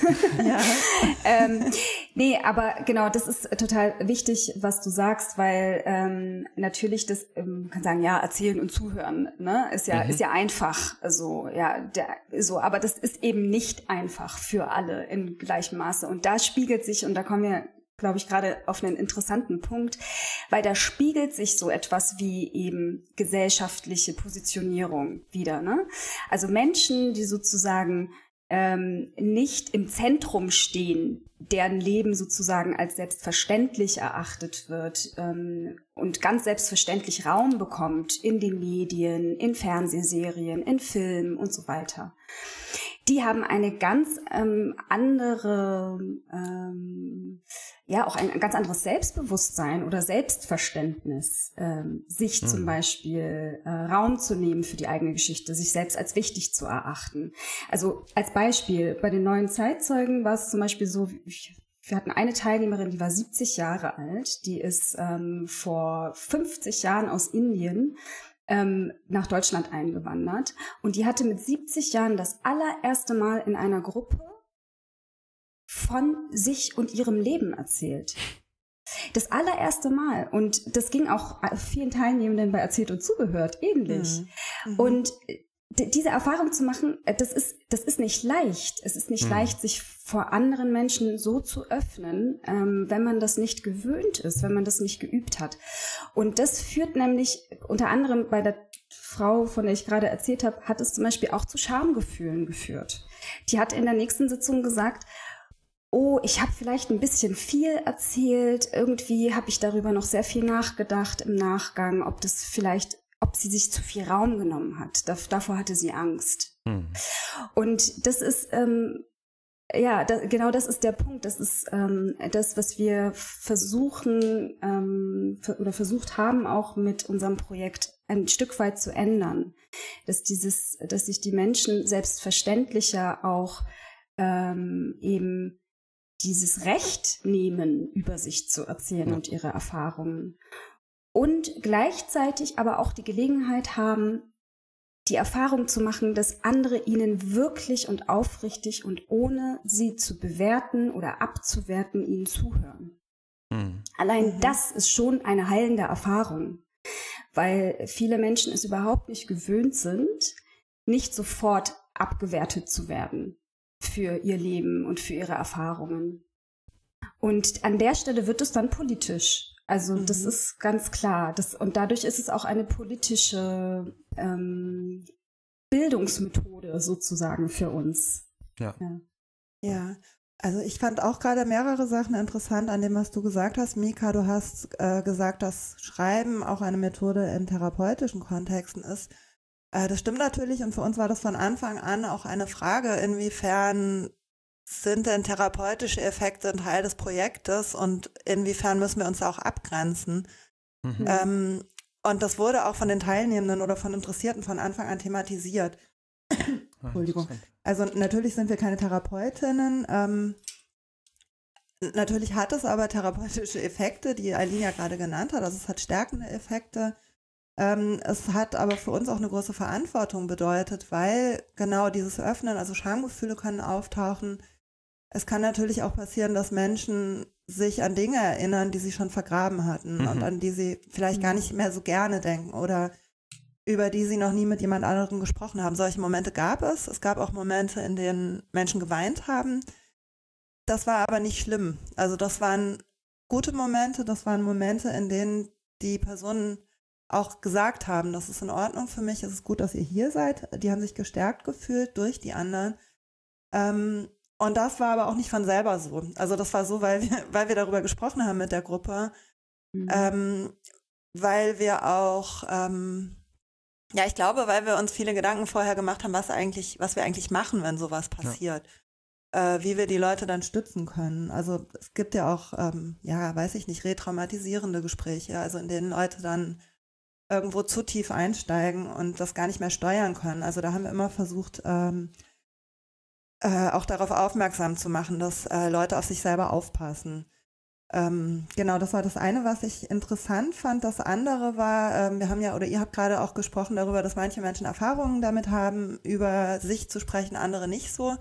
Ja. 0.43 0.60
ähm, 1.23 1.71
nee, 2.13 2.39
aber 2.43 2.75
genau, 2.86 3.10
das 3.10 3.28
ist 3.28 3.49
total 3.58 3.93
wichtig, 3.99 4.54
was 4.58 4.82
du 4.82 4.89
sagst, 4.89 5.38
weil 5.38 5.84
ähm, 5.86 6.47
natürlich 6.56 7.06
das, 7.06 7.25
ähm, 7.36 7.63
man 7.63 7.69
kann 7.71 7.84
sagen, 7.84 8.02
ja, 8.04 8.19
erzählen 8.19 8.60
und 8.60 8.71
zuhören, 8.71 9.30
ne, 9.38 9.69
ist 9.73 9.88
ja, 9.88 10.04
mhm. 10.04 10.10
ist 10.10 10.19
ja 10.19 10.32
einfach, 10.32 10.95
so, 11.08 11.47
ja, 11.47 11.80
der, 11.80 12.08
so, 12.39 12.60
aber 12.60 12.80
das 12.80 12.97
ist 12.97 13.23
eben 13.23 13.49
nicht 13.49 13.89
einfach 13.89 14.38
für 14.38 14.71
alle 14.71 15.06
in 15.06 15.38
gleichem 15.38 15.78
Maße. 15.78 16.08
Und 16.08 16.25
da 16.25 16.38
spiegelt 16.39 16.86
sich, 16.86 17.06
und 17.06 17.15
da 17.15 17.23
kommen 17.23 17.43
wir 17.43 17.63
glaube 17.99 18.17
ich, 18.17 18.27
gerade 18.27 18.57
auf 18.65 18.83
einen 18.83 18.95
interessanten 18.95 19.62
Punkt, 19.62 19.97
weil 20.49 20.62
da 20.62 20.75
spiegelt 20.75 21.33
sich 21.33 21.57
so 21.57 21.69
etwas 21.69 22.15
wie 22.17 22.51
eben 22.53 23.05
gesellschaftliche 23.15 24.13
Positionierung 24.13 25.21
wieder. 25.31 25.62
Ne? 25.62 25.85
Also 26.29 26.47
Menschen, 26.47 27.13
die 27.13 27.25
sozusagen 27.25 28.12
ähm, 28.49 29.13
nicht 29.17 29.69
im 29.75 29.88
Zentrum 29.88 30.49
stehen, 30.49 31.25
deren 31.38 31.79
Leben 31.79 32.15
sozusagen 32.15 32.75
als 32.75 32.95
selbstverständlich 32.95 33.99
erachtet 33.99 34.69
wird 34.69 35.13
ähm, 35.17 35.77
und 35.93 36.21
ganz 36.21 36.45
selbstverständlich 36.45 37.25
Raum 37.25 37.59
bekommt 37.59 38.17
in 38.23 38.39
den 38.39 38.59
Medien, 38.59 39.38
in 39.38 39.53
Fernsehserien, 39.55 40.63
in 40.63 40.79
Filmen 40.79 41.38
und 41.38 41.53
so 41.53 41.67
weiter 41.67 42.13
die 43.09 43.23
haben 43.23 43.43
eine 43.43 43.75
ganz 43.75 44.19
ähm, 44.31 44.75
andere, 44.88 45.99
ähm, 46.31 47.41
ja, 47.89 48.06
auch 48.06 48.15
ein, 48.15 48.30
ein, 48.30 48.39
ganz 48.39 48.54
anderes 48.54 48.84
Selbstbewusstsein 48.84 49.84
oder 49.84 50.04
Selbstverständnis, 50.04 51.54
ähm, 51.58 52.06
sich 52.08 52.43
mhm. 52.43 52.47
zum 52.47 52.65
Beispiel 52.67 53.62
äh, 53.65 53.69
Raum 53.69 54.19
zu 54.19 54.36
nehmen 54.36 54.63
für 54.63 54.78
die 54.78 54.88
eigene 54.88 55.13
Geschichte, 55.13 55.56
sich 55.56 55.71
selbst 55.71 55.97
als 55.97 56.15
wichtig 56.15 56.54
zu 56.54 56.67
erachten. 56.67 57.34
Also 57.67 58.06
als 58.13 58.32
Beispiel, 58.32 58.93
bei 59.02 59.10
den 59.10 59.23
neuen 59.23 59.47
Zeitzeugen 59.47 60.23
war 60.23 60.36
es 60.36 60.52
zum 60.52 60.60
Beispiel 60.60 60.86
so, 60.86 61.10
wir 61.10 61.97
hatten 61.97 62.12
eine 62.12 62.34
Teilnehmerin, 62.34 62.91
die 62.91 62.99
war 62.99 63.10
70 63.10 63.58
Jahre 63.58 63.97
alt, 63.97 64.45
die 64.45 64.62
ist 64.62 64.95
ähm, 64.99 65.47
vor 65.47 66.13
50 66.13 66.84
Jahren 66.84 67.10
aus 67.10 67.25
Indien 67.25 67.97
ähm, 68.47 68.93
nach 69.08 69.25
Deutschland 69.25 69.73
eingewandert. 69.73 70.54
Und 70.84 70.95
die 70.95 71.08
hatte 71.08 71.23
mit 71.23 71.39
70 71.39 71.91
Jahren 71.93 72.17
das 72.17 72.39
allererste 72.43 73.15
Mal 73.15 73.39
in 73.47 73.56
einer 73.56 73.82
Gruppe 73.82 74.19
von 75.71 76.17
sich 76.32 76.79
und 76.79 76.95
ihrem 76.95 77.21
Leben 77.21 77.53
erzählt. 77.53 78.15
Das 79.13 79.32
allererste 79.32 79.91
Mal. 79.91 80.27
Und 80.32 80.75
das 80.75 80.89
ging 80.89 81.08
auch 81.08 81.41
vielen 81.55 81.91
Teilnehmenden 81.91 82.51
bei 82.51 82.58
Erzählt 82.58 82.89
und 82.89 83.03
Zugehört 83.03 83.60
ähnlich. 83.62 84.21
Mhm. 84.65 84.71
Mhm. 84.71 84.79
Und 84.79 85.13
diese 85.69 86.10
Erfahrung 86.10 86.51
zu 86.51 86.63
machen, 86.63 86.97
äh, 87.05 87.13
das 87.13 87.32
ist, 87.32 87.55
das 87.69 87.82
ist 87.82 87.99
nicht 87.99 88.23
leicht. 88.23 88.82
Es 88.84 88.95
ist 88.95 89.12
nicht 89.12 89.25
mhm. 89.25 89.29
leicht, 89.29 89.62
sich 89.62 89.84
vor 89.84 90.34
anderen 90.34 90.71
Menschen 90.71 91.19
so 91.19 91.39
zu 91.39 91.69
öffnen, 91.69 92.41
ähm, 92.47 92.86
wenn 92.88 93.03
man 93.03 93.19
das 93.19 93.38
nicht 93.38 93.63
gewöhnt 93.63 94.17
ist, 94.17 94.41
wenn 94.41 94.55
man 94.55 94.65
das 94.65 94.79
nicht 94.79 94.99
geübt 94.99 95.39
hat. 95.39 95.60
Und 96.15 96.39
das 96.39 96.62
führt 96.62 96.95
nämlich 96.95 97.47
unter 97.67 97.89
anderem 97.89 98.27
bei 98.32 98.41
der 98.41 98.58
Frau, 98.89 99.45
von 99.45 99.65
der 99.65 99.73
ich 99.73 99.86
gerade 99.86 100.08
erzählt 100.08 100.43
habe, 100.43 100.62
hat 100.62 100.82
es 100.82 100.93
zum 100.93 101.03
Beispiel 101.03 101.29
auch 101.29 101.45
zu 101.45 101.60
Schamgefühlen 101.60 102.47
geführt. 102.47 103.05
Die 103.49 103.60
hat 103.60 103.73
in 103.73 103.86
der 103.86 103.93
nächsten 103.93 104.29
Sitzung 104.29 104.63
gesagt, 104.63 105.05
oh, 105.91 106.19
ich 106.23 106.41
habe 106.41 106.52
vielleicht 106.52 106.89
ein 106.91 106.99
bisschen 106.99 107.36
viel 107.36 107.75
erzählt, 107.86 108.69
irgendwie 108.73 109.34
habe 109.34 109.49
ich 109.49 109.60
darüber 109.60 109.91
noch 109.91 110.04
sehr 110.04 110.23
viel 110.23 110.43
nachgedacht 110.43 111.21
im 111.21 111.36
Nachgang, 111.36 112.04
ob 112.04 112.21
das 112.21 112.43
vielleicht 112.43 112.97
ob 113.21 113.36
sie 113.36 113.49
sich 113.49 113.71
zu 113.71 113.82
viel 113.82 114.04
Raum 114.04 114.38
genommen 114.38 114.80
hat. 114.80 115.08
davor 115.08 115.58
hatte 115.58 115.75
sie 115.75 115.91
Angst. 115.91 116.58
Mhm. 116.65 116.88
Und 117.54 118.08
das 118.08 118.21
ist, 118.21 118.49
ähm, 118.52 119.04
ja, 119.73 120.04
da, 120.04 120.25
genau 120.25 120.52
das 120.52 120.67
ist 120.67 120.84
der 120.84 120.93
Punkt. 120.93 121.25
Das 121.25 121.39
ist 121.39 121.67
ähm, 121.71 122.15
das, 122.32 122.58
was 122.58 122.78
wir 122.78 123.12
versuchen 123.13 124.58
ähm, 124.62 125.39
oder 125.60 125.73
versucht 125.73 126.17
haben, 126.17 126.47
auch 126.47 126.75
mit 126.75 127.10
unserem 127.10 127.38
Projekt 127.38 127.93
ein 128.08 128.28
Stück 128.28 128.58
weit 128.58 128.80
zu 128.80 128.91
ändern. 128.91 129.54
Dass 130.08 130.23
dieses, 130.23 130.78
dass 130.88 131.06
sich 131.06 131.21
die 131.21 131.34
Menschen 131.34 131.86
selbstverständlicher 131.86 133.23
auch 133.23 133.63
ähm, 134.17 134.97
eben 135.02 135.60
dieses 136.21 136.65
Recht 136.65 137.19
nehmen, 137.23 137.91
über 137.93 138.17
sich 138.17 138.49
zu 138.49 138.65
erzählen 138.65 139.10
ja. 139.10 139.15
und 139.15 139.27
ihre 139.29 139.47
Erfahrungen 139.47 140.38
und 141.13 141.51
gleichzeitig 141.62 142.60
aber 142.60 142.79
auch 142.79 142.93
die 142.93 143.03
Gelegenheit 143.03 143.77
haben, 143.77 144.34
die 145.08 145.15
Erfahrung 145.15 145.67
zu 145.67 145.82
machen, 145.82 146.13
dass 146.13 146.43
andere 146.43 146.84
ihnen 146.84 147.34
wirklich 147.34 147.89
und 147.89 148.10
aufrichtig 148.10 148.86
und 148.86 149.10
ohne 149.10 149.60
sie 149.63 149.95
zu 149.95 150.19
bewerten 150.19 150.91
oder 150.91 151.21
abzuwerten 151.21 152.05
ihnen 152.05 152.25
zuhören. 152.25 152.99
Mhm. 153.49 153.84
Allein 153.97 154.36
mhm. 154.36 154.39
das 154.41 154.71
ist 154.71 154.89
schon 154.89 155.21
eine 155.25 155.49
heilende 155.49 155.84
Erfahrung, 155.84 156.60
weil 157.34 157.88
viele 157.88 158.19
Menschen 158.19 158.53
es 158.53 158.65
überhaupt 158.65 159.10
nicht 159.10 159.27
gewöhnt 159.27 159.75
sind, 159.75 160.36
nicht 160.86 161.15
sofort 161.15 161.75
abgewertet 161.95 162.69
zu 162.69 162.88
werden 162.88 163.39
für 163.80 164.18
ihr 164.18 164.38
Leben 164.38 164.86
und 164.86 165.00
für 165.00 165.13
ihre 165.13 165.34
Erfahrungen. 165.34 166.24
Und 167.20 167.63
an 167.63 167.78
der 167.78 167.96
Stelle 167.96 168.28
wird 168.28 168.42
es 168.42 168.52
dann 168.52 168.70
politisch. 168.70 169.56
Also 169.68 169.96
mhm. 169.96 170.06
das 170.06 170.24
ist 170.24 170.60
ganz 170.60 170.92
klar. 170.92 171.34
Das, 171.34 171.54
und 171.56 171.78
dadurch 171.78 172.04
ist 172.04 172.20
es 172.20 172.30
auch 172.30 172.46
eine 172.46 172.63
politische 172.63 173.94
ähm, 174.18 175.06
Bildungsmethode 175.70 176.80
sozusagen 176.80 177.50
für 177.50 177.70
uns. 177.70 178.28
Ja. 178.60 178.76
ja. 178.80 179.00
Ja, 179.62 179.98
also 180.38 180.60
ich 180.60 180.80
fand 180.80 181.04
auch 181.04 181.20
gerade 181.20 181.46
mehrere 181.46 181.86
Sachen 181.86 182.15
interessant 182.15 182.70
an 182.70 182.82
dem, 182.82 182.96
was 182.96 183.12
du 183.12 183.22
gesagt 183.22 183.58
hast. 183.58 183.76
Mika, 183.76 184.13
du 184.13 184.26
hast 184.26 184.70
äh, 184.80 185.04
gesagt, 185.04 185.42
dass 185.42 185.76
Schreiben 185.82 186.44
auch 186.44 186.62
eine 186.62 186.78
Methode 186.78 187.30
in 187.36 187.46
therapeutischen 187.46 188.22
Kontexten 188.22 188.84
ist. 188.84 189.12
Äh, 189.71 189.88
das 189.88 189.99
stimmt 189.99 190.19
natürlich 190.19 190.63
und 190.63 190.73
für 190.73 190.82
uns 190.82 190.97
war 190.97 191.08
das 191.08 191.19
von 191.19 191.36
Anfang 191.36 191.77
an 191.77 192.05
auch 192.05 192.25
eine 192.25 192.47
Frage, 192.47 192.95
inwiefern 192.95 194.10
sind 194.65 195.08
denn 195.08 195.23
therapeutische 195.23 196.01
Effekte 196.01 196.49
ein 196.49 196.58
Teil 196.58 196.84
des 196.84 196.95
Projektes 196.95 197.73
und 197.73 198.12
inwiefern 198.25 198.77
müssen 198.77 198.99
wir 198.99 199.08
uns 199.08 199.21
auch 199.23 199.39
abgrenzen? 199.39 200.27
Mhm. 200.84 201.05
Ähm, 201.08 201.63
und 202.03 202.23
das 202.23 202.38
wurde 202.38 202.65
auch 202.65 202.75
von 202.75 202.88
den 202.88 202.99
Teilnehmenden 202.99 203.62
oder 203.62 203.75
von 203.75 203.93
Interessierten 203.93 204.43
von 204.43 204.60
Anfang 204.60 204.88
an 204.88 204.99
thematisiert. 204.99 205.77
Entschuldigung. 206.82 207.27
Also 207.63 207.86
natürlich 207.86 208.36
sind 208.36 208.49
wir 208.49 208.58
keine 208.58 208.77
Therapeutinnen. 208.77 209.86
Ähm, 209.89 210.36
natürlich 211.93 212.36
hat 212.36 212.53
es 212.53 212.63
aber 212.63 212.88
therapeutische 212.88 213.62
Effekte, 213.62 214.15
die 214.15 214.34
Eileen 214.34 214.62
ja 214.62 214.71
gerade 214.71 214.97
genannt 214.97 215.34
hat. 215.34 215.43
Also 215.43 215.58
es 215.58 215.67
hat 215.67 215.79
stärkende 215.79 216.27
Effekte. 216.29 216.95
Ähm, 217.60 218.00
es 218.06 218.30
hat 218.30 218.56
aber 218.56 218.78
für 218.78 218.91
uns 218.91 219.10
auch 219.10 219.17
eine 219.17 219.28
große 219.28 219.52
Verantwortung 219.52 220.28
bedeutet, 220.28 220.93
weil 220.93 221.43
genau 221.58 221.89
dieses 221.89 222.17
Öffnen, 222.17 222.56
also 222.56 222.74
Schamgefühle 222.74 223.36
können 223.36 223.60
auftauchen. 223.60 224.41
Es 225.10 225.26
kann 225.26 225.41
natürlich 225.41 225.84
auch 225.84 225.93
passieren, 225.93 226.34
dass 226.34 226.52
Menschen 226.52 227.26
sich 227.48 227.84
an 227.84 227.95
Dinge 227.95 228.15
erinnern, 228.15 228.72
die 228.72 228.80
sie 228.80 228.93
schon 228.93 229.10
vergraben 229.10 229.65
hatten 229.65 229.98
mhm. 229.98 230.08
und 230.08 230.24
an 230.24 230.39
die 230.39 230.52
sie 230.52 230.80
vielleicht 230.89 231.22
gar 231.22 231.34
nicht 231.34 231.52
mehr 231.52 231.74
so 231.74 231.82
gerne 231.82 232.22
denken 232.22 232.54
oder 232.54 232.91
über 233.65 233.89
die 233.89 234.06
sie 234.06 234.17
noch 234.17 234.32
nie 234.32 234.45
mit 234.45 234.62
jemand 234.62 234.86
anderem 234.86 235.19
gesprochen 235.19 235.62
haben. 235.62 235.76
Solche 235.76 236.00
Momente 236.00 236.32
gab 236.32 236.62
es. 236.62 236.88
Es 236.88 237.02
gab 237.02 237.17
auch 237.17 237.34
Momente, 237.34 237.82
in 237.82 237.98
denen 237.98 238.41
Menschen 238.54 238.80
geweint 238.80 239.28
haben. 239.28 239.60
Das 240.65 240.88
war 240.88 241.00
aber 241.00 241.19
nicht 241.19 241.39
schlimm. 241.39 241.78
Also 241.98 242.15
das 242.15 242.39
waren 242.39 242.82
gute 243.28 243.52
Momente, 243.52 244.06
das 244.06 244.26
waren 244.26 244.43
Momente, 244.43 244.89
in 244.89 245.10
denen 245.10 245.50
die 245.82 246.00
Personen 246.00 246.58
auch 247.10 247.41
gesagt 247.41 247.88
haben, 247.88 248.13
das 248.13 248.30
ist 248.30 248.41
in 248.41 248.50
Ordnung 248.50 248.88
für 248.88 249.02
mich, 249.02 249.24
es 249.24 249.34
ist 249.34 249.43
gut, 249.43 249.60
dass 249.60 249.76
ihr 249.76 249.84
hier 249.84 250.12
seid. 250.12 250.48
Die 250.63 250.72
haben 250.72 250.82
sich 250.82 250.95
gestärkt 250.95 251.43
gefühlt 251.43 251.98
durch 251.98 252.19
die 252.19 252.34
anderen. 252.34 252.76
Ähm, 253.52 254.08
und 254.38 254.56
das 254.56 254.80
war 254.80 254.93
aber 254.93 255.08
auch 255.08 255.15
nicht 255.15 255.30
von 255.30 255.43
selber 255.43 255.80
so. 255.80 256.04
Also 256.15 256.36
das 256.36 256.54
war 256.54 256.65
so, 256.65 256.82
weil 256.82 257.02
wir, 257.02 257.10
weil 257.32 257.48
wir 257.50 257.56
darüber 257.56 257.82
gesprochen 257.82 258.26
haben 258.26 258.38
mit 258.38 258.52
der 258.52 258.62
Gruppe, 258.62 259.12
mhm. 259.74 259.88
ähm, 259.91 260.54
weil 261.13 261.60
wir 261.60 261.86
auch 261.86 262.43
ähm, 262.48 263.19
ja, 263.93 264.06
ich 264.06 264.15
glaube, 264.15 264.45
weil 264.48 264.65
wir 264.65 264.78
uns 264.78 264.91
viele 264.91 265.13
Gedanken 265.13 265.48
vorher 265.48 265.76
gemacht 265.76 266.04
haben, 266.04 266.13
was 266.13 266.30
eigentlich, 266.30 266.80
was 266.80 266.95
wir 266.95 267.04
eigentlich 267.04 267.32
machen, 267.32 267.63
wenn 267.63 267.78
sowas 267.78 268.10
passiert. 268.10 268.65
Ja. 268.65 269.56
Äh, 269.56 269.63
wie 269.63 269.78
wir 269.78 269.88
die 269.88 269.98
Leute 269.98 270.26
dann 270.26 270.41
stützen 270.41 270.86
können. 270.86 271.32
Also 271.32 271.67
es 271.80 271.93
gibt 271.93 272.15
ja 272.15 272.34
auch, 272.34 272.54
ähm, 272.58 272.98
ja, 273.02 273.36
weiß 273.36 273.56
ich 273.56 273.67
nicht, 273.67 273.84
retraumatisierende 273.84 274.82
Gespräche, 274.82 275.39
also 275.39 275.58
in 275.58 275.67
denen 275.67 275.89
Leute 275.89 276.22
dann 276.22 276.60
irgendwo 277.30 277.62
zu 277.63 277.84
tief 277.84 278.12
einsteigen 278.12 278.88
und 278.88 279.20
das 279.20 279.34
gar 279.34 279.48
nicht 279.48 279.60
mehr 279.60 279.70
steuern 279.70 280.15
können. 280.15 280.44
Also 280.44 280.62
da 280.62 280.74
haben 280.74 280.84
wir 280.84 280.92
immer 280.92 281.10
versucht, 281.10 281.62
ähm, 281.63 282.12
äh, 283.42 283.70
auch 283.70 283.86
darauf 283.86 284.12
aufmerksam 284.12 284.76
zu 284.76 284.89
machen, 284.89 285.20
dass 285.20 285.46
äh, 285.46 285.70
Leute 285.70 285.98
auf 285.98 286.06
sich 286.06 286.22
selber 286.22 286.52
aufpassen. 286.52 287.26
Ähm, 287.92 288.48
genau, 288.56 288.78
das 288.78 288.94
war 288.94 289.02
das 289.02 289.18
eine, 289.18 289.44
was 289.46 289.63
ich 289.63 289.89
interessant 289.89 290.54
fand. 290.54 290.84
Das 290.84 291.00
andere 291.00 291.56
war, 291.56 291.96
ähm, 291.96 292.20
wir 292.20 292.30
haben 292.30 292.42
ja, 292.42 292.56
oder 292.56 292.68
ihr 292.68 292.80
habt 292.80 292.94
gerade 292.94 293.22
auch 293.22 293.34
gesprochen 293.34 293.76
darüber, 293.76 294.04
dass 294.04 294.15
manche 294.15 294.42
Menschen 294.42 294.65
Erfahrungen 294.65 295.22
damit 295.22 295.50
haben, 295.50 296.00
über 296.04 296.60
sich 296.60 296.89
zu 296.89 297.00
sprechen, 297.00 297.36
andere 297.36 297.68
nicht 297.68 297.94
so. 297.94 298.15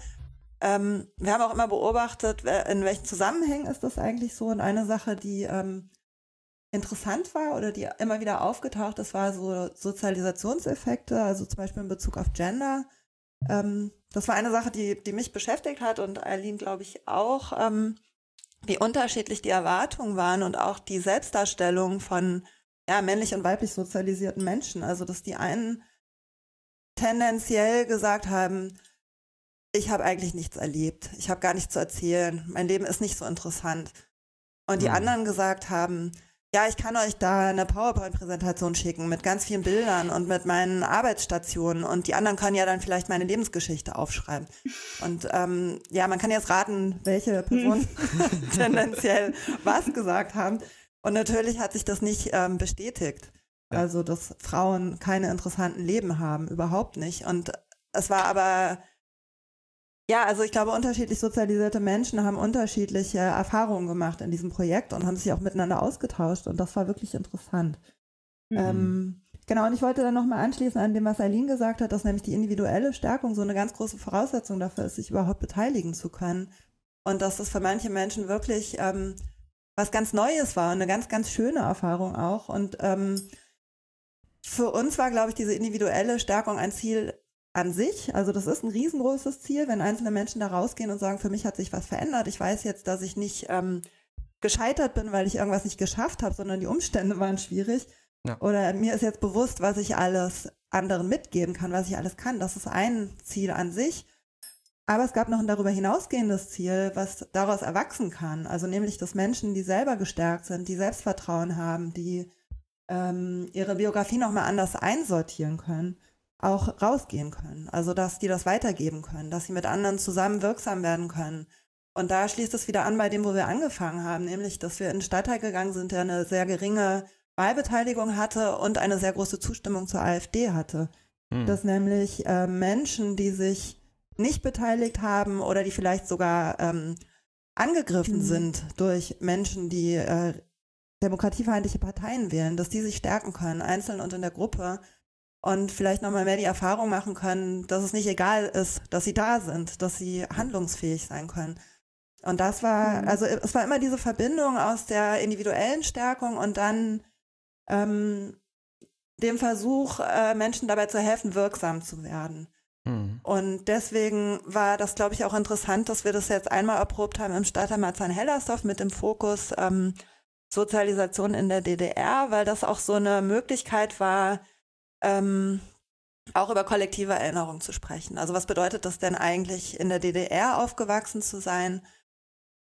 Ähm, 0.61 1.09
wir 1.19 1.35
haben 1.35 1.43
auch 1.43 1.53
immer 1.53 1.69
beobachtet, 1.69 2.45
in 2.45 2.83
welchen 2.83 3.05
Zusammenhängen 3.05 3.67
ist 3.67 3.83
das 3.83 3.99
eigentlich 3.99 4.35
so. 4.35 4.47
Und 4.47 4.61
eine 4.61 4.87
Sache, 4.87 5.17
die 5.17 5.43
ähm, 5.43 5.91
interessant 6.71 7.35
war 7.35 7.57
oder 7.57 7.73
die 7.73 7.89
immer 7.99 8.21
wieder 8.21 8.43
aufgetaucht 8.43 8.99
ist, 8.99 9.15
war 9.15 9.33
so 9.33 9.71
Sozialisationseffekte, 9.75 11.23
also 11.23 11.47
zum 11.47 11.57
Beispiel 11.57 11.83
in 11.83 11.89
Bezug 11.89 12.17
auf 12.19 12.33
Gender. 12.35 12.85
Ähm, 13.49 13.93
das 14.13 14.29
war 14.29 14.35
eine 14.35 14.51
Sache, 14.51 14.71
die, 14.71 15.03
die 15.03 15.13
mich 15.13 15.33
beschäftigt 15.33 15.81
hat 15.81 15.99
und 15.99 16.25
Eileen, 16.25 16.59
glaube 16.59 16.83
ich, 16.83 17.07
auch 17.07 17.53
ähm, 17.59 17.99
wie 18.67 18.79
unterschiedlich 18.79 19.43
die 19.43 19.51
Erwartungen 19.51 20.17
waren 20.17 20.43
und 20.43 20.59
auch 20.59 20.79
die 20.79 20.99
Selbstdarstellung 20.99 22.01
von 22.01 22.47
ja, 22.89 23.03
männlich 23.03 23.35
und 23.35 23.45
weiblich 23.45 23.73
sozialisierten 23.73 24.43
Menschen. 24.43 24.83
Also, 24.83 25.05
dass 25.05 25.23
die 25.23 25.37
einen 25.37 25.83
tendenziell 26.97 27.87
gesagt 27.87 28.29
haben, 28.29 28.79
ich 29.73 29.91
habe 29.91 30.05
eigentlich 30.05 30.35
nichts 30.35 30.57
erlebt, 30.57 31.11
ich 31.19 31.31
habe 31.31 31.41
gar 31.41 31.55
nichts 31.55 31.75
zu 31.75 31.79
erzählen, 31.79 32.45
mein 32.49 32.67
Leben 32.69 32.87
ist 32.87 33.01
nicht 33.01 33.19
so 33.19 33.27
interessant. 33.27 33.93
Und 34.67 34.83
die 34.83 34.89
mhm. 34.89 34.95
anderen 34.95 35.25
gesagt 35.25 35.71
haben, 35.71 36.13
ja, 36.55 36.67
ich 36.67 36.77
kann 36.77 36.97
euch 36.97 37.17
da 37.17 37.49
eine 37.49 37.67
PowerPoint-Präsentation 37.67 38.75
schicken 38.75 39.09
mit 39.09 39.23
ganz 39.23 39.45
vielen 39.45 39.63
Bildern 39.63 40.09
und 40.09 40.29
mit 40.29 40.47
meinen 40.47 40.83
Arbeitsstationen 40.83 41.85
und 41.85 42.07
die 42.07 42.15
anderen 42.15 42.39
können 42.39 42.57
ja 42.57 42.65
dann 42.65 42.81
vielleicht 42.81 43.11
meine 43.11 43.25
Lebensgeschichte 43.25 43.97
aufschreiben. 43.97 44.49
Und 45.05 45.29
ähm, 45.31 45.81
ja, 45.91 46.09
man 46.09 46.19
kann 46.19 46.31
jetzt 46.31 46.49
raten, 46.49 47.01
welche 47.05 47.43
Personen 47.43 47.87
tendenziell 48.57 49.35
was 49.63 49.93
gesagt 49.93 50.35
haben. 50.35 50.59
Und 51.03 51.13
natürlich 51.13 51.59
hat 51.59 51.75
sich 51.75 51.85
das 51.85 52.01
nicht 52.01 52.31
ähm, 52.33 52.57
bestätigt. 52.57 53.31
Ja. 53.71 53.81
Also, 53.81 54.03
dass 54.03 54.35
Frauen 54.41 54.99
keine 54.99 55.31
interessanten 55.31 55.85
Leben 55.85 56.19
haben, 56.19 56.49
überhaupt 56.49 56.97
nicht. 56.97 57.27
Und 57.27 57.53
es 57.93 58.09
war 58.09 58.25
aber 58.25 58.79
ja, 60.11 60.25
also 60.25 60.43
ich 60.43 60.53
glaube, 60.53 60.71
unterschiedlich 60.71 61.19
sozialisierte 61.19 61.81
Menschen 61.81 62.25
haben 62.25 62.37
unterschiedliche 62.37 63.19
Erfahrungen 63.19 63.87
gemacht 63.87 64.21
in 64.21 64.31
diesem 64.31 64.51
Projekt 64.51 64.93
und 64.93 65.05
haben 65.05 65.17
sich 65.17 65.33
auch 65.33 65.41
miteinander 65.41 65.83
ausgetauscht 65.83 66.47
und 66.47 66.59
das 66.59 66.75
war 66.77 66.87
wirklich 66.87 67.15
interessant. 67.15 67.79
Mhm. 68.51 68.59
Ähm, 68.59 69.23
genau, 69.47 69.67
und 69.67 69.75
ich 69.75 69.83
wollte 69.83 70.03
dann 70.03 70.15
nochmal 70.15 70.45
anschließen 70.45 70.81
an 70.81 70.95
dem, 70.95 71.05
was 71.05 71.21
Eileen 71.21 71.47
gesagt 71.47 71.83
hat, 71.83 71.93
dass 71.93 72.05
nämlich 72.05 72.23
die 72.23 72.33
individuelle 72.33 72.95
Stärkung 72.95 73.35
so 73.35 73.43
eine 73.43 73.55
ganz 73.55 73.75
große 73.75 73.99
Voraussetzung 73.99 74.59
dafür 74.59 74.87
ist, 74.87 74.97
sich 74.97 75.11
überhaupt 75.11 75.41
beteiligen 75.41 75.93
zu 75.93 76.09
können. 76.09 76.51
Und 77.05 77.21
dass 77.23 77.37
das 77.37 77.51
für 77.51 77.61
manche 77.61 77.91
Menschen 77.91 78.29
wirklich 78.29 78.77
ähm, 78.79 79.15
was 79.77 79.91
ganz 79.91 80.13
Neues 80.13 80.57
war, 80.57 80.73
eine 80.73 80.87
ganz, 80.87 81.09
ganz 81.09 81.31
schöne 81.31 81.61
Erfahrung 81.61 82.17
auch. 82.17 82.49
Und 82.49 82.79
ähm, 82.81 83.29
für 84.43 84.73
uns 84.73 84.99
war, 84.99 85.11
glaube 85.11 85.29
ich, 85.29 85.35
diese 85.35 85.55
individuelle 85.55 86.19
Stärkung 86.19 86.59
ein 86.59 86.73
Ziel, 86.73 87.15
an 87.53 87.73
sich, 87.73 88.15
also 88.15 88.33
das 88.33 88.47
ist 88.47 88.63
ein 88.63 88.71
riesengroßes 88.71 89.41
Ziel, 89.41 89.69
wenn 89.69 89.81
einzelne 89.81 90.11
Menschen 90.11 90.41
da 90.41 90.49
rausgehen 90.49 90.91
und 90.91 90.99
sagen, 90.99 91.19
für 91.19 91.31
mich 91.31 91.45
hat 91.47 91.57
sich 91.57 91.73
was 91.73 91.87
verändert. 91.87 92.29
Ich 92.29 92.39
weiß 92.39 92.65
jetzt, 92.65 92.87
dass 92.87 93.03
ich 93.03 93.17
nicht 93.17 93.47
ähm, 93.49 93.83
gescheitert 94.41 94.95
bin, 94.95 95.13
weil 95.13 95.27
ich 95.27 95.37
irgendwas 95.37 95.65
nicht 95.65 95.79
geschafft 95.79 96.23
habe, 96.23 96.35
sondern 96.35 96.61
die 96.61 96.67
Umstände 96.67 97.19
waren 97.19 97.39
schwierig. 97.39 97.87
Ja. 98.27 98.41
Oder 98.41 98.73
mir 98.75 98.95
ist 98.95 99.03
jetzt 99.03 99.21
bewusst, 99.21 99.61
was 99.61 99.79
ich 99.79 99.97
alles 99.97 100.53
anderen 100.71 101.09
mitgeben 101.09 101.55
kann, 101.55 101.73
was 101.73 101.89
ich 101.89 101.97
alles 101.97 102.17
kann. 102.17 102.39
Das 102.39 102.57
ist 102.57 102.67
ein 102.67 103.11
Ziel 103.25 103.51
an 103.51 103.73
sich. 103.73 104.07
Aber 104.87 105.05
es 105.05 105.13
gab 105.13 105.29
noch 105.29 105.39
ein 105.39 105.47
darüber 105.47 105.71
hinausgehendes 105.71 106.51
Ziel, 106.51 106.93
was 106.95 107.29
daraus 107.33 107.63
erwachsen 107.63 108.11
kann. 108.11 108.47
Also 108.47 108.67
nämlich, 108.67 108.99
dass 108.99 109.15
Menschen, 109.15 109.53
die 109.55 109.63
selber 109.63 109.97
gestärkt 109.97 110.47
sind, 110.47 110.69
die 110.69 110.77
Selbstvertrauen 110.77 111.57
haben, 111.57 111.93
die 111.93 112.31
ähm, 112.89 113.51
ihre 113.53 113.75
Biografie 113.77 114.17
nochmal 114.17 114.45
anders 114.45 114.77
einsortieren 114.77 115.59
können 115.59 115.99
auch 116.39 116.81
rausgehen 116.81 117.31
können. 117.31 117.69
Also, 117.71 117.95
dass 117.95 118.19
die 118.19 118.29
das 118.29 118.47
weitergeben 118.47 119.03
können, 119.03 119.31
dass 119.31 119.47
sie 119.47 119.53
mit 119.53 119.67
anderen 119.67 119.99
zusammen 119.99 120.43
wirksam 120.43 120.83
werden 120.83 121.09
können. 121.09 121.47
Und 121.95 122.11
da 122.13 122.29
schließt 122.29 122.55
es 122.55 122.69
wieder 122.69 122.85
an 122.85 122.97
bei 122.97 123.09
dem, 123.09 123.25
wo 123.25 123.35
wir 123.35 123.49
angefangen 123.49 124.05
haben, 124.05 124.25
nämlich, 124.25 124.61
dass 124.61 124.79
wir 124.79 124.87
in 124.89 124.97
den 124.97 125.03
Stadtteil 125.03 125.41
gegangen 125.41 125.73
sind, 125.73 125.91
der 125.91 126.03
eine 126.03 126.25
sehr 126.25 126.47
geringe 126.47 127.05
Wahlbeteiligung 127.35 128.17
hatte 128.17 128.57
und 128.57 128.79
eine 128.79 128.99
sehr 128.99 129.13
große 129.13 129.41
Zustimmung 129.41 129.89
zur 129.89 130.03
AfD 130.03 130.51
hatte. 130.51 130.91
Hm. 131.33 131.47
Dass 131.47 131.65
nämlich 131.65 132.25
äh, 132.27 132.47
Menschen, 132.47 133.17
die 133.17 133.31
sich 133.31 133.81
nicht 134.17 134.43
beteiligt 134.43 135.01
haben 135.01 135.41
oder 135.41 135.65
die 135.65 135.71
vielleicht 135.73 136.07
sogar 136.07 136.61
ähm, 136.61 136.95
angegriffen 137.57 138.21
hm. 138.21 138.23
sind 138.23 138.65
durch 138.77 139.17
Menschen, 139.21 139.69
die 139.69 139.95
äh, 139.95 140.35
demokratiefeindliche 141.03 141.79
Parteien 141.79 142.33
wählen, 142.33 142.57
dass 142.57 142.69
die 142.69 142.81
sich 142.81 142.97
stärken 142.97 143.33
können, 143.33 143.63
einzeln 143.63 144.01
und 144.01 144.13
in 144.13 144.21
der 144.21 144.31
Gruppe 144.31 144.81
und 145.41 145.71
vielleicht 145.71 146.03
nochmal 146.03 146.25
mehr 146.25 146.37
die 146.37 146.45
Erfahrung 146.45 146.89
machen 146.89 147.15
können, 147.15 147.67
dass 147.67 147.85
es 147.85 147.93
nicht 147.93 148.09
egal 148.09 148.47
ist, 148.47 148.83
dass 148.91 149.05
sie 149.05 149.15
da 149.15 149.41
sind, 149.41 149.83
dass 149.83 149.97
sie 149.97 150.25
handlungsfähig 150.25 151.07
sein 151.07 151.29
können. 151.29 151.61
Und 152.23 152.41
das 152.41 152.63
war, 152.63 153.03
mhm. 153.03 153.09
also 153.09 153.25
es 153.27 153.55
war 153.55 153.63
immer 153.63 153.79
diese 153.79 153.99
Verbindung 153.99 154.59
aus 154.59 154.87
der 154.87 155.21
individuellen 155.21 155.85
Stärkung 155.85 156.37
und 156.37 156.57
dann 156.57 157.03
ähm, 157.69 158.37
dem 159.19 159.39
Versuch, 159.39 160.01
äh, 160.01 160.35
Menschen 160.35 160.69
dabei 160.69 160.87
zu 160.87 160.99
helfen, 160.99 161.35
wirksam 161.35 161.83
zu 161.83 162.03
werden. 162.03 162.49
Mhm. 162.85 163.21
Und 163.23 163.69
deswegen 163.69 164.41
war 164.45 164.77
das, 164.77 164.95
glaube 164.95 165.15
ich, 165.15 165.25
auch 165.25 165.35
interessant, 165.35 165.89
dass 165.89 166.05
wir 166.05 166.13
das 166.13 166.29
jetzt 166.29 166.51
einmal 166.51 166.79
erprobt 166.79 167.19
haben 167.19 167.35
im 167.35 167.45
Stadtteil 167.45 167.79
Marzahn-Hellersdorf 167.79 168.65
mit 168.65 168.81
dem 168.81 168.91
Fokus 168.91 169.53
ähm, 169.57 169.95
Sozialisation 170.49 171.35
in 171.35 171.49
der 171.49 171.61
DDR, 171.61 172.31
weil 172.31 172.45
das 172.45 172.65
auch 172.65 172.79
so 172.79 172.95
eine 172.95 173.23
Möglichkeit 173.23 174.01
war, 174.01 174.41
ähm, 175.03 175.61
auch 176.35 176.51
über 176.51 176.65
kollektive 176.65 177.15
Erinnerung 177.15 177.61
zu 177.61 177.73
sprechen. 177.73 178.19
Also 178.19 178.35
was 178.35 178.47
bedeutet 178.47 178.85
das 178.85 178.99
denn 178.99 179.15
eigentlich, 179.15 179.79
in 179.81 179.89
der 179.89 179.99
DDR 179.99 180.59
aufgewachsen 180.59 181.23
zu 181.23 181.41
sein 181.41 181.87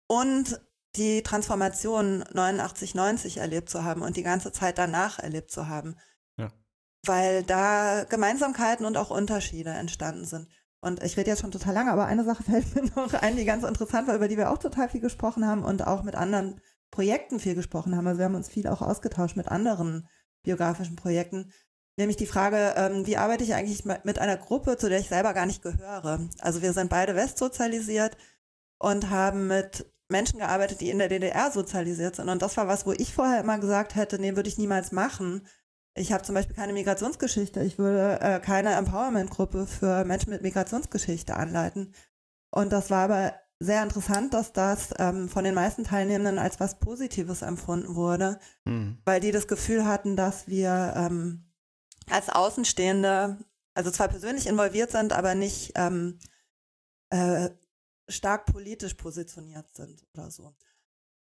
und 0.07 0.59
die 0.95 1.23
Transformation 1.23 2.23
89, 2.33 2.95
90 2.95 3.37
erlebt 3.37 3.69
zu 3.69 3.83
haben 3.83 4.01
und 4.01 4.15
die 4.15 4.23
ganze 4.23 4.51
Zeit 4.51 4.77
danach 4.77 5.19
erlebt 5.19 5.49
zu 5.51 5.67
haben. 5.67 5.95
Ja. 6.37 6.51
Weil 7.05 7.43
da 7.43 8.03
Gemeinsamkeiten 8.03 8.85
und 8.85 8.97
auch 8.97 9.09
Unterschiede 9.09 9.71
entstanden 9.71 10.25
sind. 10.25 10.47
Und 10.81 11.01
ich 11.01 11.15
rede 11.15 11.29
jetzt 11.31 11.41
schon 11.41 11.51
total 11.51 11.73
lange, 11.73 11.91
aber 11.91 12.05
eine 12.05 12.25
Sache 12.25 12.43
fällt 12.51 12.75
mir 12.75 12.83
noch 12.95 13.13
ein, 13.13 13.37
die 13.37 13.45
ganz 13.45 13.63
interessant 13.63 14.07
war, 14.07 14.15
über 14.15 14.27
die 14.27 14.37
wir 14.37 14.51
auch 14.51 14.57
total 14.57 14.89
viel 14.89 15.01
gesprochen 15.01 15.47
haben 15.47 15.63
und 15.63 15.87
auch 15.87 16.03
mit 16.03 16.15
anderen 16.15 16.61
Projekten 16.91 17.39
viel 17.39 17.55
gesprochen 17.55 17.95
haben. 17.95 18.05
Also 18.05 18.19
wir 18.19 18.25
haben 18.25 18.35
uns 18.35 18.49
viel 18.49 18.67
auch 18.67 18.81
ausgetauscht 18.81 19.35
mit 19.35 19.47
anderen 19.47 20.07
biografischen 20.43 20.95
Projekten. 20.95 21.51
Nämlich 21.97 22.17
die 22.17 22.25
Frage, 22.25 22.73
ähm, 22.75 23.05
wie 23.05 23.17
arbeite 23.17 23.43
ich 23.43 23.53
eigentlich 23.53 23.85
mit 23.85 24.17
einer 24.19 24.37
Gruppe, 24.37 24.77
zu 24.77 24.89
der 24.89 24.99
ich 24.99 25.09
selber 25.09 25.33
gar 25.33 25.45
nicht 25.45 25.61
gehöre? 25.61 26.27
Also 26.39 26.61
wir 26.61 26.73
sind 26.73 26.89
beide 26.89 27.15
westsozialisiert 27.15 28.17
und 28.79 29.09
haben 29.09 29.47
mit 29.47 29.85
Menschen 30.09 30.39
gearbeitet, 30.39 30.81
die 30.81 30.89
in 30.89 30.99
der 30.99 31.09
DDR 31.09 31.51
sozialisiert 31.51 32.15
sind. 32.15 32.29
Und 32.29 32.41
das 32.41 32.57
war 32.57 32.67
was, 32.67 32.85
wo 32.85 32.93
ich 32.93 33.13
vorher 33.13 33.41
immer 33.41 33.59
gesagt 33.59 33.95
hätte, 33.95 34.19
nee, 34.19 34.35
würde 34.35 34.49
ich 34.49 34.57
niemals 34.57 34.91
machen. 34.91 35.45
Ich 35.95 36.11
habe 36.11 36.23
zum 36.23 36.33
Beispiel 36.33 36.55
keine 36.55 36.73
Migrationsgeschichte. 36.73 37.61
Ich 37.61 37.77
würde 37.77 38.19
äh, 38.21 38.39
keine 38.39 38.73
Empowerment-Gruppe 38.73 39.67
für 39.67 40.03
Menschen 40.05 40.31
mit 40.31 40.41
Migrationsgeschichte 40.41 41.35
anleiten. 41.35 41.93
Und 42.49 42.71
das 42.71 42.89
war 42.89 43.03
aber 43.03 43.33
sehr 43.59 43.83
interessant, 43.83 44.33
dass 44.33 44.51
das 44.51 44.89
ähm, 44.97 45.29
von 45.29 45.43
den 45.43 45.53
meisten 45.53 45.83
Teilnehmenden 45.83 46.39
als 46.39 46.59
was 46.59 46.79
Positives 46.79 47.43
empfunden 47.43 47.95
wurde, 47.95 48.39
mhm. 48.65 48.97
weil 49.05 49.21
die 49.21 49.31
das 49.31 49.47
Gefühl 49.47 49.85
hatten, 49.85 50.15
dass 50.15 50.47
wir 50.47 50.93
ähm, 50.97 51.45
als 52.09 52.29
Außenstehende, 52.29 53.37
also 53.73 53.91
zwar 53.91 54.07
persönlich 54.07 54.47
involviert 54.47 54.91
sind, 54.91 55.13
aber 55.13 55.35
nicht 55.35 55.73
ähm, 55.75 56.19
äh, 57.09 57.49
stark 58.07 58.45
politisch 58.45 58.95
positioniert 58.95 59.73
sind 59.73 60.05
oder 60.13 60.31
so. 60.31 60.53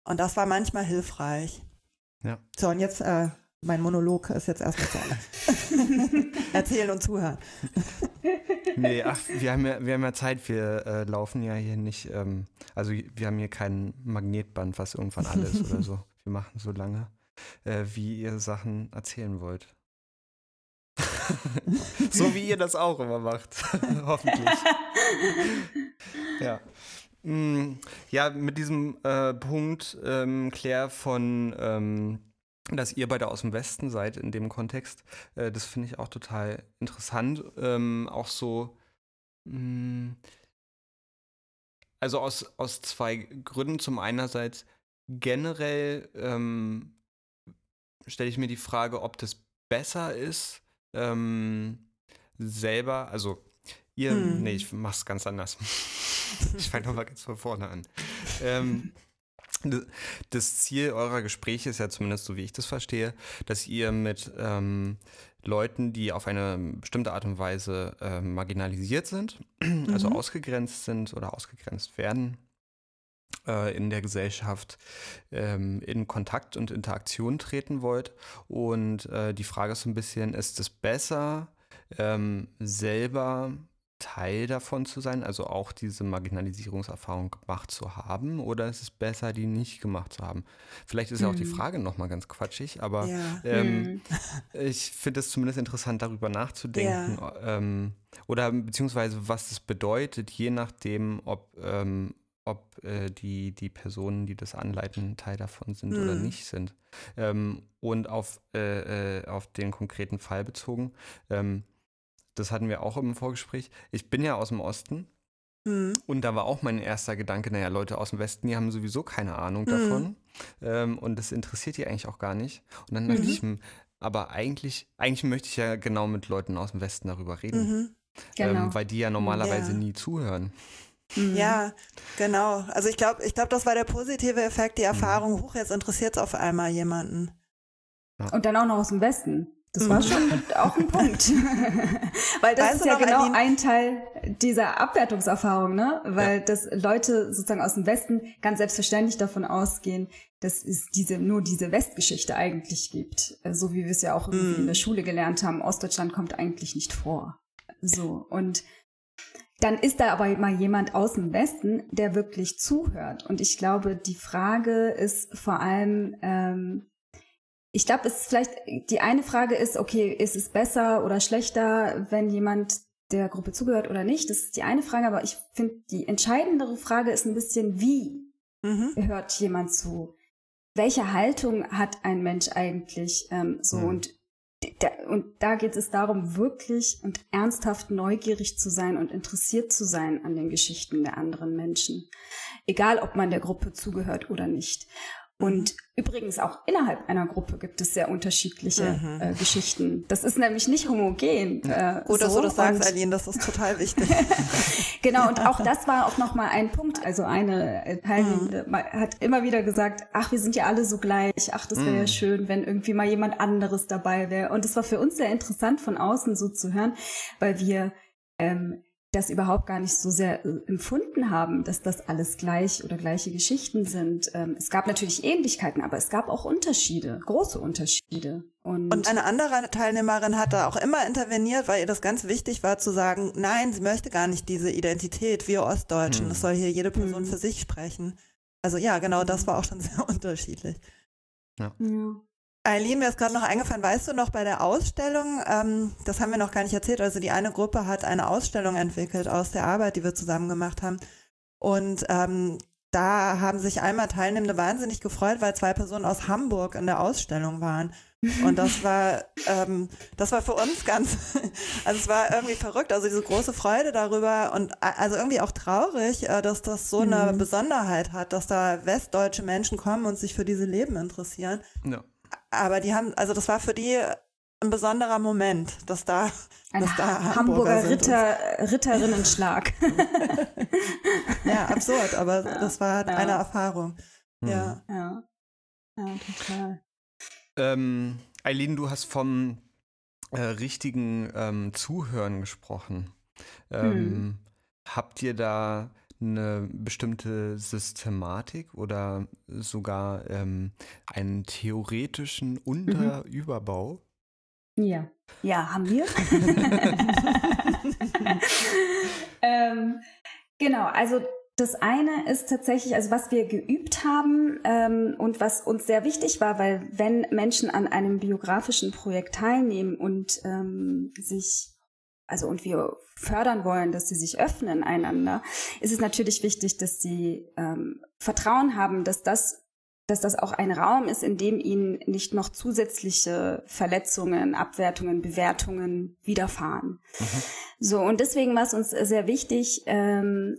Und 0.05 0.21
das 0.21 0.37
war 0.37 0.47
manchmal 0.47 0.85
hilfreich. 0.85 1.63
Ja. 2.23 2.39
So, 2.57 2.69
und 2.69 2.81
jetzt, 2.81 3.01
äh, 3.01 3.29
mein 3.63 3.81
Monolog 3.81 4.31
ist 4.31 4.47
jetzt 4.47 4.61
erstmal 4.61 4.89
zu 4.89 4.99
Ende. 4.99 6.33
Erzählen 6.53 6.91
und 6.91 7.03
zuhören. 7.03 7.39
nee, 8.77 9.03
ach, 9.03 9.19
wir 9.29 9.53
haben 9.53 9.67
ja, 9.67 9.85
wir 9.85 9.95
haben 9.95 10.03
ja 10.03 10.13
Zeit, 10.13 10.49
wir 10.49 10.87
äh, 10.87 11.05
laufen 11.05 11.43
ja 11.43 11.55
hier 11.55 11.77
nicht, 11.77 12.11
ähm, 12.13 12.47
also 12.75 12.93
wir 12.93 13.27
haben 13.27 13.39
hier 13.39 13.49
kein 13.49 13.95
Magnetband, 14.05 14.79
was 14.79 14.95
irgendwann 14.95 15.27
alles 15.27 15.61
oder 15.71 15.83
so. 15.83 16.01
Wir 16.25 16.33
machen 16.33 16.59
so 16.59 16.73
lange, 16.73 17.09
äh, 17.65 17.85
wie 17.95 18.21
ihr 18.21 18.39
Sachen 18.39 18.93
erzählen 18.93 19.41
wollt. 19.41 19.76
So 22.11 22.35
wie 22.35 22.49
ihr 22.49 22.57
das 22.57 22.75
auch 22.75 23.01
immer 23.01 23.19
macht. 23.19 23.63
Hoffentlich. 24.05 24.59
ja. 26.41 26.61
Mm, 27.23 27.81
ja, 28.11 28.31
mit 28.31 28.57
diesem 28.57 28.99
äh, 29.03 29.35
Punkt, 29.35 29.99
ähm, 30.05 30.51
Claire, 30.53 30.91
von, 30.91 31.57
ähm, 31.59 32.21
dass 32.71 32.93
ihr 32.93 33.09
beide 33.09 33.29
aus 33.29 33.41
dem 33.41 33.53
Westen 33.53 33.91
seid 33.91 34.17
in 34.17 34.31
dem 34.31 34.49
Kontext, 34.49 35.03
äh, 35.35 35.51
das 35.51 35.65
finde 35.65 35.89
ich 35.89 35.99
auch 35.99 36.09
total 36.09 36.63
interessant. 36.79 37.45
Ähm, 37.57 38.09
auch 38.09 38.29
so, 38.29 38.77
mh, 39.45 39.59
mm, 39.59 40.17
also 42.01 42.21
aus, 42.21 42.53
aus 42.59 42.81
zwei 42.83 43.17
Gründen. 43.17 43.79
Zum 43.79 43.99
einerseits 43.99 44.67
generell 45.09 46.09
ähm, 46.15 46.95
stelle 48.07 48.29
ich 48.29 48.39
mir 48.39 48.49
die 48.49 48.57
Frage, 48.57 49.03
ob 49.03 49.19
das 49.19 49.43
besser 49.69 50.15
ist, 50.15 50.63
ähm, 50.97 51.79
selber, 52.39 53.09
also 53.11 53.45
ihr, 53.95 54.11
hm. 54.11 54.43
nee, 54.43 54.53
ich 54.53 54.73
mach's 54.73 55.05
ganz 55.05 55.27
anders. 55.27 55.57
ich 56.57 56.71
fange 56.71 56.87
nochmal 56.87 57.07
ganz 57.07 57.23
von 57.23 57.37
vorne 57.37 57.69
an. 57.69 57.83
Ähm, 58.43 58.93
das 60.31 60.59
Ziel 60.59 60.91
eurer 60.93 61.23
Gespräche 61.23 61.71
ist 61.71 61.79
ja 61.79 61.89
zumindest 61.89 62.25
so, 62.25 62.37
wie 62.37 62.45
ich 62.45 62.53
das 62.53 62.67
verstehe, 62.67 63.15
dass 63.47 63.67
ihr 63.67 63.93
mit 63.93 64.31
ähm, 64.39 64.99
Leuten, 65.45 65.93
die 65.93 66.13
auf 66.13 66.27
eine 66.27 66.59
bestimmte 66.81 67.13
Art 67.13 67.25
und 67.25 67.39
Weise 67.39 67.97
äh, 68.01 68.21
marginalisiert 68.21 69.07
sind, 69.07 69.41
also 69.93 70.11
mhm. 70.11 70.17
ausgegrenzt 70.17 70.85
sind 70.85 71.15
oder 71.15 71.35
ausgegrenzt 71.35 71.99
werden, 71.99 72.37
äh, 73.47 73.77
in 73.77 73.91
der 73.91 74.03
Gesellschaft 74.03 74.79
ähm, 75.33 75.81
in 75.81 76.07
Kontakt 76.07 76.57
und 76.57 76.71
Interaktion 76.71 77.39
treten 77.39 77.83
wollt. 77.83 78.13
Und 78.49 79.07
äh, 79.07 79.35
die 79.35 79.45
Frage 79.45 79.73
ist 79.73 79.83
so 79.83 79.91
ein 79.91 79.95
bisschen, 79.95 80.35
ist 80.35 80.61
es 80.61 80.71
besser, 80.71 81.49
ähm, 81.99 82.49
selber 82.59 83.53
Teil 83.99 84.47
davon 84.47 84.85
zu 84.85 85.01
sein, 85.01 85.25
also 85.25 85.47
auch 85.47 85.73
diese 85.73 86.05
Marginalisierungserfahrung 86.05 87.31
gemacht 87.31 87.71
zu 87.71 87.97
haben, 87.97 88.41
oder 88.41 88.69
ist 88.69 88.83
es 88.83 88.91
besser, 88.91 89.33
die 89.33 89.47
nicht 89.47 89.81
gemacht 89.81 90.13
zu 90.13 90.23
haben? 90.23 90.45
Vielleicht 90.85 91.13
ist 91.13 91.21
ja 91.21 91.29
auch 91.29 91.35
die 91.35 91.45
hm. 91.45 91.55
Frage 91.55 91.79
nochmal 91.79 92.09
ganz 92.09 92.29
quatschig, 92.29 92.83
aber 92.83 93.07
ja. 93.07 93.41
ähm, 93.45 93.85
hm. 93.87 94.01
ich 94.61 94.93
finde 94.93 95.21
es 95.21 95.31
zumindest 95.31 95.59
interessant, 95.59 96.03
darüber 96.03 96.29
nachzudenken, 96.29 97.19
ja. 97.19 97.57
ähm, 97.57 97.93
oder 98.27 98.53
beziehungsweise 98.53 99.29
was 99.29 99.51
es 99.51 99.61
bedeutet, 99.61 100.31
je 100.31 100.51
nachdem, 100.51 101.23
ob 101.25 101.57
ähm, 101.63 102.15
ob 102.47 102.83
äh, 102.85 103.11
die, 103.11 103.53
die 103.53 103.69
Personen, 103.69 104.27
die 104.27 104.37
das 104.37 104.55
anleiten, 104.55 105.17
Teil 105.17 105.37
davon 105.37 105.75
sind 105.75 105.93
mhm. 105.93 106.03
oder 106.03 106.13
hm. 106.13 106.23
nicht 106.23 106.47
sind. 106.47 106.75
Ähm, 107.17 107.63
und 107.81 108.09
auf, 108.09 108.41
äh, 108.55 109.19
äh, 109.19 109.27
auf 109.27 109.49
den 109.49 109.71
konkreten 109.71 110.19
Fall 110.19 110.45
bezogen, 110.45 110.93
ähm, 111.29 111.65
das 112.35 112.53
hatten 112.53 112.69
wir 112.69 112.83
auch 112.83 112.97
im 112.97 113.15
Vorgespräch. 113.15 113.71
Ich 113.91 114.09
bin 114.09 114.23
ja 114.23 114.37
aus 114.37 114.49
dem 114.49 114.61
Osten. 114.61 115.07
Mhm. 115.65 115.95
Und 116.07 116.21
da 116.21 116.35
war 116.35 116.45
auch 116.45 116.63
mein 116.63 116.79
erster 116.79 117.17
Gedanke, 117.17 117.51
naja, 117.51 117.69
Leute 117.69 117.99
aus 117.99 118.11
dem 118.11 118.21
Westen, 118.21 118.47
die 118.47 118.55
haben 118.55 118.71
sowieso 118.71 119.03
keine 119.03 119.37
Ahnung 119.37 119.65
mhm. 119.65 119.71
davon. 119.71 120.17
Ähm, 120.63 120.99
und 120.99 121.19
das 121.19 121.33
interessiert 121.33 121.77
die 121.77 121.87
eigentlich 121.87 122.07
auch 122.07 122.19
gar 122.19 122.35
nicht. 122.35 122.63
Und 122.89 122.95
dann 122.95 123.09
dachte 123.09 123.23
ich, 123.23 123.43
hm, 123.43 123.59
aber 123.99 124.31
eigentlich, 124.31 124.87
eigentlich 124.99 125.25
möchte 125.25 125.49
ich 125.49 125.57
ja 125.57 125.77
genau 125.77 126.07
mit 126.07 126.29
Leuten 126.29 126.57
aus 126.57 126.73
dem 126.73 126.81
Westen 126.81 127.09
darüber 127.09 127.43
reden. 127.43 127.69
Mhm. 127.69 127.91
Ähm, 128.39 128.55
genau. 128.55 128.75
weil 128.75 128.85
die 128.85 128.99
ja 128.99 129.11
normalerweise 129.11 129.73
ja. 129.73 129.79
nie 129.79 129.93
zuhören. 129.93 130.53
Mhm. 131.15 131.37
Ja, 131.37 131.73
genau. 132.17 132.65
Also 132.69 132.89
ich 132.89 132.97
glaube, 132.97 133.25
ich 133.25 133.35
glaube, 133.35 133.49
das 133.49 133.67
war 133.67 133.75
der 133.75 133.85
positive 133.85 134.43
Effekt, 134.43 134.79
die 134.79 134.83
mhm. 134.83 134.89
Erfahrung, 134.89 135.43
hoch, 135.43 135.55
jetzt 135.55 135.71
interessiert 135.71 136.17
es 136.17 136.23
auf 136.23 136.35
einmal 136.35 136.71
jemanden. 136.71 137.31
Und 138.33 138.47
dann 138.47 138.57
auch 138.57 138.67
noch 138.67 138.79
aus 138.79 138.89
dem 138.89 139.01
Westen. 139.01 139.49
Das 139.77 139.89
war 139.91 139.99
mhm. 139.99 140.05
schon 140.05 140.43
auch 140.55 140.77
ein 140.77 140.89
Punkt. 140.89 141.31
Weil 142.41 142.55
das 142.55 142.67
weißt 142.67 142.77
ist 142.77 142.87
ja 142.87 142.95
genau 142.97 143.31
ein 143.33 143.57
Teil 143.59 144.03
dieser 144.41 144.81
Abwertungserfahrung, 144.81 145.75
ne? 145.75 146.01
Weil 146.05 146.39
ja. 146.39 146.45
dass 146.45 146.67
Leute 146.73 147.35
sozusagen 147.35 147.61
aus 147.61 147.75
dem 147.75 147.87
Westen 147.87 148.23
ganz 148.41 148.59
selbstverständlich 148.59 149.19
davon 149.19 149.45
ausgehen, 149.45 150.09
dass 150.41 150.65
es 150.65 150.87
diese, 150.95 151.19
nur 151.19 151.43
diese 151.43 151.73
Westgeschichte 151.73 152.37
eigentlich 152.37 152.91
gibt. 152.91 153.39
So 153.51 153.73
wie 153.73 153.85
wir 153.85 153.91
es 153.91 154.03
ja 154.03 154.15
auch 154.15 154.29
irgendwie 154.29 154.59
mm. 154.59 154.61
in 154.63 154.67
der 154.67 154.75
Schule 154.75 155.03
gelernt 155.03 155.43
haben. 155.43 155.61
Ostdeutschland 155.61 156.13
kommt 156.13 156.39
eigentlich 156.39 156.75
nicht 156.75 156.93
vor. 156.93 157.39
So. 157.83 158.27
Und 158.31 158.65
dann 159.61 159.79
ist 159.79 160.01
da 160.01 160.13
aber 160.13 160.29
mal 160.37 160.55
jemand 160.55 160.95
aus 160.95 161.15
dem 161.15 161.33
Westen, 161.33 161.85
der 161.91 162.15
wirklich 162.15 162.59
zuhört. 162.59 163.27
Und 163.27 163.41
ich 163.41 163.57
glaube, 163.57 163.97
die 163.97 164.15
Frage 164.15 164.89
ist 164.91 165.37
vor 165.37 165.61
allem, 165.61 166.17
ähm, 166.21 166.91
ich 167.73 167.87
glaube, 167.87 168.07
es 168.07 168.21
ist 168.21 168.27
vielleicht, 168.29 168.53
die 168.91 169.01
eine 169.01 169.23
Frage 169.23 169.55
ist, 169.55 169.77
okay, 169.77 170.11
ist 170.13 170.37
es 170.37 170.51
besser 170.51 171.05
oder 171.05 171.21
schlechter, 171.21 172.07
wenn 172.11 172.29
jemand 172.29 172.81
der 173.11 173.29
Gruppe 173.29 173.53
zugehört 173.53 173.89
oder 173.89 174.05
nicht? 174.05 174.29
Das 174.29 174.39
ist 174.39 174.57
die 174.57 174.63
eine 174.63 174.83
Frage, 174.83 175.07
aber 175.07 175.25
ich 175.25 175.37
finde, 175.53 175.77
die 175.91 176.07
entscheidendere 176.09 176.77
Frage 176.77 177.11
ist 177.11 177.25
ein 177.25 177.35
bisschen, 177.35 177.81
wie 177.81 178.33
mhm. 178.63 178.95
hört 179.07 179.33
jemand 179.41 179.73
zu? 179.73 180.15
Welche 180.75 181.13
Haltung 181.13 181.67
hat 181.71 181.99
ein 182.03 182.23
Mensch 182.23 182.49
eigentlich 182.49 183.29
ähm, 183.31 183.59
so? 183.63 183.79
Mhm. 183.79 183.85
Und 183.85 184.15
und 185.09 185.25
da 185.39 185.55
geht 185.55 185.77
es 185.77 185.91
darum, 185.91 186.37
wirklich 186.37 186.99
und 187.03 187.25
ernsthaft 187.31 187.91
neugierig 187.91 188.59
zu 188.59 188.71
sein 188.71 188.97
und 188.97 189.11
interessiert 189.11 189.73
zu 189.73 189.85
sein 189.85 190.25
an 190.25 190.35
den 190.35 190.51
Geschichten 190.51 191.05
der 191.05 191.17
anderen 191.17 191.57
Menschen. 191.57 192.09
Egal, 192.67 192.99
ob 192.99 193.17
man 193.17 193.31
der 193.31 193.41
Gruppe 193.41 193.73
zugehört 193.73 194.31
oder 194.31 194.47
nicht. 194.47 194.87
Und 195.39 195.75
mhm. 195.75 195.77
übrigens 195.97 196.39
auch 196.39 196.61
innerhalb 196.67 197.11
einer 197.11 197.27
Gruppe 197.27 197.59
gibt 197.59 197.83
es 197.83 197.93
sehr 197.93 198.09
unterschiedliche 198.09 198.99
mhm. 199.03 199.21
äh, 199.21 199.35
Geschichten. 199.35 200.07
Das 200.09 200.25
ist 200.25 200.39
nämlich 200.39 200.67
nicht 200.67 200.89
homogen. 200.89 201.63
Äh, 201.65 202.03
Gut, 202.07 202.23
dass 202.23 202.33
so. 202.33 202.41
du 202.41 202.47
das 202.47 202.57
sagst, 202.57 202.87
Aline, 202.87 203.11
das 203.11 203.29
ist 203.29 203.45
total 203.45 203.79
wichtig. 203.79 204.09
genau, 205.03 205.29
und 205.29 205.45
auch 205.45 205.61
das 205.63 205.87
war 205.87 206.07
auch 206.07 206.17
nochmal 206.17 206.49
ein 206.53 206.73
Punkt. 206.73 207.05
Also 207.05 207.25
eine 207.25 208.01
Teilnehmende 208.03 208.65
mhm. 208.67 208.77
hat 208.77 209.17
immer 209.21 209.43
wieder 209.43 209.63
gesagt, 209.63 210.07
ach, 210.15 210.33
wir 210.33 210.39
sind 210.39 210.57
ja 210.57 210.65
alle 210.65 210.87
so 210.87 210.97
gleich, 210.97 211.53
ach, 211.53 211.67
das 211.67 211.81
wäre 211.81 211.97
ja 211.97 212.03
mhm. 212.03 212.07
schön, 212.09 212.49
wenn 212.49 212.65
irgendwie 212.65 212.95
mal 212.95 213.07
jemand 213.07 213.39
anderes 213.39 213.87
dabei 213.87 214.31
wäre. 214.31 214.53
Und 214.55 214.65
es 214.65 214.75
war 214.75 214.85
für 214.85 214.99
uns 214.99 215.17
sehr 215.17 215.31
interessant 215.31 215.83
von 215.83 215.99
außen 215.99 216.35
so 216.35 216.49
zu 216.49 216.73
hören, 216.73 216.95
weil 217.41 217.61
wir 217.61 217.93
ähm, 218.39 218.83
das 219.17 219.31
überhaupt 219.31 219.67
gar 219.67 219.81
nicht 219.81 219.97
so 219.97 220.11
sehr 220.11 220.45
äh, 220.45 220.61
empfunden 220.67 221.31
haben, 221.31 221.65
dass 221.65 221.83
das 221.83 222.09
alles 222.09 222.37
gleich 222.37 222.85
oder 222.85 222.97
gleiche 222.97 223.31
Geschichten 223.31 223.85
sind. 223.85 224.31
Ähm, 224.35 224.57
es 224.59 224.71
gab 224.71 224.87
natürlich 224.87 225.25
Ähnlichkeiten, 225.25 225.83
aber 225.83 225.97
es 225.97 226.09
gab 226.09 226.29
auch 226.29 226.45
Unterschiede, 226.45 227.21
große 227.25 227.59
Unterschiede. 227.59 228.45
Und, 228.63 228.93
und 228.93 229.09
eine 229.09 229.25
andere 229.25 229.71
Teilnehmerin 229.71 230.37
hat 230.37 230.53
da 230.53 230.67
auch 230.67 230.77
immer 230.77 231.07
interveniert, 231.07 231.69
weil 231.69 231.81
ihr 231.81 231.87
das 231.87 232.01
ganz 232.01 232.25
wichtig 232.25 232.63
war 232.63 232.79
zu 232.79 232.91
sagen, 232.91 233.33
nein, 233.37 233.73
sie 233.73 233.81
möchte 233.81 234.11
gar 234.11 234.27
nicht 234.27 234.49
diese 234.49 234.71
Identität, 234.71 235.49
wir 235.49 235.63
Ostdeutschen, 235.63 236.27
es 236.27 236.35
hm. 236.35 236.41
soll 236.41 236.55
hier 236.55 236.71
jede 236.71 236.91
Person 236.91 237.23
hm. 237.23 237.27
für 237.27 237.39
sich 237.39 237.61
sprechen. 237.61 238.19
Also 238.63 238.77
ja, 238.77 238.99
genau, 238.99 239.25
das 239.25 239.47
war 239.47 239.59
auch 239.59 239.65
schon 239.65 239.81
sehr 239.81 240.09
unterschiedlich. 240.09 240.77
Ja. 241.59 241.75
ja. 241.79 242.17
Eileen, 242.67 242.99
mir 242.99 243.09
ist 243.09 243.17
gerade 243.17 243.33
noch 243.33 243.45
eingefallen, 243.45 243.83
weißt 243.83 244.09
du 244.09 244.13
noch 244.13 244.31
bei 244.31 244.43
der 244.43 244.61
Ausstellung, 244.61 245.41
ähm, 245.47 245.93
das 246.05 246.21
haben 246.21 246.33
wir 246.33 246.39
noch 246.39 246.51
gar 246.51 246.65
nicht 246.65 246.75
erzählt, 246.75 247.01
also 247.01 247.21
die 247.21 247.31
eine 247.31 247.53
Gruppe 247.53 247.87
hat 247.87 248.05
eine 248.05 248.29
Ausstellung 248.29 248.75
entwickelt 248.75 249.29
aus 249.29 249.53
der 249.53 249.65
Arbeit, 249.65 249.95
die 249.95 250.03
wir 250.03 250.17
zusammen 250.17 250.49
gemacht 250.49 250.83
haben. 250.83 250.99
Und 251.59 252.05
ähm, 252.09 252.59
da 252.91 253.39
haben 253.41 253.61
sich 253.61 253.83
einmal 253.83 254.09
Teilnehmende 254.09 254.57
wahnsinnig 254.57 255.01
gefreut, 255.01 255.41
weil 255.41 255.55
zwei 255.55 255.75
Personen 255.75 256.05
aus 256.05 256.27
Hamburg 256.27 256.75
in 256.75 256.87
der 256.87 257.01
Ausstellung 257.01 257.61
waren. 257.61 257.93
Und 258.45 258.57
das 258.57 258.83
war, 258.83 259.25
ähm, 259.47 259.89
das 260.17 260.33
war 260.33 260.43
für 260.43 260.55
uns 260.55 260.85
ganz, 260.85 261.17
also 261.85 262.01
es 262.01 262.09
war 262.09 262.35
irgendwie 262.35 262.57
verrückt, 262.57 262.93
also 262.93 263.07
diese 263.07 263.23
große 263.23 263.53
Freude 263.53 263.93
darüber 263.93 264.53
und 264.55 264.73
also 264.81 265.15
irgendwie 265.15 265.41
auch 265.41 265.53
traurig, 265.53 266.29
äh, 266.29 266.43
dass 266.43 266.63
das 266.63 266.91
so 266.91 267.01
eine 267.01 267.33
mhm. 267.33 267.39
Besonderheit 267.39 268.13
hat, 268.13 268.33
dass 268.33 268.49
da 268.49 268.85
westdeutsche 268.85 269.45
Menschen 269.45 269.79
kommen 269.79 270.05
und 270.05 270.19
sich 270.19 270.35
für 270.35 270.45
diese 270.45 270.65
Leben 270.65 270.97
interessieren. 270.97 271.61
Ja 271.85 272.03
aber 272.51 272.81
die 272.81 272.95
haben, 272.95 273.15
also 273.15 273.35
das 273.35 273.49
war 273.49 273.61
für 273.61 273.75
die 273.75 273.99
ein 274.61 274.71
besonderer 274.71 275.19
Moment, 275.19 275.77
dass 275.87 276.05
da, 276.05 276.31
ein 276.73 276.81
dass 276.81 276.97
da 276.97 277.35
Hamburger, 277.35 277.37
Hamburger 277.37 277.91
Ritter, 277.91 278.39
Ritterinnenschlag. 278.71 279.73
ja, 281.45 281.67
absurd, 281.67 282.15
aber 282.15 282.43
das 282.43 282.81
war 282.81 283.07
ja. 283.07 283.17
eine 283.17 283.33
Erfahrung. 283.33 283.97
Mhm. 284.41 284.49
Ja. 284.49 284.83
ja. 284.89 285.23
Ja, 285.99 286.05
total. 286.27 286.83
Ähm, 287.57 288.19
Eileen, 288.43 288.77
du 288.77 288.91
hast 288.91 289.05
vom 289.05 289.59
äh, 290.31 290.41
richtigen 290.41 291.33
ähm, 291.35 291.73
Zuhören 291.73 292.41
gesprochen. 292.41 293.13
Ähm, 293.71 293.93
hm. 293.93 294.39
Habt 294.87 295.23
ihr 295.23 295.35
da 295.35 295.91
eine 296.21 296.69
bestimmte 296.73 297.59
Systematik 297.59 298.75
oder 298.75 299.27
sogar 299.47 300.29
ähm, 300.31 300.73
einen 301.07 301.45
theoretischen 301.45 302.59
Unterüberbau? 302.59 304.03
Mhm. 304.77 304.85
Ja, 304.85 305.09
ja, 305.43 305.73
haben 305.73 305.89
wir. 305.89 306.05
ähm, 309.43 310.01
genau, 310.59 310.85
also 310.85 311.21
das 311.57 311.75
eine 311.75 312.31
ist 312.31 312.51
tatsächlich, 312.51 312.95
also 312.95 313.11
was 313.11 313.31
wir 313.31 313.47
geübt 313.47 314.05
haben 314.05 314.61
ähm, 314.65 315.15
und 315.19 315.41
was 315.41 315.63
uns 315.63 315.87
sehr 315.87 316.05
wichtig 316.05 316.41
war, 316.41 316.59
weil 316.59 316.87
wenn 316.93 317.27
Menschen 317.31 317.71
an 317.71 317.87
einem 317.87 318.19
biografischen 318.19 318.93
Projekt 318.93 319.37
teilnehmen 319.37 319.97
und 319.97 320.41
ähm, 320.45 321.15
sich 321.19 321.76
also 322.27 322.49
und 322.49 322.65
wir 322.65 322.97
fördern 323.17 323.65
wollen, 323.65 323.93
dass 323.93 324.09
sie 324.09 324.15
sich 324.15 324.39
öffnen 324.39 324.83
einander, 324.83 325.43
ist 325.81 325.93
es 325.93 326.01
natürlich 326.01 326.43
wichtig, 326.43 326.77
dass 326.79 327.01
sie 327.01 327.47
ähm, 327.57 328.03
Vertrauen 328.19 328.77
haben, 328.77 329.05
dass 329.05 329.23
das 329.23 329.63
dass 330.09 330.21
das 330.21 330.39
auch 330.39 330.53
ein 330.53 330.71
Raum 330.71 331.09
ist, 331.09 331.25
in 331.25 331.37
dem 331.37 331.59
ihnen 331.59 331.99
nicht 332.07 332.33
noch 332.33 332.49
zusätzliche 332.49 333.65
Verletzungen, 333.67 334.55
Abwertungen, 334.55 335.21
Bewertungen 335.21 336.17
widerfahren. 336.23 337.01
Mhm. 337.19 337.43
So, 337.81 338.01
und 338.01 338.21
deswegen 338.21 338.55
war 338.55 338.63
es 338.63 338.73
uns 338.73 338.91
sehr 338.91 339.27
wichtig, 339.27 339.83
ähm, 339.87 340.57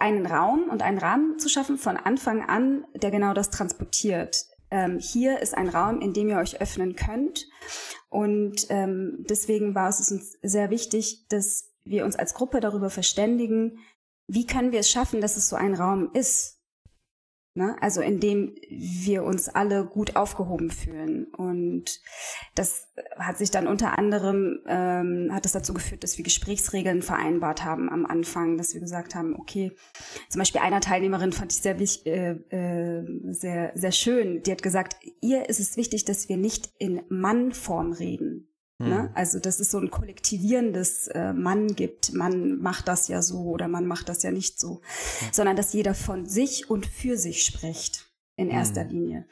einen 0.00 0.26
Raum 0.26 0.68
und 0.68 0.82
einen 0.82 0.98
Rahmen 0.98 1.38
zu 1.38 1.48
schaffen 1.48 1.78
von 1.78 1.96
Anfang 1.96 2.42
an, 2.46 2.84
der 2.94 3.10
genau 3.10 3.32
das 3.32 3.48
transportiert. 3.48 4.44
Ähm, 4.70 4.98
hier 4.98 5.40
ist 5.40 5.56
ein 5.56 5.70
Raum, 5.70 6.02
in 6.02 6.12
dem 6.12 6.28
ihr 6.28 6.36
euch 6.36 6.60
öffnen 6.60 6.94
könnt 6.94 7.46
und 8.08 8.66
ähm, 8.70 9.24
deswegen 9.28 9.74
war 9.74 9.88
es 9.88 10.10
uns 10.10 10.38
sehr 10.42 10.70
wichtig, 10.70 11.26
dass 11.28 11.74
wir 11.84 12.04
uns 12.04 12.16
als 12.16 12.34
Gruppe 12.34 12.60
darüber 12.60 12.90
verständigen, 12.90 13.78
wie 14.26 14.46
können 14.46 14.72
wir 14.72 14.80
es 14.80 14.90
schaffen, 14.90 15.20
dass 15.20 15.36
es 15.36 15.48
so 15.48 15.56
ein 15.56 15.74
Raum 15.74 16.10
ist, 16.12 16.57
Ne? 17.58 17.76
Also 17.80 18.02
indem 18.02 18.54
wir 18.70 19.24
uns 19.24 19.48
alle 19.48 19.84
gut 19.84 20.14
aufgehoben 20.14 20.70
fühlen. 20.70 21.24
Und 21.24 22.00
das 22.54 22.86
hat 23.18 23.36
sich 23.36 23.50
dann 23.50 23.66
unter 23.66 23.98
anderem, 23.98 24.60
ähm, 24.68 25.30
hat 25.32 25.44
es 25.44 25.50
dazu 25.50 25.74
geführt, 25.74 26.04
dass 26.04 26.16
wir 26.16 26.22
Gesprächsregeln 26.22 27.02
vereinbart 27.02 27.64
haben 27.64 27.90
am 27.90 28.06
Anfang, 28.06 28.58
dass 28.58 28.74
wir 28.74 28.80
gesagt 28.80 29.16
haben, 29.16 29.34
okay, 29.34 29.72
zum 30.28 30.38
Beispiel 30.38 30.60
einer 30.60 30.80
Teilnehmerin 30.80 31.32
fand 31.32 31.52
ich 31.52 31.58
sehr, 31.58 31.76
äh, 32.06 32.36
äh, 32.50 33.04
sehr, 33.32 33.72
sehr 33.74 33.92
schön. 33.92 34.40
Die 34.44 34.52
hat 34.52 34.62
gesagt, 34.62 34.94
ihr 35.20 35.48
ist 35.48 35.58
es 35.58 35.76
wichtig, 35.76 36.04
dass 36.04 36.28
wir 36.28 36.36
nicht 36.36 36.70
in 36.78 37.02
Mannform 37.08 37.90
reden. 37.90 38.46
Ne? 38.78 38.86
Mhm. 38.86 39.10
Also, 39.14 39.40
dass 39.40 39.58
es 39.58 39.72
so 39.72 39.78
ein 39.78 39.90
kollektivierendes 39.90 41.08
äh, 41.08 41.32
Mann 41.32 41.74
gibt, 41.74 42.12
man 42.12 42.58
macht 42.58 42.86
das 42.86 43.08
ja 43.08 43.22
so 43.22 43.42
oder 43.42 43.66
man 43.66 43.86
macht 43.86 44.08
das 44.08 44.22
ja 44.22 44.30
nicht 44.30 44.60
so, 44.60 44.74
mhm. 44.74 45.32
sondern 45.32 45.56
dass 45.56 45.72
jeder 45.72 45.94
von 45.94 46.26
sich 46.26 46.70
und 46.70 46.86
für 46.86 47.16
sich 47.16 47.44
spricht 47.44 48.06
in 48.36 48.50
erster 48.50 48.84
mhm. 48.84 48.90
Linie. 48.90 49.26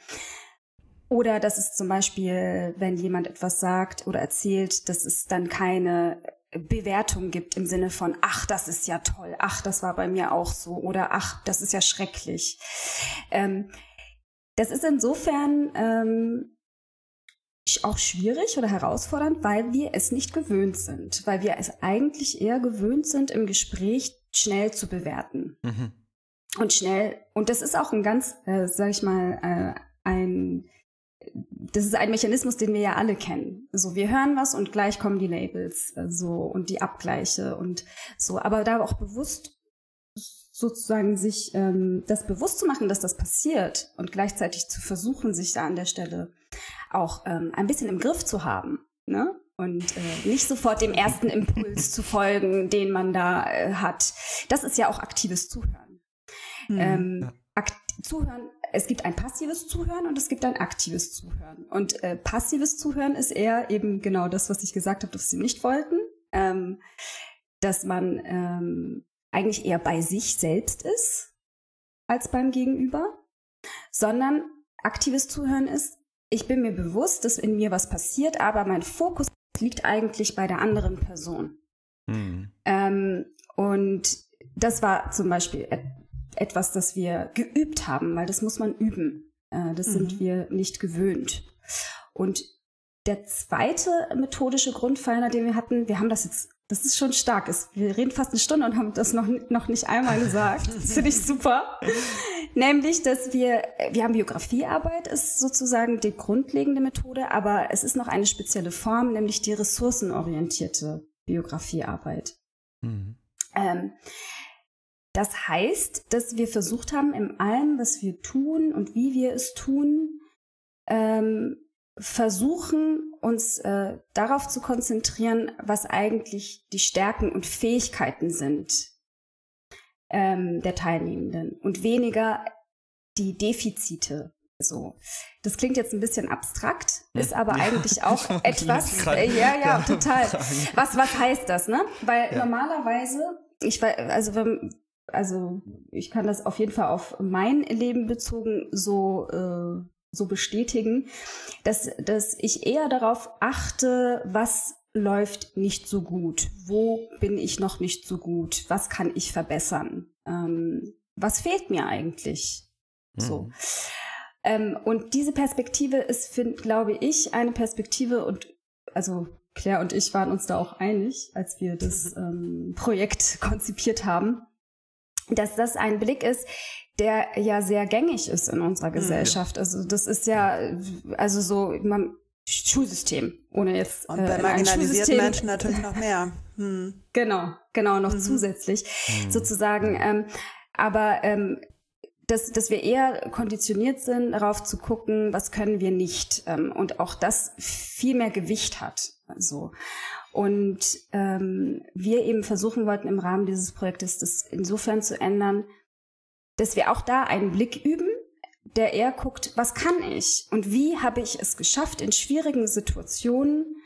Oder 1.09 1.39
dass 1.39 1.59
es 1.59 1.77
zum 1.77 1.87
Beispiel, 1.87 2.75
wenn 2.77 2.97
jemand 2.97 3.29
etwas 3.29 3.61
sagt 3.61 4.09
oder 4.09 4.19
erzählt, 4.19 4.89
dass 4.89 5.05
es 5.05 5.27
dann 5.27 5.49
keine 5.49 6.21
Bewertung 6.51 7.31
gibt 7.31 7.57
im 7.57 7.67
Sinne 7.67 7.91
von, 7.91 8.17
ach, 8.23 8.47
das 8.47 8.67
ist 8.67 8.89
ja 8.89 8.99
toll, 8.99 9.37
ach, 9.39 9.63
das 9.63 9.85
war 9.85 9.95
bei 9.95 10.09
mir 10.09 10.33
auch 10.33 10.53
so 10.53 10.77
oder 10.77 11.13
ach, 11.13 11.45
das 11.45 11.63
ist 11.63 11.73
ja 11.73 11.81
schrecklich. 11.81 12.59
Ähm, 13.31 13.71
das 14.57 14.71
ist 14.71 14.85
insofern 14.85 15.71
ähm, 15.77 16.56
auch 17.83 17.99
schwierig 17.99 18.57
oder 18.59 18.69
herausfordernd, 18.69 19.43
weil 19.43 19.73
wir 19.73 19.91
es 19.93 20.13
nicht 20.13 20.33
gewöhnt 20.33 20.77
sind, 20.77 21.27
weil 21.27 21.43
wir 21.43 21.57
es 21.59 21.83
eigentlich 21.83 22.41
eher 22.41 22.61
gewöhnt 22.61 23.07
sind, 23.07 23.31
im 23.31 23.47
Gespräch 23.47 24.15
schnell 24.33 24.73
zu 24.73 24.87
bewerten. 24.87 25.57
Mhm. 25.63 25.93
Und 26.59 26.73
schnell, 26.73 27.17
und 27.35 27.49
das 27.49 27.63
ist 27.63 27.77
auch 27.77 27.93
ein 27.93 28.03
ganz, 28.03 28.35
äh, 28.47 28.67
sag 28.67 28.91
ich 28.91 29.03
mal, 29.03 29.39
äh, 29.43 29.81
ein, 30.05 30.69
das 31.35 31.85
ist 31.85 31.97
ein 31.97 32.11
Mechanismus, 32.11 32.57
den 32.57 32.73
wir 32.73 32.81
ja 32.81 32.95
alle 32.95 33.17
kennen. 33.17 33.69
So, 33.73 33.95
wir 33.95 34.11
hören 34.11 34.37
was 34.37 34.55
und 34.55 34.73
gleich 34.73 34.99
kommen 34.99 35.19
die 35.19 35.27
Labels, 35.27 35.93
äh, 35.97 36.07
so, 36.09 36.43
und 36.43 36.71
die 36.71 36.81
Abgleiche 36.81 37.57
und 37.57 37.85
so. 38.17 38.39
Aber 38.39 38.65
da 38.65 38.81
auch 38.81 38.95
bewusst 38.95 39.59
sozusagen 40.53 41.19
sich 41.19 41.51
ähm, 41.55 42.05
das 42.07 42.27
bewusst 42.27 42.59
zu 42.59 42.67
machen, 42.67 42.89
dass 42.89 43.01
das 43.01 43.17
passiert 43.17 43.93
und 43.99 44.13
gleichzeitig 44.13 44.69
zu 44.69 44.81
versuchen, 44.81 45.35
sich 45.35 45.53
da 45.53 45.67
an 45.67 45.77
der 45.77 45.85
Stelle 45.85 46.33
auch 46.97 47.25
ähm, 47.27 47.53
ein 47.55 47.67
bisschen 47.67 47.89
im 47.89 47.99
Griff 47.99 48.25
zu 48.25 48.45
haben. 48.45 48.81
Ne? 49.07 49.35
Und 49.57 49.97
äh, 49.97 50.29
nicht 50.29 50.47
sofort 50.47 50.83
dem 50.83 50.93
ersten 50.93 51.29
Impuls 51.29 51.91
zu 51.93 52.03
folgen, 52.03 52.69
den 52.71 52.91
man 52.91 53.13
da 53.13 53.51
äh, 53.51 53.75
hat. 53.75 54.13
Das 54.49 54.65
ist 54.65 54.79
ja 54.79 54.89
auch 54.89 54.99
aktives 54.99 55.49
Zuhören. 55.49 56.01
Mhm, 56.69 56.81
ähm, 56.81 57.33
akt 57.55 57.75
Zuhören, 58.03 58.51
es 58.73 58.87
gibt 58.87 59.07
ein 59.07 59.17
passives 59.17 59.69
Zuhören 59.69 60.07
und 60.07 60.19
es 60.19 60.29
gibt 60.29 60.45
ein 60.45 60.57
aktives 60.57 61.15
Zuhören. 61.15 61.65
Und 61.71 62.03
äh, 62.03 62.17
passives 62.17 62.77
Zuhören 62.77 63.15
ist 63.15 63.31
eher 63.31 63.71
eben 63.71 64.03
genau 64.03 64.29
das, 64.29 64.51
was 64.51 64.63
ich 64.63 64.75
gesagt 64.75 65.03
habe, 65.03 65.13
dass 65.13 65.31
sie 65.31 65.39
nicht 65.39 65.65
wollten. 65.65 65.99
Ähm, 66.33 66.81
dass 67.61 67.85
man 67.85 68.21
ähm, 68.25 69.07
eigentlich 69.31 69.65
eher 69.65 69.79
bei 69.79 70.01
sich 70.01 70.37
selbst 70.37 70.83
ist 70.83 71.35
als 72.07 72.31
beim 72.31 72.51
Gegenüber, 72.51 73.19
sondern 73.91 74.45
aktives 74.83 75.29
Zuhören 75.29 75.67
ist, 75.67 75.99
ich 76.31 76.49
bin 76.49 76.63
mir 76.63 76.73
bewusst, 76.73 77.25
dass 77.25 77.39
in 77.39 77.57
mir 77.57 77.71
was 77.71 77.89
passiert, 77.89 78.41
aber 78.41 78.65
mein 78.65 78.83
Fokus 78.83 79.29
liegt 79.61 79.85
eigentlich 79.85 80.35
bei 80.35 80.47
der 80.47 80.61
anderen 80.61 80.99
Person. 80.99 81.59
Mhm. 82.07 82.53
Ähm, 82.65 83.27
und 83.57 84.19
das 84.55 84.83
war 84.83 85.11
zum 85.11 85.29
Beispiel 85.29 85.67
et 85.71 85.81
etwas, 86.39 86.71
das 86.73 86.95
wir 86.95 87.31
geübt 87.33 87.89
haben, 87.89 88.15
weil 88.15 88.27
das 88.27 88.43
muss 88.43 88.59
man 88.59 88.75
üben. 88.75 89.33
Äh, 89.51 89.75
das 89.75 89.89
mhm. 89.89 89.93
sind 89.93 90.21
wir 90.21 90.47
nicht 90.51 90.81
gewöhnt. 90.81 91.45
Und 92.13 92.45
der 93.07 93.25
zweite 93.25 93.91
methodische 94.15 94.73
Grundpfeiler, 94.73 95.31
den 95.31 95.47
wir 95.47 95.55
hatten, 95.55 95.89
wir 95.89 95.99
haben 95.99 96.11
das 96.11 96.25
jetzt 96.25 96.51
Das 96.69 96.85
ist 96.85 96.97
schon 96.97 97.13
stark. 97.13 97.49
Wir 97.75 97.97
reden 97.97 98.11
fast 98.11 98.31
eine 98.31 98.41
Stunde 98.41 98.67
und 98.67 98.77
haben 98.77 98.93
das 98.93 99.13
noch, 99.13 99.29
noch 99.51 99.69
nicht 99.69 99.89
einmal 99.89 100.19
gesagt. 100.19 100.67
Das 100.75 100.95
finde 100.95 101.11
ich 101.11 101.25
super. 101.25 101.79
Nämlich, 102.55 103.03
dass 103.03 103.33
wir, 103.33 103.63
wir 103.93 104.03
haben 104.03 104.15
Biografiearbeit, 104.15 105.07
ist 105.07 105.39
sozusagen 105.39 106.01
die 106.01 106.17
grundlegende 106.17 106.81
Methode, 106.81 107.31
aber 107.31 107.69
es 107.71 107.85
ist 107.85 107.97
noch 107.97 108.09
eine 108.09 108.27
spezielle 108.27 108.73
Form, 108.73 109.13
nämlich 109.13 109.43
die 109.43 109.53
ressourcenorientierte 109.53 111.07
Biografiearbeit. 111.25 112.37
Mhm. 112.81 113.17
Ähm, 113.55 113.93
das 115.13 115.49
heißt, 115.49 116.07
dass 116.13 116.37
wir 116.37 116.49
versucht 116.49 116.93
haben, 116.93 117.15
in 117.15 117.39
allem, 117.39 117.79
was 117.79 118.03
wir 118.03 118.21
tun 118.23 118.73
und 118.73 118.95
wie 118.95 119.15
wir 119.15 119.33
es 119.33 119.55
tun, 119.55 120.21
ähm, 120.89 121.57
versuchen, 121.99 123.13
uns 123.21 123.59
äh, 123.59 123.99
darauf 124.15 124.49
zu 124.49 124.61
konzentrieren, 124.61 125.53
was 125.63 125.87
eigentlich 125.87 126.67
die 126.73 126.79
Stärken 126.79 127.33
und 127.33 127.47
Fähigkeiten 127.47 128.31
sind 128.31 128.91
ähm, 130.11 130.61
der 130.61 130.75
Teilnehmenden 130.75 131.59
und 131.63 131.83
weniger 131.83 132.45
die 133.19 133.37
Defizite. 133.37 134.33
So, 134.59 134.97
das 135.43 135.59
klingt 135.59 135.77
jetzt 135.77 135.93
ein 135.93 136.01
bisschen 136.01 136.29
abstrakt, 136.31 137.05
ist 137.13 137.35
aber 137.35 137.59
ja. 137.59 137.65
eigentlich 137.65 138.03
auch 138.03 138.31
etwas. 138.43 139.07
Äh, 139.07 139.27
ja, 139.27 139.55
ja, 139.59 139.81
total. 139.81 140.25
Was 140.75 140.97
was 140.97 141.19
heißt 141.19 141.49
das, 141.49 141.69
ne? 141.69 141.85
Weil 142.03 142.33
ja. 142.33 142.39
normalerweise, 142.39 143.21
ich 143.61 143.83
also 143.83 144.35
wenn 144.35 144.75
also 145.09 145.63
ich 145.93 146.11
kann 146.11 146.27
das 146.27 146.47
auf 146.47 146.59
jeden 146.59 146.73
Fall 146.73 146.89
auf 146.89 147.17
mein 147.21 147.63
Leben 147.63 148.07
bezogen 148.07 148.69
so 148.73 149.29
äh, 149.29 149.85
so 150.17 150.27
bestätigen, 150.27 151.09
dass, 151.65 151.91
dass 151.99 152.37
ich 152.39 152.67
eher 152.67 152.89
darauf 152.89 153.31
achte, 153.41 154.23
was 154.25 154.75
läuft 154.93 155.57
nicht 155.57 155.89
so 155.89 156.03
gut, 156.03 156.49
wo 156.65 157.09
bin 157.21 157.39
ich 157.39 157.61
noch 157.61 157.81
nicht 157.81 158.07
so 158.07 158.19
gut, 158.19 158.65
was 158.69 158.89
kann 158.89 159.13
ich 159.15 159.33
verbessern, 159.33 160.07
ähm, 160.27 160.95
was 161.15 161.41
fehlt 161.41 161.71
mir 161.71 161.87
eigentlich, 161.87 162.65
mhm. 163.15 163.21
so. 163.21 163.51
Ähm, 164.43 164.79
und 164.85 165.15
diese 165.15 165.33
Perspektive 165.33 165.99
ist, 165.99 166.33
find, 166.33 166.63
glaube 166.63 166.97
ich, 167.01 167.35
eine 167.35 167.53
Perspektive 167.53 168.25
und 168.25 168.49
also 168.95 169.27
Claire 169.55 169.81
und 169.81 169.93
ich 169.93 170.15
waren 170.15 170.31
uns 170.31 170.47
da 170.47 170.59
auch 170.59 170.75
einig, 170.75 171.33
als 171.35 171.61
wir 171.61 171.77
das 171.77 172.15
ähm, 172.17 172.75
Projekt 172.77 173.39
konzipiert 173.41 174.05
haben, 174.05 174.43
dass 175.29 175.57
das 175.57 175.77
ein 175.77 175.99
Blick 175.99 176.23
ist, 176.23 176.47
der 176.99 177.27
ja 177.37 177.63
sehr 177.63 177.87
gängig 177.87 178.29
ist 178.29 178.49
in 178.49 178.61
unserer 178.61 178.89
hm, 178.89 178.95
Gesellschaft. 178.95 179.59
Also 179.59 179.85
das 179.85 180.07
ist 180.07 180.27
ja, 180.27 180.59
also 181.17 181.41
so, 181.41 181.75
man, 181.83 182.17
Schulsystem, 182.49 183.35
ohne 183.51 183.77
jetzt. 183.77 184.09
Und 184.09 184.19
bei 184.19 184.37
äh, 184.37 184.43
marginalisierten 184.43 185.17
Menschen 185.17 185.47
natürlich 185.47 185.83
noch 185.83 185.97
mehr. 185.97 186.33
Hm. 186.57 186.95
Genau, 187.13 187.53
genau, 187.73 187.99
noch 187.99 188.15
mhm. 188.15 188.21
zusätzlich 188.21 188.85
mhm. 189.09 189.31
sozusagen. 189.31 189.99
Ähm, 190.01 190.25
aber 190.73 191.21
ähm, 191.23 191.61
dass, 192.27 192.51
dass 192.51 192.71
wir 192.71 192.83
eher 192.83 193.31
konditioniert 193.31 194.01
sind, 194.01 194.33
darauf 194.33 194.65
zu 194.65 194.79
gucken, 194.79 195.33
was 195.33 195.53
können 195.53 195.81
wir 195.81 195.91
nicht. 195.91 196.45
Ähm, 196.47 196.73
und 196.73 197.01
auch 197.01 197.15
das 197.15 197.53
viel 197.59 198.17
mehr 198.17 198.31
Gewicht 198.31 198.81
hat. 198.81 199.13
So. 199.37 199.73
Und 200.33 200.99
ähm, 201.13 201.83
wir 201.95 202.25
eben 202.25 202.43
versuchen 202.45 202.87
wollten 202.87 203.09
im 203.09 203.19
Rahmen 203.19 203.47
dieses 203.47 203.73
Projektes 203.73 204.19
das 204.19 204.43
insofern 204.43 205.03
zu 205.03 205.21
ändern, 205.21 205.65
dass 206.57 206.77
wir 206.77 206.91
auch 206.91 207.01
da 207.01 207.23
einen 207.25 207.53
Blick 207.53 207.85
üben, 207.85 208.09
der 208.65 208.93
eher 208.93 209.13
guckt, 209.13 209.53
was 209.57 209.75
kann 209.75 210.03
ich 210.03 210.47
und 210.51 210.71
wie 210.71 210.99
habe 210.99 211.21
ich 211.21 211.41
es 211.41 211.57
geschafft, 211.57 212.01
in 212.01 212.13
schwierigen 212.13 212.67
Situationen 212.67 213.77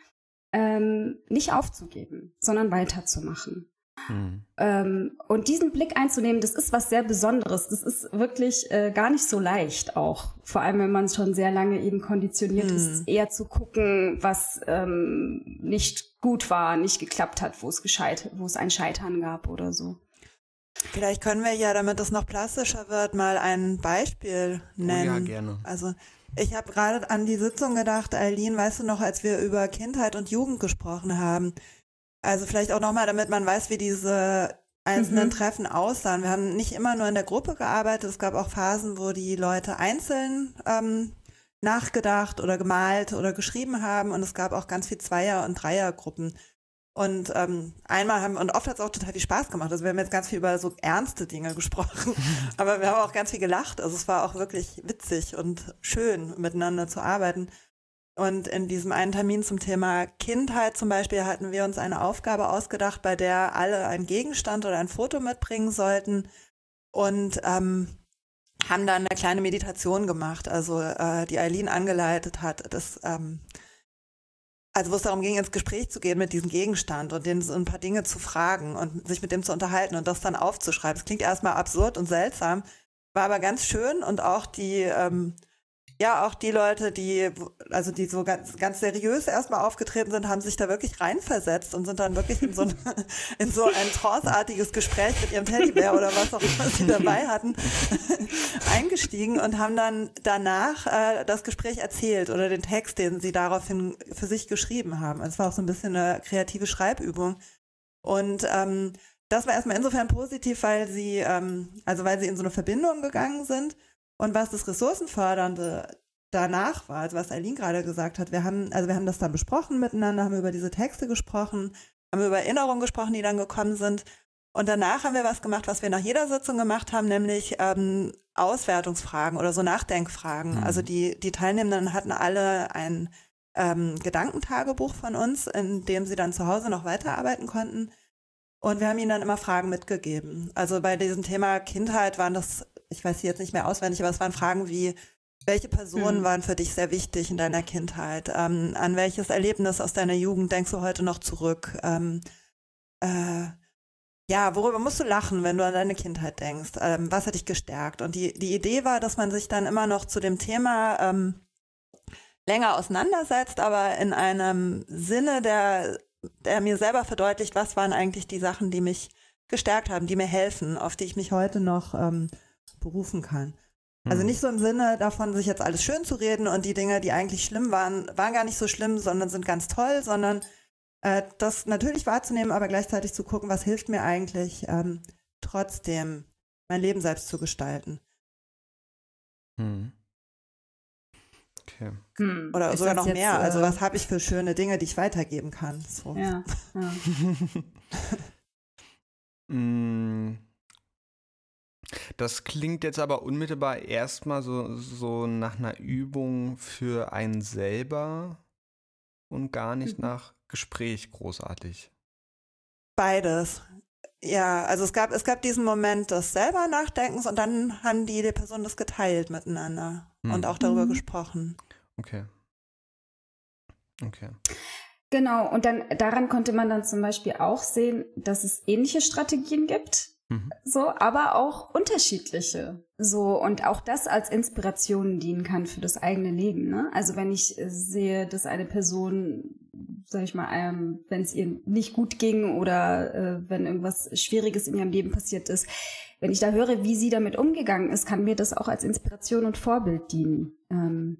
ähm, 0.53 1.19
nicht 1.29 1.53
aufzugeben, 1.53 2.35
sondern 2.41 2.71
weiterzumachen. 2.71 3.71
Mhm. 4.09 4.45
Ähm, 4.57 5.19
und 5.29 5.49
diesen 5.49 5.73
Blick 5.73 5.97
einzunehmen, 5.97 6.41
das 6.41 6.55
ist 6.55 6.73
was 6.73 6.89
sehr 6.89 7.03
Besonderes. 7.03 7.69
Das 7.69 7.83
ist 7.83 8.13
wirklich 8.13 8.71
äh, 8.71 8.91
gar 8.93 9.11
nicht 9.11 9.29
so 9.29 9.39
leicht 9.39 9.97
auch. 9.97 10.35
Vor 10.43 10.63
allem, 10.63 10.79
wenn 10.79 10.93
man 10.93 11.09
schon 11.09 11.35
sehr 11.35 11.51
lange 11.51 11.81
eben 11.83 12.01
konditioniert 12.01 12.71
mhm. 12.71 12.77
ist, 12.77 13.09
eher 13.09 13.29
zu 13.29 13.47
gucken, 13.47 14.19
was 14.21 14.61
ähm, 14.67 15.59
nicht 15.61 16.21
gut 16.21 16.51
war, 16.51 16.77
nicht 16.77 16.99
geklappt 16.99 17.43
hat, 17.43 17.63
wo 17.63 17.69
es 17.69 17.83
gescheitert, 17.83 18.33
wo 18.37 18.47
es 18.47 18.57
ein 18.57 18.71
Scheitern 18.71 19.21
gab 19.21 19.49
oder 19.49 19.73
so. 19.73 19.99
Vielleicht 20.75 21.23
können 21.23 21.45
wir 21.45 21.53
ja, 21.53 21.75
damit 21.75 22.01
es 22.01 22.11
noch 22.11 22.27
plastischer 22.27 22.89
wird, 22.89 23.15
mal 23.15 23.39
ein 23.39 23.79
Beispiel 23.79 24.63
nennen. 24.77 25.11
Oh 25.11 25.19
ja, 25.19 25.19
gerne. 25.21 25.61
Also 25.63 25.95
ich 26.37 26.55
habe 26.55 26.73
gerade 26.73 27.11
an 27.11 27.27
die 27.27 27.37
Sitzung 27.37 27.75
gedacht, 27.75 28.15
Eileen, 28.15 28.57
weißt 28.57 28.81
du 28.81 28.85
noch, 28.85 29.01
als 29.01 29.23
wir 29.23 29.39
über 29.39 29.67
Kindheit 29.69 30.17
und 30.17 30.31
Jugend 30.31 30.61
gesprochen 30.61 31.19
haben. 31.19 31.55
Also 32.23 32.47
vielleicht 32.47 32.73
auch 32.73 32.81
nochmal, 32.81 33.07
damit 33.07 33.29
man 33.29 33.45
weiß, 33.45 33.71
wie 33.71 33.79
diese 33.79 34.59
einzelnen 34.85 35.27
mhm. 35.27 35.31
Treffen 35.31 35.67
aussahen. 35.67 36.23
Wir 36.23 36.31
haben 36.31 36.57
nicht 36.57 36.73
immer 36.73 36.97
nur 36.97 37.09
in 37.09 37.15
der 37.15 37.25
Gruppe 37.25 37.55
gearbeitet, 37.55 38.09
es 38.09 38.19
gab 38.19 38.35
auch 38.35 38.49
Phasen, 38.49 38.99
wo 38.99 39.13
die 39.13 39.37
Leute 39.37 39.79
einzeln 39.79 40.55
ähm, 40.67 41.13
nachgedacht 41.61 42.41
oder 42.41 42.57
gemalt 42.57 43.13
oder 43.13 43.33
geschrieben 43.33 43.83
haben 43.83 44.13
und 44.13 44.23
es 44.23 44.35
gab 44.35 44.53
auch 44.53 44.67
ganz 44.67 44.87
viel 44.89 44.99
Zweier- 44.99 45.45
und 45.45 45.55
Dreiergruppen. 45.55 46.37
Und 46.93 47.33
ähm, 47.37 47.73
einmal 47.85 48.21
haben, 48.21 48.37
und 48.37 48.51
oft 48.51 48.67
hat 48.67 48.75
es 48.75 48.81
auch 48.81 48.91
total 48.91 49.13
viel 49.13 49.21
Spaß 49.21 49.51
gemacht. 49.51 49.71
Also 49.71 49.85
wir 49.85 49.91
haben 49.91 49.99
jetzt 49.99 50.11
ganz 50.11 50.29
viel 50.29 50.39
über 50.39 50.59
so 50.59 50.75
ernste 50.83 51.27
Dinge 51.27 51.55
gesprochen, 51.57 52.15
aber 52.57 52.81
wir 52.81 52.91
haben 52.91 53.09
auch 53.09 53.13
ganz 53.13 53.31
viel 53.31 53.41
gelacht. 53.41 53.81
Also 53.81 53.95
es 53.97 54.09
war 54.09 54.25
auch 54.25 54.35
wirklich 54.35 54.83
witzig 54.85 55.37
und 55.37 55.75
schön, 55.81 56.35
miteinander 56.41 56.89
zu 56.89 57.01
arbeiten. 57.01 57.49
Und 58.17 58.49
in 58.49 58.69
diesem 58.69 58.93
einen 58.93 59.13
Termin 59.13 59.43
zum 59.43 59.61
Thema 59.61 60.07
Kindheit 60.07 60.77
zum 60.77 60.89
Beispiel 60.89 61.25
hatten 61.25 61.53
wir 61.53 61.65
uns 61.65 61.79
eine 61.79 62.03
Aufgabe 62.03 62.51
ausgedacht, 62.51 63.03
bei 63.03 63.17
der 63.17 63.55
alle 63.55 63.87
einen 63.87 64.07
Gegenstand 64.07 64.67
oder 64.67 64.79
ein 64.79 64.89
Foto 64.89 65.21
mitbringen 65.21 65.71
sollten 65.71 66.29
und 66.91 67.41
ähm, 67.45 67.89
haben 68.69 68.87
dann 68.87 69.07
eine 69.07 69.17
kleine 69.17 69.41
Meditation 69.41 70.07
gemacht, 70.07 70.49
also 70.49 70.81
äh, 70.81 71.25
die 71.27 71.39
Eileen 71.39 71.69
angeleitet 71.69 72.43
hat. 72.43 72.75
Das 72.75 73.01
ähm, 73.05 73.41
also 74.81 74.93
wo 74.93 74.97
es 74.97 75.03
darum 75.03 75.21
ging, 75.21 75.37
ins 75.37 75.51
Gespräch 75.51 75.91
zu 75.91 76.01
gehen 76.01 76.17
mit 76.17 76.33
diesem 76.33 76.49
Gegenstand 76.49 77.13
und 77.13 77.27
den 77.27 77.43
so 77.43 77.53
ein 77.53 77.67
paar 77.67 77.79
Dinge 77.79 78.03
zu 78.03 78.19
fragen 78.19 78.77
und 78.77 79.07
sich 79.07 79.21
mit 79.21 79.31
dem 79.31 79.43
zu 79.43 79.53
unterhalten 79.53 79.95
und 79.95 80.07
das 80.07 80.23
dann 80.23 80.35
aufzuschreiben. 80.35 80.95
Das 80.95 81.05
klingt 81.05 81.21
erstmal 81.21 81.53
absurd 81.53 81.99
und 81.99 82.07
seltsam, 82.07 82.63
war 83.13 83.25
aber 83.25 83.41
ganz 83.41 83.67
schön 83.67 84.03
und 84.03 84.23
auch 84.23 84.47
die, 84.47 84.81
ähm, 84.81 85.37
ja, 86.01 86.27
auch 86.27 86.33
die 86.33 86.51
Leute, 86.51 86.93
die, 86.93 87.31
also 87.69 87.93
die 87.93 88.07
so 88.07 88.25
ganz, 88.25 88.57
ganz 88.57 88.81
seriös 88.81 89.27
erstmal 89.27 89.67
aufgetreten 89.67 90.11
sind, 90.11 90.29
haben 90.29 90.41
sich 90.41 90.57
da 90.57 90.67
wirklich 90.67 90.99
reinversetzt 90.99 91.75
und 91.75 91.85
sind 91.85 92.01
dann 92.01 92.17
wirklich 92.17 92.41
in 92.41 92.55
so 92.55 92.63
ein, 92.63 92.75
in 93.39 93.53
so 93.53 93.67
ein 93.67 93.93
tranceartiges 93.93 94.73
Gespräch 94.73 95.15
mit 95.21 95.33
ihrem 95.33 95.45
Teddybär 95.45 95.93
oder 95.93 96.07
was 96.17 96.33
auch 96.33 96.41
immer 96.41 96.71
sie 96.71 96.87
dabei 96.87 97.29
hatten, 97.29 97.55
eingestiegen 98.75 99.39
und 99.39 99.59
haben 99.59 99.77
dann 99.77 100.09
danach 100.23 100.87
äh, 100.87 101.27
das 101.27 101.45
Gespräch 101.45 101.77
erzählt 101.77 102.31
oder 102.31 102.49
den 102.49 102.63
Text, 102.63 102.97
den 102.97 103.21
sie 103.21 103.31
daraufhin 103.31 103.95
für 104.11 104.27
sich 104.27 104.49
geschrieben 104.49 105.01
haben. 105.01 105.21
Also 105.21 105.33
es 105.33 105.39
war 105.39 105.49
auch 105.49 105.53
so 105.53 105.61
ein 105.61 105.67
bisschen 105.67 105.95
eine 105.95 106.23
kreative 106.25 106.67
Schreibübung. 106.67 107.37
Und 108.01 108.49
ähm, 108.51 108.95
das 109.29 109.47
war 109.47 109.53
erstmal 109.53 109.77
insofern 109.77 110.09
positiv, 110.09 110.63
weil 110.63 110.89
sie, 110.89 111.19
ähm, 111.19 111.69
also 111.85 112.05
weil 112.05 112.19
sie 112.19 112.27
in 112.27 112.37
so 112.37 112.43
eine 112.43 112.51
Verbindung 112.51 113.03
gegangen 113.03 113.45
sind 113.45 113.77
und 114.21 114.35
was 114.35 114.51
das 114.51 114.69
Ressourcenfördernde 114.69 115.89
danach 116.31 116.91
war, 116.91 116.99
also 116.99 117.17
was 117.17 117.33
Eileen 117.33 117.55
gerade 117.55 117.83
gesagt 117.83 118.19
hat, 118.19 118.33
wir 118.33 118.45
haben, 118.45 118.71
also 118.71 118.87
wir 118.87 118.95
haben 118.95 119.07
das 119.07 119.17
dann 119.17 119.33
besprochen 119.33 119.81
miteinander, 119.81 120.25
haben 120.25 120.37
über 120.37 120.53
diese 120.53 120.71
Texte 120.71 121.09
gesprochen, 121.09 121.75
haben 122.13 122.27
über 122.27 122.41
Erinnerungen 122.41 122.81
gesprochen, 122.81 123.15
die 123.15 123.23
dann 123.23 123.39
gekommen 123.39 123.77
sind. 123.77 124.05
Und 124.53 124.69
danach 124.69 125.05
haben 125.05 125.15
wir 125.15 125.25
was 125.25 125.41
gemacht, 125.41 125.69
was 125.69 125.81
wir 125.81 125.89
nach 125.89 126.01
jeder 126.01 126.29
Sitzung 126.29 126.59
gemacht 126.59 126.93
haben, 126.93 127.09
nämlich 127.09 127.57
ähm, 127.61 128.13
Auswertungsfragen 128.35 129.39
oder 129.39 129.55
so 129.55 129.63
Nachdenkfragen. 129.63 130.57
Mhm. 130.57 130.65
Also 130.65 130.83
die, 130.83 131.19
die 131.19 131.33
Teilnehmenden 131.33 131.95
hatten 131.95 132.13
alle 132.13 132.75
ein 132.75 133.09
ähm, 133.55 133.99
Gedankentagebuch 134.01 134.95
von 134.95 135.17
uns, 135.17 135.47
in 135.47 135.87
dem 135.87 136.05
sie 136.05 136.17
dann 136.17 136.35
zu 136.35 136.47
Hause 136.47 136.69
noch 136.69 136.85
weiterarbeiten 136.85 137.47
konnten. 137.47 137.91
Und 138.59 138.81
wir 138.81 138.89
haben 138.89 138.99
ihnen 138.99 139.09
dann 139.09 139.23
immer 139.23 139.39
Fragen 139.39 139.71
mitgegeben. 139.71 140.51
Also 140.55 140.83
bei 140.83 140.99
diesem 140.99 141.23
Thema 141.23 141.59
Kindheit 141.59 142.19
waren 142.19 142.35
das 142.35 142.67
ich 142.91 143.05
weiß 143.05 143.21
sie 143.21 143.27
jetzt 143.27 143.39
nicht 143.39 143.53
mehr 143.53 143.67
auswendig, 143.67 144.01
aber 144.01 144.11
es 144.11 144.21
waren 144.21 144.33
Fragen 144.33 144.69
wie, 144.69 144.95
welche 145.47 145.69
Personen 145.69 146.19
hm. 146.19 146.25
waren 146.25 146.43
für 146.43 146.57
dich 146.57 146.75
sehr 146.75 146.91
wichtig 146.91 147.31
in 147.31 147.37
deiner 147.37 147.63
Kindheit? 147.63 148.31
Ähm, 148.35 148.75
an 148.77 148.97
welches 148.97 149.31
Erlebnis 149.31 149.81
aus 149.81 149.93
deiner 149.93 150.13
Jugend 150.13 150.53
denkst 150.53 150.71
du 150.71 150.81
heute 150.81 151.03
noch 151.03 151.19
zurück? 151.19 151.79
Ähm, 151.83 152.21
äh, 153.01 153.47
ja, 154.29 154.55
worüber 154.55 154.79
musst 154.79 155.01
du 155.01 155.05
lachen, 155.05 155.43
wenn 155.43 155.57
du 155.57 155.65
an 155.65 155.73
deine 155.73 155.95
Kindheit 155.95 156.41
denkst? 156.41 156.73
Ähm, 156.81 157.11
was 157.11 157.27
hat 157.27 157.35
dich 157.35 157.47
gestärkt? 157.47 158.03
Und 158.03 158.15
die, 158.15 158.33
die 158.35 158.55
Idee 158.55 158.85
war, 158.85 159.01
dass 159.01 159.17
man 159.17 159.31
sich 159.31 159.49
dann 159.49 159.67
immer 159.67 159.87
noch 159.87 160.05
zu 160.05 160.21
dem 160.21 160.39
Thema 160.39 160.99
ähm, 161.01 161.41
länger 162.47 162.77
auseinandersetzt, 162.77 163.61
aber 163.61 163.97
in 163.99 164.13
einem 164.13 164.85
Sinne, 164.89 165.43
der, 165.43 165.99
der 166.45 166.61
mir 166.61 166.77
selber 166.77 167.05
verdeutlicht, 167.05 167.55
was 167.55 167.77
waren 167.77 167.93
eigentlich 167.93 168.27
die 168.27 168.39
Sachen, 168.39 168.71
die 168.71 168.81
mich 168.81 169.11
gestärkt 169.49 169.91
haben, 169.91 170.07
die 170.07 170.17
mir 170.17 170.27
helfen, 170.27 170.77
auf 170.79 170.97
die 170.97 171.05
ich 171.05 171.17
mich 171.17 171.33
heute 171.33 171.61
noch 171.61 171.95
ähm, 171.95 172.31
berufen 172.81 173.23
kann. 173.23 173.55
Also 174.09 174.21
hm. 174.21 174.27
nicht 174.27 174.41
so 174.41 174.49
im 174.49 174.59
Sinne 174.59 174.97
davon, 174.99 175.35
sich 175.35 175.47
jetzt 175.47 175.63
alles 175.63 175.83
schön 175.85 176.05
zu 176.05 176.15
reden 176.17 176.47
und 176.49 176.65
die 176.65 176.75
Dinge, 176.75 177.01
die 177.01 177.13
eigentlich 177.13 177.45
schlimm 177.45 177.71
waren, 177.71 178.11
waren 178.17 178.33
gar 178.33 178.45
nicht 178.45 178.59
so 178.59 178.69
schlimm, 178.69 178.99
sondern 178.99 179.29
sind 179.29 179.47
ganz 179.47 179.69
toll, 179.69 180.03
sondern 180.03 180.41
Äh, 181.03 181.23
das 181.39 181.65
natürlich 181.67 182.07
wahrzunehmen, 182.07 182.53
aber 182.53 182.69
gleichzeitig 182.69 183.15
zu 183.15 183.25
gucken, 183.25 183.49
was 183.49 183.63
hilft 183.63 183.89
mir 183.89 184.03
eigentlich, 184.03 184.67
ähm, 184.69 185.03
trotzdem 185.41 186.25
mein 186.69 186.83
Leben 186.83 187.01
selbst 187.01 187.29
zu 187.29 187.39
gestalten. 187.39 188.01
Hm. 189.59 189.93
Okay. 191.63 191.93
Hm, 192.19 192.51
Oder 192.55 192.77
sogar 192.77 192.95
noch 192.95 193.07
jetzt, 193.07 193.15
mehr. 193.15 193.39
Also 193.39 193.61
äh, 193.61 193.63
was 193.63 193.81
habe 193.81 193.97
ich 193.97 194.07
für 194.07 194.21
schöne 194.21 194.55
Dinge, 194.55 194.79
die 194.79 194.85
ich 194.85 194.97
weitergeben 194.97 195.51
kann? 195.51 195.81
So. 195.89 196.17
Ja. 196.17 196.45
ja. 196.75 196.93
Hm. 199.51 200.39
Das 202.17 202.45
klingt 202.45 202.85
jetzt 202.85 202.99
aber 202.99 203.23
unmittelbar 203.23 203.81
erstmal 203.81 204.43
so, 204.43 204.77
so 204.77 205.27
nach 205.27 205.59
einer 205.59 205.79
Übung 205.79 206.57
für 206.57 207.13
einen 207.13 207.43
selber 207.43 208.39
und 209.29 209.53
gar 209.53 209.77
nicht 209.77 209.99
mhm. 209.99 210.07
nach 210.07 210.35
Gespräch 210.49 211.11
großartig. 211.11 211.91
Beides. 212.97 213.63
Ja, 214.23 214.65
also 214.65 214.85
es 214.85 214.93
gab, 214.93 215.13
es 215.13 215.25
gab 215.25 215.41
diesen 215.41 215.65
Moment 215.65 216.11
des 216.11 216.33
selber 216.33 216.69
Nachdenkens 216.69 217.27
und 217.27 217.37
dann 217.37 217.83
haben 217.83 218.05
die, 218.05 218.23
die 218.23 218.33
Personen 218.33 218.65
das 218.65 218.77
geteilt 218.77 219.31
miteinander 219.31 220.11
hm. 220.23 220.35
und 220.35 220.47
auch 220.47 220.59
darüber 220.59 220.85
mhm. 220.85 220.91
gesprochen. 220.91 221.57
Okay. 221.97 222.25
Okay. 224.03 224.31
Genau, 225.11 225.51
und 225.51 225.65
dann 225.65 225.85
daran 225.99 226.29
konnte 226.29 226.53
man 226.53 226.69
dann 226.69 226.85
zum 226.85 227.03
Beispiel 227.03 227.33
auch 227.33 227.63
sehen, 227.63 228.05
dass 228.17 228.45
es 228.45 228.63
ähnliche 228.67 229.01
Strategien 229.01 229.67
gibt, 229.67 230.10
mhm. 230.31 230.51
so, 230.65 230.89
aber 230.89 231.37
auch 231.37 231.75
unterschiedliche. 231.75 232.83
So, 232.97 233.41
und 233.41 233.67
auch 233.67 233.81
das 233.81 234.07
als 234.07 234.31
Inspiration 234.31 235.21
dienen 235.21 235.43
kann 235.43 235.67
für 235.67 235.81
das 235.81 235.99
eigene 235.99 236.31
Leben. 236.31 236.71
Ne? 236.71 236.91
Also 236.95 237.17
wenn 237.17 237.31
ich 237.31 237.57
sehe, 237.67 238.27
dass 238.27 238.47
eine 238.47 238.65
Person 238.65 239.61
sag 240.11 240.25
ich 240.25 240.35
mal, 240.35 240.49
ähm, 240.53 241.01
wenn 241.09 241.23
es 241.23 241.35
ihr 241.35 241.61
nicht 241.67 241.93
gut 241.93 242.19
ging 242.19 242.59
oder 242.59 243.15
äh, 243.15 243.49
wenn 243.49 243.67
irgendwas 243.67 244.11
Schwieriges 244.19 244.67
in 244.67 244.77
ihrem 244.77 244.91
Leben 244.91 245.13
passiert 245.13 245.49
ist, 245.49 245.67
wenn 246.19 246.33
ich 246.33 246.41
da 246.41 246.51
höre, 246.51 246.83
wie 246.83 246.97
sie 246.97 247.11
damit 247.11 247.37
umgegangen 247.37 247.91
ist, 247.91 248.07
kann 248.07 248.25
mir 248.25 248.35
das 248.35 248.53
auch 248.53 248.69
als 248.69 248.85
Inspiration 248.85 249.47
und 249.47 249.57
Vorbild 249.57 250.13
dienen. 250.13 250.53
Ähm, 250.71 251.19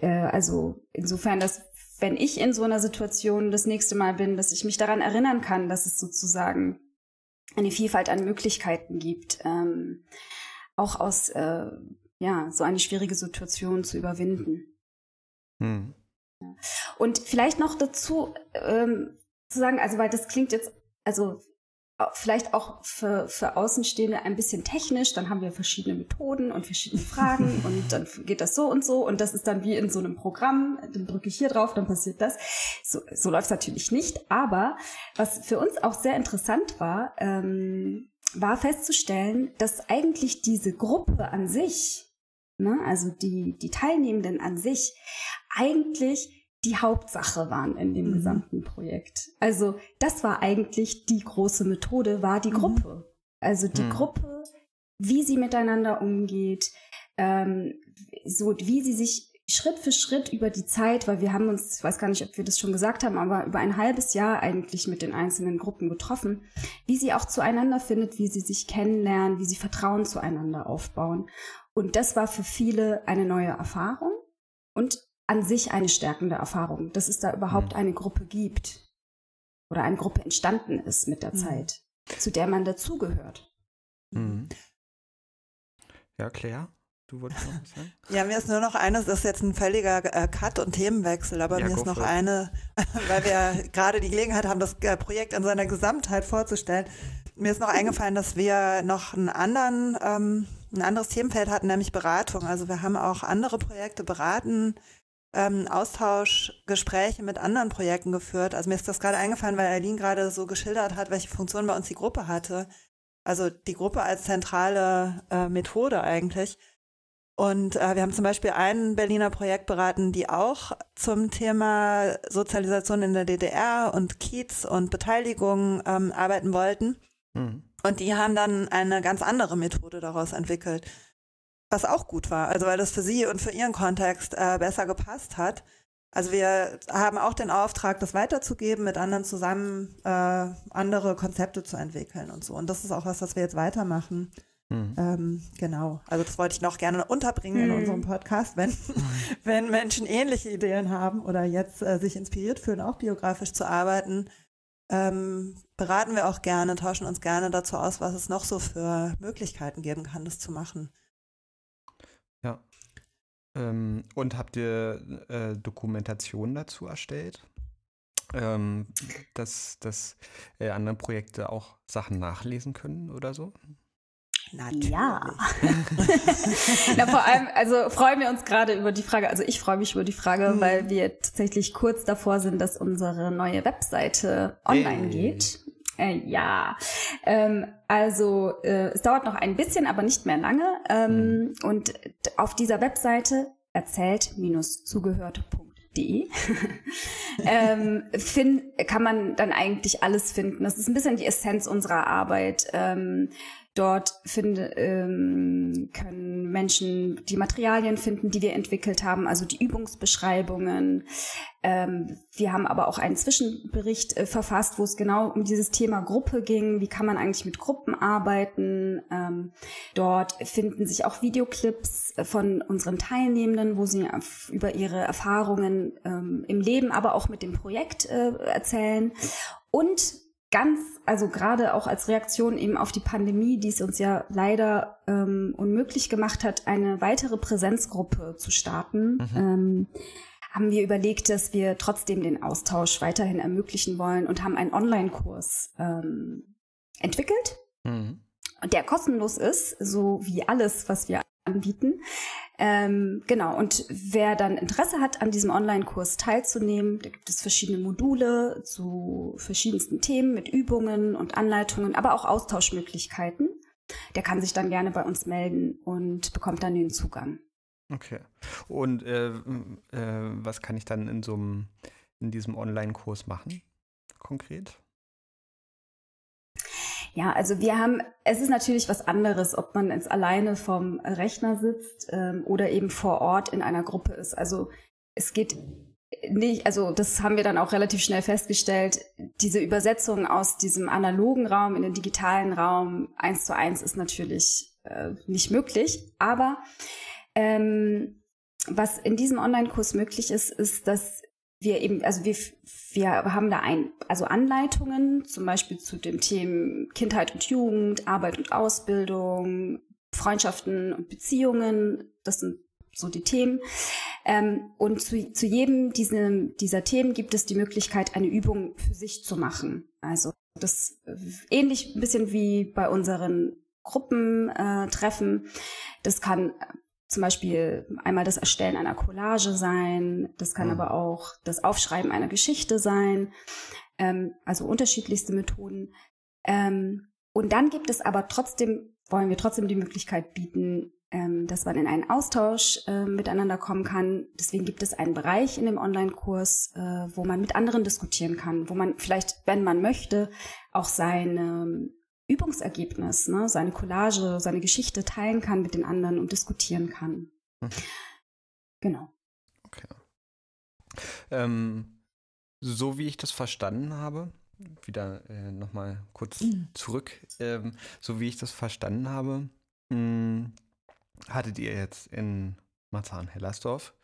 äh, 0.00 0.08
also 0.08 0.86
insofern, 0.92 1.40
dass 1.40 1.62
wenn 2.00 2.16
ich 2.16 2.40
in 2.40 2.52
so 2.52 2.64
einer 2.64 2.80
Situation 2.80 3.50
das 3.50 3.66
nächste 3.66 3.94
Mal 3.94 4.14
bin, 4.14 4.36
dass 4.36 4.52
ich 4.52 4.64
mich 4.64 4.76
daran 4.76 5.00
erinnern 5.00 5.40
kann, 5.40 5.68
dass 5.68 5.86
es 5.86 5.98
sozusagen 5.98 6.80
eine 7.56 7.70
Vielfalt 7.70 8.08
an 8.08 8.24
Möglichkeiten 8.24 8.98
gibt, 8.98 9.38
ähm, 9.44 10.04
auch 10.76 11.00
aus 11.00 11.28
äh, 11.30 11.70
ja 12.18 12.50
so 12.50 12.64
eine 12.64 12.78
schwierige 12.78 13.14
Situation 13.14 13.84
zu 13.84 13.98
überwinden. 13.98 14.76
Hm. 15.60 15.94
Und 16.98 17.18
vielleicht 17.18 17.58
noch 17.58 17.76
dazu 17.76 18.34
ähm, 18.54 19.18
zu 19.48 19.58
sagen, 19.58 19.78
also 19.78 19.98
weil 19.98 20.08
das 20.08 20.28
klingt 20.28 20.52
jetzt, 20.52 20.72
also 21.04 21.42
vielleicht 22.12 22.54
auch 22.54 22.84
für, 22.84 23.28
für 23.28 23.56
Außenstehende 23.56 24.22
ein 24.22 24.36
bisschen 24.36 24.64
technisch, 24.64 25.12
dann 25.12 25.28
haben 25.28 25.40
wir 25.40 25.52
verschiedene 25.52 25.94
Methoden 25.94 26.52
und 26.52 26.66
verschiedene 26.66 27.02
Fragen 27.02 27.60
und 27.64 27.92
dann 27.92 28.06
geht 28.24 28.40
das 28.40 28.54
so 28.54 28.70
und 28.70 28.84
so. 28.84 29.06
Und 29.06 29.20
das 29.20 29.34
ist 29.34 29.46
dann 29.46 29.64
wie 29.64 29.76
in 29.76 29.90
so 29.90 29.98
einem 29.98 30.16
Programm, 30.16 30.78
dann 30.92 31.06
drücke 31.06 31.28
ich 31.28 31.36
hier 31.36 31.48
drauf, 31.48 31.74
dann 31.74 31.86
passiert 31.86 32.20
das. 32.20 32.36
So, 32.82 33.00
so 33.12 33.30
läuft 33.30 33.44
es 33.44 33.50
natürlich 33.50 33.92
nicht, 33.92 34.30
aber 34.30 34.76
was 35.16 35.46
für 35.46 35.58
uns 35.58 35.82
auch 35.82 35.94
sehr 35.94 36.16
interessant 36.16 36.78
war, 36.80 37.14
ähm, 37.18 38.10
war 38.34 38.56
festzustellen, 38.56 39.52
dass 39.58 39.88
eigentlich 39.88 40.42
diese 40.42 40.72
Gruppe 40.72 41.30
an 41.30 41.48
sich, 41.48 42.06
ne, 42.58 42.78
also 42.86 43.10
die, 43.10 43.56
die 43.60 43.70
Teilnehmenden 43.70 44.40
an 44.40 44.56
sich, 44.56 44.94
eigentlich 45.50 46.39
die 46.64 46.76
Hauptsache 46.76 47.50
waren 47.50 47.76
in 47.76 47.94
dem 47.94 48.08
mhm. 48.08 48.12
gesamten 48.14 48.62
Projekt. 48.62 49.30
Also 49.40 49.76
das 49.98 50.22
war 50.22 50.42
eigentlich 50.42 51.06
die 51.06 51.20
große 51.20 51.64
Methode, 51.64 52.22
war 52.22 52.40
die 52.40 52.50
mhm. 52.50 52.54
Gruppe. 52.54 53.14
Also 53.40 53.68
die 53.68 53.82
mhm. 53.82 53.90
Gruppe, 53.90 54.44
wie 54.98 55.22
sie 55.22 55.38
miteinander 55.38 56.02
umgeht, 56.02 56.70
ähm, 57.16 57.74
so 58.24 58.54
wie 58.58 58.82
sie 58.82 58.92
sich 58.92 59.30
Schritt 59.50 59.78
für 59.78 59.90
Schritt 59.90 60.32
über 60.32 60.48
die 60.48 60.64
Zeit, 60.64 61.08
weil 61.08 61.20
wir 61.20 61.32
haben 61.32 61.48
uns, 61.48 61.78
ich 61.78 61.84
weiß 61.84 61.98
gar 61.98 62.08
nicht, 62.08 62.22
ob 62.22 62.36
wir 62.36 62.44
das 62.44 62.58
schon 62.58 62.72
gesagt 62.72 63.02
haben, 63.02 63.18
aber 63.18 63.46
über 63.46 63.58
ein 63.58 63.76
halbes 63.76 64.14
Jahr 64.14 64.40
eigentlich 64.40 64.86
mit 64.86 65.02
den 65.02 65.12
einzelnen 65.12 65.58
Gruppen 65.58 65.88
getroffen, 65.88 66.44
wie 66.86 66.96
sie 66.96 67.12
auch 67.12 67.24
zueinander 67.24 67.80
findet, 67.80 68.18
wie 68.18 68.28
sie 68.28 68.40
sich 68.40 68.68
kennenlernen, 68.68 69.38
wie 69.40 69.44
sie 69.44 69.56
Vertrauen 69.56 70.04
zueinander 70.04 70.68
aufbauen. 70.68 71.28
Und 71.74 71.96
das 71.96 72.14
war 72.14 72.28
für 72.28 72.44
viele 72.44 73.06
eine 73.08 73.24
neue 73.24 73.48
Erfahrung 73.48 74.12
und 74.74 74.98
an 75.30 75.44
sich 75.44 75.70
eine 75.70 75.88
stärkende 75.88 76.34
Erfahrung, 76.34 76.92
dass 76.92 77.08
es 77.08 77.20
da 77.20 77.32
überhaupt 77.32 77.74
mhm. 77.74 77.78
eine 77.78 77.92
Gruppe 77.92 78.24
gibt 78.24 78.80
oder 79.70 79.84
eine 79.84 79.96
Gruppe 79.96 80.22
entstanden 80.22 80.80
ist 80.80 81.06
mit 81.06 81.22
der 81.22 81.32
mhm. 81.32 81.38
Zeit, 81.38 81.82
zu 82.18 82.32
der 82.32 82.48
man 82.48 82.64
dazugehört. 82.64 83.54
Mhm. 84.10 84.48
Ja, 86.18 86.30
Claire? 86.30 86.66
Du 87.06 87.20
wolltest 87.20 87.46
noch 87.46 87.62
was 87.62 87.70
sagen? 87.70 87.92
Ja, 88.08 88.24
mir 88.24 88.38
ist 88.38 88.48
nur 88.48 88.58
noch 88.58 88.74
eine, 88.74 88.98
das 89.04 89.18
ist 89.18 89.22
jetzt 89.24 89.42
ein 89.42 89.54
völliger 89.54 90.04
äh, 90.04 90.26
Cut 90.26 90.58
und 90.58 90.72
Themenwechsel, 90.72 91.40
aber 91.42 91.60
ja, 91.60 91.68
mir 91.68 91.76
ist 91.76 91.86
noch 91.86 91.98
eine, 91.98 92.50
weil 93.06 93.24
wir 93.24 93.68
gerade 93.70 94.00
die 94.00 94.10
Gelegenheit 94.10 94.46
haben, 94.46 94.58
das 94.58 94.74
äh, 94.80 94.96
Projekt 94.96 95.32
in 95.32 95.44
seiner 95.44 95.66
Gesamtheit 95.66 96.24
vorzustellen. 96.24 96.86
Mir 97.36 97.52
ist 97.52 97.60
noch 97.60 97.68
eingefallen, 97.68 98.16
dass 98.16 98.34
wir 98.34 98.82
noch 98.82 99.14
einen 99.14 99.28
anderen, 99.28 99.96
ähm, 100.02 100.48
ein 100.72 100.82
anderes 100.82 101.08
Themenfeld 101.08 101.48
hatten, 101.48 101.68
nämlich 101.68 101.92
Beratung. 101.92 102.48
Also 102.48 102.66
wir 102.66 102.82
haben 102.82 102.96
auch 102.96 103.22
andere 103.22 103.58
Projekte 103.58 104.02
beraten, 104.02 104.74
ähm, 105.32 105.68
Austauschgespräche 105.68 107.22
mit 107.22 107.38
anderen 107.38 107.68
Projekten 107.68 108.12
geführt. 108.12 108.54
Also 108.54 108.68
mir 108.68 108.74
ist 108.74 108.88
das 108.88 109.00
gerade 109.00 109.16
eingefallen, 109.16 109.56
weil 109.56 109.68
Eileen 109.68 109.96
gerade 109.96 110.30
so 110.30 110.46
geschildert 110.46 110.96
hat, 110.96 111.10
welche 111.10 111.28
Funktion 111.28 111.66
bei 111.66 111.76
uns 111.76 111.88
die 111.88 111.94
Gruppe 111.94 112.26
hatte. 112.26 112.66
Also 113.24 113.50
die 113.50 113.74
Gruppe 113.74 114.02
als 114.02 114.24
zentrale 114.24 115.22
äh, 115.30 115.48
Methode 115.48 116.02
eigentlich. 116.02 116.58
Und 117.36 117.76
äh, 117.76 117.94
wir 117.94 118.02
haben 118.02 118.12
zum 118.12 118.24
Beispiel 118.24 118.50
ein 118.50 118.96
Berliner 118.96 119.30
Projekt 119.30 119.66
beraten, 119.66 120.12
die 120.12 120.28
auch 120.28 120.72
zum 120.94 121.30
Thema 121.30 122.16
Sozialisation 122.28 123.02
in 123.02 123.14
der 123.14 123.24
DDR 123.24 123.92
und 123.94 124.20
Kiez 124.20 124.64
und 124.64 124.90
Beteiligung 124.90 125.82
ähm, 125.86 126.12
arbeiten 126.12 126.52
wollten. 126.52 126.98
Mhm. 127.34 127.62
Und 127.82 128.00
die 128.00 128.14
haben 128.14 128.34
dann 128.34 128.68
eine 128.68 129.00
ganz 129.00 129.22
andere 129.22 129.56
Methode 129.56 130.00
daraus 130.00 130.32
entwickelt 130.32 130.84
was 131.70 131.84
auch 131.84 132.08
gut 132.08 132.30
war, 132.30 132.48
also 132.48 132.66
weil 132.66 132.78
das 132.78 132.90
für 132.90 133.02
sie 133.02 133.26
und 133.26 133.40
für 133.40 133.52
ihren 133.52 133.72
Kontext 133.72 134.34
äh, 134.34 134.58
besser 134.58 134.86
gepasst 134.86 135.38
hat. 135.38 135.64
Also 136.12 136.32
wir 136.32 136.80
haben 136.90 137.18
auch 137.18 137.34
den 137.34 137.50
Auftrag, 137.50 138.00
das 138.00 138.14
weiterzugeben, 138.14 138.84
mit 138.84 138.98
anderen 138.98 139.24
zusammen 139.24 139.94
äh, 140.04 140.48
andere 140.70 141.14
Konzepte 141.14 141.62
zu 141.62 141.76
entwickeln 141.76 142.32
und 142.32 142.42
so. 142.42 142.54
Und 142.54 142.68
das 142.68 142.84
ist 142.84 142.90
auch 142.90 143.06
was, 143.06 143.22
was 143.22 143.36
wir 143.36 143.44
jetzt 143.44 143.54
weitermachen. 143.54 144.32
Mhm. 144.70 144.94
Ähm, 144.98 145.42
genau. 145.58 146.00
Also 146.06 146.24
das 146.24 146.36
wollte 146.36 146.54
ich 146.54 146.62
noch 146.62 146.78
gerne 146.78 147.04
unterbringen 147.04 147.64
mhm. 147.64 147.70
in 147.70 147.78
unserem 147.78 148.00
Podcast, 148.00 148.56
wenn, 148.56 148.76
wenn 149.44 149.70
Menschen 149.70 150.06
ähnliche 150.06 150.50
Ideen 150.50 150.90
haben 150.90 151.20
oder 151.20 151.44
jetzt 151.44 151.82
äh, 151.82 151.98
sich 151.98 152.16
inspiriert 152.16 152.58
fühlen, 152.58 152.80
auch 152.80 152.96
biografisch 152.96 153.52
zu 153.52 153.64
arbeiten, 153.64 154.28
ähm, 154.88 155.56
beraten 155.76 156.16
wir 156.16 156.28
auch 156.28 156.42
gerne, 156.42 156.74
tauschen 156.74 157.06
uns 157.06 157.20
gerne 157.20 157.50
dazu 157.50 157.76
aus, 157.76 158.00
was 158.00 158.14
es 158.14 158.28
noch 158.28 158.44
so 158.44 158.58
für 158.58 159.14
Möglichkeiten 159.20 159.82
geben 159.82 160.02
kann, 160.02 160.24
das 160.24 160.40
zu 160.40 160.50
machen. 160.50 160.90
Ähm, 163.60 164.04
und 164.14 164.36
habt 164.36 164.56
ihr 164.56 165.00
äh, 165.28 165.56
Dokumentation 165.56 166.54
dazu 166.54 166.86
erstellt? 166.86 167.42
Ähm, 168.32 168.86
dass, 169.34 169.78
dass 169.80 170.16
äh, 170.60 170.70
andere 170.70 170.94
Projekte 170.94 171.50
auch 171.50 171.78
Sachen 171.86 172.18
nachlesen 172.20 172.72
können 172.72 173.10
oder 173.10 173.34
so? 173.34 173.52
Natürlich. 174.52 174.90
Ja. 174.90 175.20
Na, 176.96 177.06
vor 177.06 177.24
allem, 177.24 177.48
also 177.54 177.88
freuen 177.90 178.20
wir 178.20 178.30
uns 178.30 178.44
gerade 178.44 178.74
über 178.74 178.92
die 178.92 179.02
Frage, 179.02 179.28
also 179.28 179.42
ich 179.44 179.60
freue 179.60 179.76
mich 179.76 179.94
über 179.94 180.04
die 180.04 180.12
Frage, 180.12 180.50
mhm. 180.50 180.60
weil 180.60 180.88
wir 180.88 181.20
tatsächlich 181.20 181.72
kurz 181.72 182.04
davor 182.04 182.40
sind, 182.40 182.60
dass 182.60 182.76
unsere 182.76 183.30
neue 183.30 183.64
Webseite 183.64 184.58
online 184.64 185.08
hey. 185.08 185.10
geht. 185.10 185.60
Äh, 186.00 186.22
ja, 186.26 186.76
ähm, 187.26 187.66
also 187.86 188.54
äh, 188.62 188.88
es 188.88 189.02
dauert 189.02 189.24
noch 189.24 189.34
ein 189.34 189.56
bisschen, 189.56 189.86
aber 189.86 190.02
nicht 190.02 190.24
mehr 190.26 190.38
lange. 190.38 190.64
Ähm, 190.88 191.40
mhm. 191.40 191.54
Und 191.62 191.92
auf 192.36 192.54
dieser 192.54 192.80
Webseite 192.80 193.48
erzählt-zugehört.de 193.72 195.60
ähm, 197.44 198.04
find, 198.16 198.62
kann 198.86 199.02
man 199.02 199.34
dann 199.36 199.52
eigentlich 199.52 200.02
alles 200.02 200.32
finden. 200.32 200.64
Das 200.64 200.78
ist 200.78 200.88
ein 200.88 200.94
bisschen 200.94 201.16
die 201.16 201.26
Essenz 201.26 201.66
unserer 201.66 202.06
Arbeit. 202.06 202.68
Ähm, 202.72 203.28
Dort 203.74 204.20
finde, 204.24 204.72
ähm, 204.76 205.90
können 205.92 206.50
Menschen 206.50 207.24
die 207.26 207.36
Materialien 207.36 207.96
finden, 207.96 208.30
die 208.30 208.42
wir 208.42 208.52
entwickelt 208.52 209.04
haben, 209.04 209.28
also 209.28 209.44
die 209.44 209.62
Übungsbeschreibungen. 209.62 211.06
Ähm, 211.62 212.18
wir 212.34 212.52
haben 212.52 212.66
aber 212.66 212.88
auch 212.88 212.98
einen 212.98 213.14
Zwischenbericht 213.14 214.16
äh, 214.16 214.26
verfasst, 214.26 214.80
wo 214.80 214.82
es 214.82 214.96
genau 214.96 215.28
um 215.28 215.44
dieses 215.44 215.70
Thema 215.70 216.00
Gruppe 216.00 216.42
ging. 216.42 216.80
Wie 216.80 216.88
kann 216.88 217.06
man 217.06 217.16
eigentlich 217.16 217.44
mit 217.44 217.60
Gruppen 217.60 217.94
arbeiten? 217.94 219.02
Ähm, 219.12 219.52
dort 219.94 220.32
finden 220.48 220.86
sich 220.86 221.04
auch 221.04 221.22
Videoclips 221.22 222.14
von 222.24 222.62
unseren 222.62 222.98
Teilnehmenden, 222.98 223.76
wo 223.76 223.86
sie 223.86 224.08
über 224.50 224.74
ihre 224.74 224.98
Erfahrungen 224.98 225.92
ähm, 226.04 226.44
im 226.48 226.60
Leben, 226.60 226.90
aber 226.90 227.14
auch 227.14 227.28
mit 227.28 227.42
dem 227.42 227.52
Projekt 227.52 228.06
äh, 228.06 228.32
erzählen. 228.46 229.12
Und 229.70 230.29
ganz, 230.50 230.80
also 231.06 231.28
gerade 231.28 231.74
auch 231.74 231.86
als 231.86 232.08
Reaktion 232.08 232.58
eben 232.58 232.76
auf 232.76 232.92
die 232.92 233.00
Pandemie, 233.00 233.58
die 233.58 233.68
es 233.68 233.80
uns 233.80 233.98
ja 233.98 234.24
leider 234.28 234.98
ähm, 235.06 235.54
unmöglich 235.56 236.08
gemacht 236.08 236.44
hat, 236.44 236.66
eine 236.66 237.00
weitere 237.00 237.36
Präsenzgruppe 237.36 238.36
zu 238.36 238.50
starten, 238.50 239.14
mhm. 239.14 239.36
ähm, 239.36 239.86
haben 240.50 240.70
wir 240.72 240.82
überlegt, 240.82 241.28
dass 241.28 241.52
wir 241.52 241.78
trotzdem 241.78 242.22
den 242.22 242.42
Austausch 242.42 243.00
weiterhin 243.00 243.38
ermöglichen 243.38 243.98
wollen 243.98 244.26
und 244.26 244.42
haben 244.42 244.56
einen 244.56 244.74
Online-Kurs 244.74 245.74
ähm, 245.78 246.56
entwickelt, 246.98 247.56
mhm. 247.84 248.20
der 248.72 248.82
kostenlos 248.82 249.38
ist, 249.38 249.76
so 249.78 250.20
wie 250.24 250.48
alles, 250.48 250.88
was 250.88 251.08
wir 251.08 251.22
anbieten. 251.44 252.00
Ähm, 252.62 253.22
genau, 253.26 253.56
und 253.56 253.86
wer 253.88 254.36
dann 254.36 254.58
Interesse 254.58 255.00
hat, 255.00 255.22
an 255.22 255.30
diesem 255.30 255.48
Online-Kurs 255.48 256.18
teilzunehmen, 256.18 256.98
da 256.98 257.08
gibt 257.08 257.30
es 257.30 257.40
verschiedene 257.40 257.78
Module 257.78 258.62
zu 258.64 259.34
verschiedensten 259.38 260.02
Themen 260.02 260.34
mit 260.34 260.50
Übungen 260.50 261.16
und 261.16 261.38
Anleitungen, 261.38 261.94
aber 261.94 262.12
auch 262.12 262.26
Austauschmöglichkeiten. 262.26 263.48
Der 264.14 264.22
kann 264.22 264.42
sich 264.42 264.52
dann 264.52 264.68
gerne 264.68 264.90
bei 264.90 265.02
uns 265.02 265.24
melden 265.24 265.78
und 265.84 266.34
bekommt 266.34 266.62
dann 266.62 266.74
den 266.74 266.90
Zugang. 266.90 267.38
Okay. 267.90 268.20
Und 268.68 269.04
äh, 269.04 269.28
äh, 269.28 270.30
was 270.34 270.60
kann 270.60 270.76
ich 270.76 270.84
dann 270.84 271.08
in 271.08 271.22
so 271.22 271.32
einem, 271.32 271.66
in 272.20 272.30
diesem 272.30 272.58
Online-Kurs 272.58 273.26
machen, 273.26 273.62
konkret? 274.18 274.79
Ja, 277.14 277.32
also 277.32 277.60
wir 277.60 277.78
haben, 277.78 278.02
es 278.24 278.40
ist 278.40 278.50
natürlich 278.50 278.88
was 278.88 279.06
anderes, 279.06 279.56
ob 279.56 279.74
man 279.74 279.90
jetzt 279.90 280.10
alleine 280.10 280.56
vom 280.56 281.00
Rechner 281.00 281.56
sitzt 281.56 282.08
ähm, 282.12 282.44
oder 282.46 282.70
eben 282.70 282.90
vor 282.90 283.20
Ort 283.20 283.50
in 283.50 283.62
einer 283.62 283.82
Gruppe 283.82 284.12
ist. 284.12 284.36
Also 284.36 284.70
es 285.14 285.32
geht 285.32 285.56
nicht, 286.28 286.66
also 286.66 286.92
das 286.92 287.22
haben 287.22 287.36
wir 287.36 287.44
dann 287.44 287.58
auch 287.58 287.72
relativ 287.72 288.02
schnell 288.02 288.22
festgestellt, 288.22 289.00
diese 289.40 289.60
Übersetzung 289.60 290.26
aus 290.26 290.56
diesem 290.56 290.88
analogen 290.88 291.46
Raum 291.46 291.76
in 291.76 291.82
den 291.82 291.94
digitalen 291.94 292.52
Raum 292.52 293.12
eins 293.16 293.44
zu 293.44 293.54
eins 293.54 293.82
ist 293.82 293.96
natürlich 293.96 294.76
äh, 294.84 295.10
nicht 295.26 295.50
möglich. 295.50 296.12
Aber 296.18 296.58
ähm, 297.34 298.22
was 298.66 298.98
in 298.98 299.16
diesem 299.16 299.38
Online-Kurs 299.38 299.94
möglich 299.94 300.30
ist, 300.30 300.50
ist, 300.50 300.86
dass 300.86 301.22
wir 301.60 301.80
eben, 301.80 302.02
also 302.02 302.24
wir, 302.24 302.34
wir 302.92 303.34
haben 303.34 303.50
da 303.50 303.60
ein, 303.60 303.92
also 304.08 304.24
Anleitungen, 304.24 305.24
zum 305.26 305.44
Beispiel 305.44 305.78
zu 305.78 305.96
den 305.96 306.20
Themen 306.20 306.88
Kindheit 306.94 307.34
und 307.34 307.44
Jugend, 307.44 308.08
Arbeit 308.08 308.38
und 308.38 308.52
Ausbildung, 308.52 309.80
Freundschaften 310.12 310.92
und 310.92 311.08
Beziehungen. 311.08 312.12
Das 312.24 312.40
sind 312.40 312.58
so 312.94 313.08
die 313.08 313.22
Themen. 313.22 313.60
Ähm, 314.24 314.70
und 314.78 315.00
zu, 315.02 315.32
zu 315.32 315.46
jedem 315.46 315.92
diesem, 315.92 316.56
dieser 316.56 316.82
Themen 316.82 317.14
gibt 317.14 317.34
es 317.34 317.46
die 317.46 317.54
Möglichkeit, 317.54 318.16
eine 318.16 318.26
Übung 318.26 318.76
für 318.76 318.94
sich 318.94 319.24
zu 319.24 319.36
machen. 319.36 319.88
Also 320.00 320.32
das 320.54 320.98
ähnlich 321.50 321.94
ein 321.94 322.00
bisschen 322.00 322.32
wie 322.32 322.64
bei 322.64 322.88
unseren 322.88 323.56
Gruppentreffen. 323.82 325.44
Äh, 325.44 325.48
das 326.02 326.20
kann 326.20 326.52
zum 327.10 327.22
Beispiel 327.22 327.86
einmal 328.04 328.24
das 328.24 328.36
Erstellen 328.36 328.76
einer 328.76 328.94
Collage 328.94 329.52
sein, 329.52 330.32
das 330.38 330.54
kann 330.54 330.68
mhm. 330.68 330.80
aber 330.80 330.94
auch 330.94 331.34
das 331.44 331.62
Aufschreiben 331.64 332.12
einer 332.12 332.28
Geschichte 332.28 332.78
sein, 332.78 333.32
ähm, 333.98 334.32
also 334.44 334.64
unterschiedlichste 334.64 335.34
Methoden. 335.34 335.92
Ähm, 336.44 337.08
und 337.32 337.52
dann 337.52 337.68
gibt 337.68 337.90
es 337.90 338.00
aber 338.00 338.28
trotzdem, 338.28 338.94
wollen 339.08 339.28
wir 339.28 339.36
trotzdem 339.36 339.66
die 339.66 339.74
Möglichkeit 339.74 340.34
bieten, 340.34 340.92
ähm, 341.10 341.48
dass 341.48 341.64
man 341.64 341.74
in 341.74 341.88
einen 341.88 342.08
Austausch 342.08 342.78
äh, 342.86 343.04
miteinander 343.04 343.58
kommen 343.58 343.82
kann. 343.82 344.28
Deswegen 344.38 344.64
gibt 344.64 344.82
es 344.84 344.94
einen 344.94 345.12
Bereich 345.14 345.58
in 345.58 345.66
dem 345.66 345.78
Online-Kurs, 345.78 346.72
äh, 346.76 346.80
wo 347.16 347.24
man 347.24 347.40
mit 347.40 347.56
anderen 347.56 347.82
diskutieren 347.82 348.36
kann, 348.36 348.68
wo 348.68 348.74
man 348.74 348.94
vielleicht, 348.98 349.42
wenn 349.46 349.64
man 349.64 349.82
möchte, 349.82 350.30
auch 350.70 350.84
seine 350.84 351.90
Übungsergebnis, 352.30 353.28
ne, 353.28 353.48
seine 353.48 353.72
Collage, 353.72 354.38
seine 354.40 354.60
Geschichte 354.60 355.04
teilen 355.04 355.40
kann 355.40 355.62
mit 355.62 355.74
den 355.74 355.84
anderen 355.84 356.18
und 356.18 356.32
diskutieren 356.32 356.90
kann. 356.90 357.30
Mhm. 357.60 357.70
Genau. 358.80 359.12
Okay. 359.64 359.86
Ähm, 361.30 362.00
so 362.60 362.98
wie 362.98 363.06
ich 363.06 363.16
das 363.16 363.30
verstanden 363.30 363.94
habe, 363.94 364.32
wieder 364.84 365.28
äh, 365.28 365.50
nochmal 365.50 366.02
kurz 366.12 366.40
mhm. 366.42 366.68
zurück, 366.74 367.12
ähm, 367.38 367.72
so 368.00 368.20
wie 368.20 368.28
ich 368.28 368.36
das 368.36 368.50
verstanden 368.50 369.08
habe, 369.08 369.48
mh, 369.88 369.96
hm, 369.96 370.52
hattet 371.28 371.58
ihr 371.58 371.74
jetzt 371.74 372.06
in 372.08 372.56
Marzahn-Hellersdorf 372.90 373.94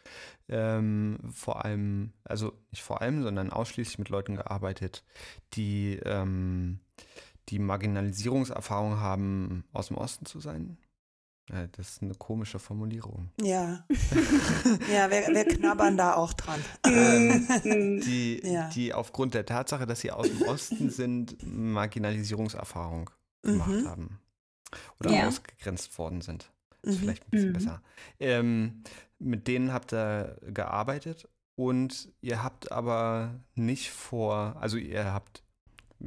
ähm, 0.48 1.18
vor 1.32 1.64
allem, 1.64 2.12
also 2.24 2.52
nicht 2.70 2.82
vor 2.82 3.00
allem, 3.02 3.22
sondern 3.22 3.50
ausschließlich 3.50 3.98
mit 3.98 4.08
Leuten 4.08 4.36
gearbeitet, 4.36 5.04
die 5.54 5.98
ähm, 6.04 6.80
die 7.48 7.58
Marginalisierungserfahrung 7.58 9.00
haben, 9.00 9.64
aus 9.72 9.88
dem 9.88 9.98
Osten 9.98 10.26
zu 10.26 10.40
sein? 10.40 10.78
Ja, 11.50 11.68
das 11.68 11.90
ist 11.90 12.02
eine 12.02 12.14
komische 12.14 12.58
Formulierung. 12.58 13.30
Ja. 13.40 13.84
ja, 14.92 15.10
wir, 15.10 15.28
wir, 15.28 15.44
knabbern 15.44 15.96
da 15.96 16.14
auch 16.14 16.32
dran. 16.32 16.60
Ähm, 16.84 18.00
die, 18.04 18.40
ja. 18.42 18.68
die 18.70 18.92
aufgrund 18.92 19.34
der 19.34 19.46
Tatsache, 19.46 19.86
dass 19.86 20.00
sie 20.00 20.10
aus 20.10 20.28
dem 20.28 20.42
Osten 20.42 20.90
sind, 20.90 21.36
Marginalisierungserfahrung 21.42 23.10
gemacht 23.42 23.70
mhm. 23.70 23.88
haben. 23.88 24.20
Oder 24.98 25.12
ja. 25.12 25.28
ausgegrenzt 25.28 25.96
worden 25.98 26.20
sind. 26.20 26.50
Das 26.82 26.94
ist 26.94 26.96
mhm. 26.96 27.04
vielleicht 27.04 27.24
ein 27.26 27.30
bisschen 27.30 27.48
mhm. 27.50 27.54
besser. 27.54 27.82
Ähm, 28.18 28.82
mit 29.20 29.46
denen 29.46 29.72
habt 29.72 29.94
ihr 29.94 30.38
gearbeitet 30.42 31.28
und 31.54 32.12
ihr 32.20 32.42
habt 32.42 32.72
aber 32.72 33.40
nicht 33.54 33.90
vor, 33.90 34.56
also 34.60 34.76
ihr 34.76 35.12
habt 35.12 35.44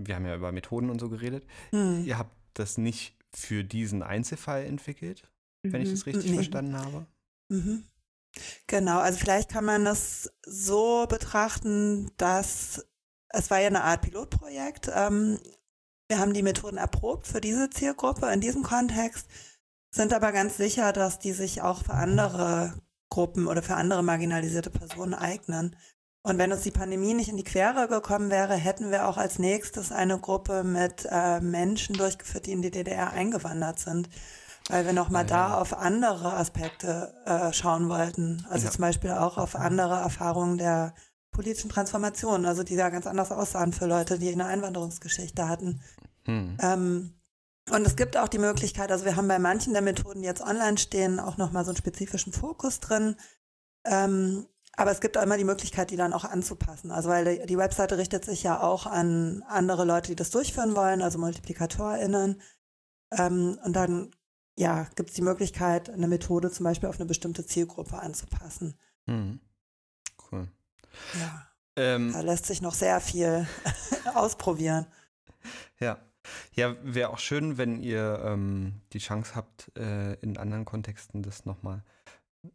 wir 0.07 0.15
haben 0.15 0.25
ja 0.25 0.35
über 0.35 0.51
Methoden 0.51 0.89
und 0.89 0.99
so 0.99 1.09
geredet. 1.09 1.45
Hm. 1.71 2.05
Ihr 2.05 2.17
habt 2.17 2.35
das 2.53 2.77
nicht 2.77 3.15
für 3.33 3.63
diesen 3.63 4.03
Einzelfall 4.03 4.65
entwickelt, 4.65 5.23
mhm. 5.63 5.73
wenn 5.73 5.81
ich 5.81 5.91
das 5.91 6.05
mhm. 6.05 6.11
richtig 6.11 6.31
nee. 6.31 6.35
verstanden 6.35 6.77
habe. 6.77 7.05
Mhm. 7.49 7.83
Genau, 8.67 8.99
also 8.99 9.17
vielleicht 9.17 9.49
kann 9.49 9.65
man 9.65 9.85
das 9.85 10.31
so 10.45 11.07
betrachten, 11.07 12.11
dass 12.17 12.85
es 13.29 13.49
war 13.49 13.59
ja 13.59 13.67
eine 13.67 13.83
Art 13.83 14.01
Pilotprojekt. 14.01 14.89
Ähm, 14.93 15.39
wir 16.07 16.19
haben 16.19 16.33
die 16.33 16.43
Methoden 16.43 16.77
erprobt 16.77 17.27
für 17.27 17.41
diese 17.41 17.69
Zielgruppe 17.69 18.31
in 18.31 18.41
diesem 18.41 18.63
Kontext, 18.63 19.27
sind 19.91 20.13
aber 20.13 20.31
ganz 20.31 20.57
sicher, 20.57 20.93
dass 20.93 21.19
die 21.19 21.33
sich 21.33 21.61
auch 21.61 21.83
für 21.83 21.93
andere 21.93 22.79
Gruppen 23.09 23.47
oder 23.47 23.61
für 23.61 23.75
andere 23.75 24.03
marginalisierte 24.03 24.69
Personen 24.69 25.13
eignen. 25.13 25.75
Und 26.29 26.37
wenn 26.37 26.51
uns 26.51 26.61
die 26.61 26.69
Pandemie 26.69 27.15
nicht 27.15 27.29
in 27.29 27.37
die 27.37 27.43
Quere 27.43 27.87
gekommen 27.87 28.29
wäre, 28.29 28.53
hätten 28.53 28.91
wir 28.91 29.07
auch 29.07 29.17
als 29.17 29.39
nächstes 29.39 29.91
eine 29.91 30.19
Gruppe 30.19 30.63
mit 30.63 31.07
äh, 31.09 31.39
Menschen 31.39 31.97
durchgeführt, 31.97 32.45
die 32.45 32.51
in 32.51 32.61
die 32.61 32.69
DDR 32.69 33.11
eingewandert 33.13 33.79
sind, 33.79 34.09
weil 34.69 34.85
wir 34.85 34.93
nochmal 34.93 35.23
ja, 35.23 35.29
da 35.29 35.53
auf 35.59 35.75
andere 35.75 36.33
Aspekte 36.33 37.15
äh, 37.25 37.51
schauen 37.51 37.89
wollten. 37.89 38.45
Also 38.47 38.65
ja. 38.65 38.71
zum 38.71 38.81
Beispiel 38.81 39.09
auch 39.09 39.39
auf 39.39 39.55
andere 39.55 39.95
Erfahrungen 39.95 40.59
der 40.59 40.93
politischen 41.31 41.71
Transformation, 41.71 42.45
also 42.45 42.61
die 42.61 42.75
da 42.75 42.89
ganz 42.89 43.07
anders 43.07 43.31
aussahen 43.31 43.73
für 43.73 43.87
Leute, 43.87 44.19
die 44.19 44.31
eine 44.31 44.45
Einwanderungsgeschichte 44.45 45.49
hatten. 45.49 45.81
Hm. 46.25 46.57
Ähm, 46.61 47.13
und 47.71 47.87
es 47.87 47.95
gibt 47.95 48.17
auch 48.17 48.27
die 48.27 48.37
Möglichkeit, 48.37 48.91
also 48.91 49.03
wir 49.03 49.15
haben 49.15 49.27
bei 49.27 49.39
manchen 49.39 49.73
der 49.73 49.81
Methoden, 49.81 50.21
die 50.21 50.27
jetzt 50.27 50.41
online 50.41 50.77
stehen, 50.77 51.19
auch 51.19 51.37
nochmal 51.37 51.65
so 51.65 51.71
einen 51.71 51.77
spezifischen 51.77 52.33
Fokus 52.33 52.79
drin. 52.79 53.15
Ähm, 53.83 54.45
aber 54.79 54.91
es 54.91 55.01
gibt 55.01 55.17
auch 55.17 55.23
immer 55.23 55.35
die 55.35 55.43
Möglichkeit, 55.43 55.91
die 55.91 55.97
dann 55.97 56.13
auch 56.13 56.23
anzupassen. 56.23 56.89
Also 56.91 57.09
weil 57.09 57.45
die 57.45 57.57
Webseite 57.57 57.97
richtet 57.97 58.23
sich 58.23 58.43
ja 58.43 58.61
auch 58.61 58.85
an 58.85 59.43
andere 59.45 59.83
Leute, 59.83 60.11
die 60.11 60.15
das 60.15 60.29
durchführen 60.29 60.73
wollen, 60.73 61.01
also 61.01 61.19
MultiplikatorInnen. 61.19 62.41
Ähm, 63.11 63.59
und 63.61 63.75
dann 63.75 64.11
ja, 64.55 64.87
gibt 64.95 65.09
es 65.09 65.15
die 65.15 65.21
Möglichkeit, 65.21 65.89
eine 65.89 66.07
Methode 66.07 66.49
zum 66.49 66.63
Beispiel 66.63 66.87
auf 66.87 66.95
eine 66.95 67.07
bestimmte 67.07 67.45
Zielgruppe 67.45 67.99
anzupassen. 67.99 68.79
Mhm. 69.05 69.41
Cool. 70.31 70.47
Ja. 71.19 71.45
Ähm, 71.75 72.13
da 72.13 72.21
lässt 72.21 72.45
sich 72.45 72.61
noch 72.61 72.73
sehr 72.73 73.01
viel 73.01 73.45
ausprobieren. 74.15 74.85
Ja. 75.81 75.97
Ja, 76.53 76.75
wäre 76.83 77.09
auch 77.09 77.19
schön, 77.19 77.57
wenn 77.57 77.81
ihr 77.81 78.21
ähm, 78.23 78.81
die 78.93 78.99
Chance 78.99 79.35
habt, 79.35 79.75
äh, 79.77 80.13
in 80.21 80.37
anderen 80.37 80.63
Kontexten 80.63 81.21
das 81.21 81.45
nochmal 81.45 81.83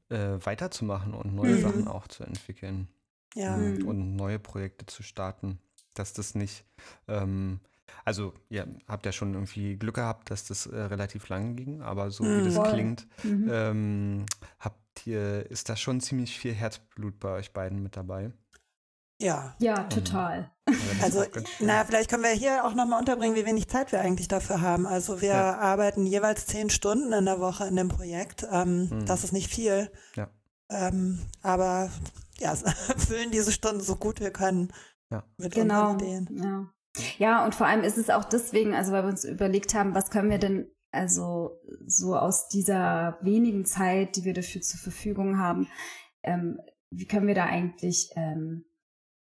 äh, 0.08 0.38
weiterzumachen 0.40 1.14
und 1.14 1.34
neue 1.34 1.56
mhm. 1.56 1.60
Sachen 1.60 1.88
auch 1.88 2.08
zu 2.08 2.24
entwickeln. 2.24 2.88
Ja. 3.34 3.54
Und, 3.54 3.80
mhm. 3.80 3.88
und, 3.88 4.16
neue 4.16 4.38
Projekte 4.38 4.86
zu 4.86 5.02
starten. 5.02 5.58
Dass 5.94 6.12
das 6.12 6.34
nicht, 6.34 6.64
ähm, 7.08 7.60
Also, 8.04 8.34
ihr 8.48 8.66
habt 8.88 9.06
ja 9.06 9.12
schon 9.12 9.34
irgendwie 9.34 9.76
Glück 9.76 9.96
gehabt, 9.96 10.30
dass 10.30 10.44
das 10.44 10.66
äh, 10.66 10.76
relativ 10.76 11.28
lang 11.28 11.56
ging, 11.56 11.82
aber 11.82 12.10
so 12.10 12.24
mhm. 12.24 12.40
wie 12.40 12.54
das 12.54 12.72
klingt, 12.72 13.06
mhm. 13.22 13.48
ähm, 13.50 14.26
habt 14.58 15.06
ihr, 15.06 15.50
ist 15.50 15.68
da 15.68 15.76
schon 15.76 16.00
ziemlich 16.00 16.38
viel 16.38 16.52
Herzblut 16.52 17.18
bei 17.20 17.30
euch 17.30 17.52
beiden 17.52 17.82
mit 17.82 17.96
dabei? 17.96 18.32
Ja. 19.20 19.54
Ja, 19.58 19.84
total. 19.84 20.50
Also, 21.02 21.24
na, 21.60 21.84
vielleicht 21.84 22.10
können 22.10 22.22
wir 22.22 22.30
hier 22.30 22.64
auch 22.64 22.74
nochmal 22.74 22.98
unterbringen, 22.98 23.36
wie 23.36 23.44
wenig 23.44 23.68
Zeit 23.68 23.92
wir 23.92 24.00
eigentlich 24.00 24.28
dafür 24.28 24.60
haben. 24.60 24.86
Also, 24.86 25.20
wir 25.20 25.28
ja. 25.28 25.58
arbeiten 25.58 26.06
jeweils 26.06 26.46
zehn 26.46 26.70
Stunden 26.70 27.12
in 27.12 27.26
der 27.26 27.38
Woche 27.38 27.66
in 27.66 27.76
dem 27.76 27.88
Projekt. 27.88 28.46
Ähm, 28.50 28.88
mhm. 28.88 29.06
Das 29.06 29.24
ist 29.24 29.32
nicht 29.32 29.48
viel. 29.48 29.90
Ja. 30.16 30.30
Ähm, 30.70 31.20
aber 31.42 31.90
ja, 32.38 32.54
füllen 32.96 33.30
diese 33.30 33.52
Stunden 33.52 33.80
so 33.80 33.96
gut 33.96 34.20
wir 34.20 34.30
können 34.30 34.72
ja. 35.10 35.24
mit 35.36 35.54
genau. 35.54 35.92
unseren 35.92 36.24
Ideen. 36.26 36.42
Ja. 36.42 36.72
ja, 37.18 37.44
und 37.44 37.54
vor 37.54 37.66
allem 37.66 37.84
ist 37.84 37.98
es 37.98 38.10
auch 38.10 38.24
deswegen, 38.24 38.74
also 38.74 38.92
weil 38.92 39.04
wir 39.04 39.10
uns 39.10 39.24
überlegt 39.24 39.74
haben, 39.74 39.94
was 39.94 40.10
können 40.10 40.30
wir 40.30 40.38
denn 40.38 40.70
also 40.90 41.60
so 41.86 42.16
aus 42.16 42.48
dieser 42.48 43.18
wenigen 43.20 43.66
Zeit, 43.66 44.16
die 44.16 44.24
wir 44.24 44.32
dafür 44.32 44.62
zur 44.62 44.80
Verfügung 44.80 45.38
haben, 45.38 45.68
ähm, 46.22 46.60
wie 46.90 47.06
können 47.06 47.26
wir 47.26 47.34
da 47.34 47.46
eigentlich 47.46 48.10
ähm, 48.14 48.64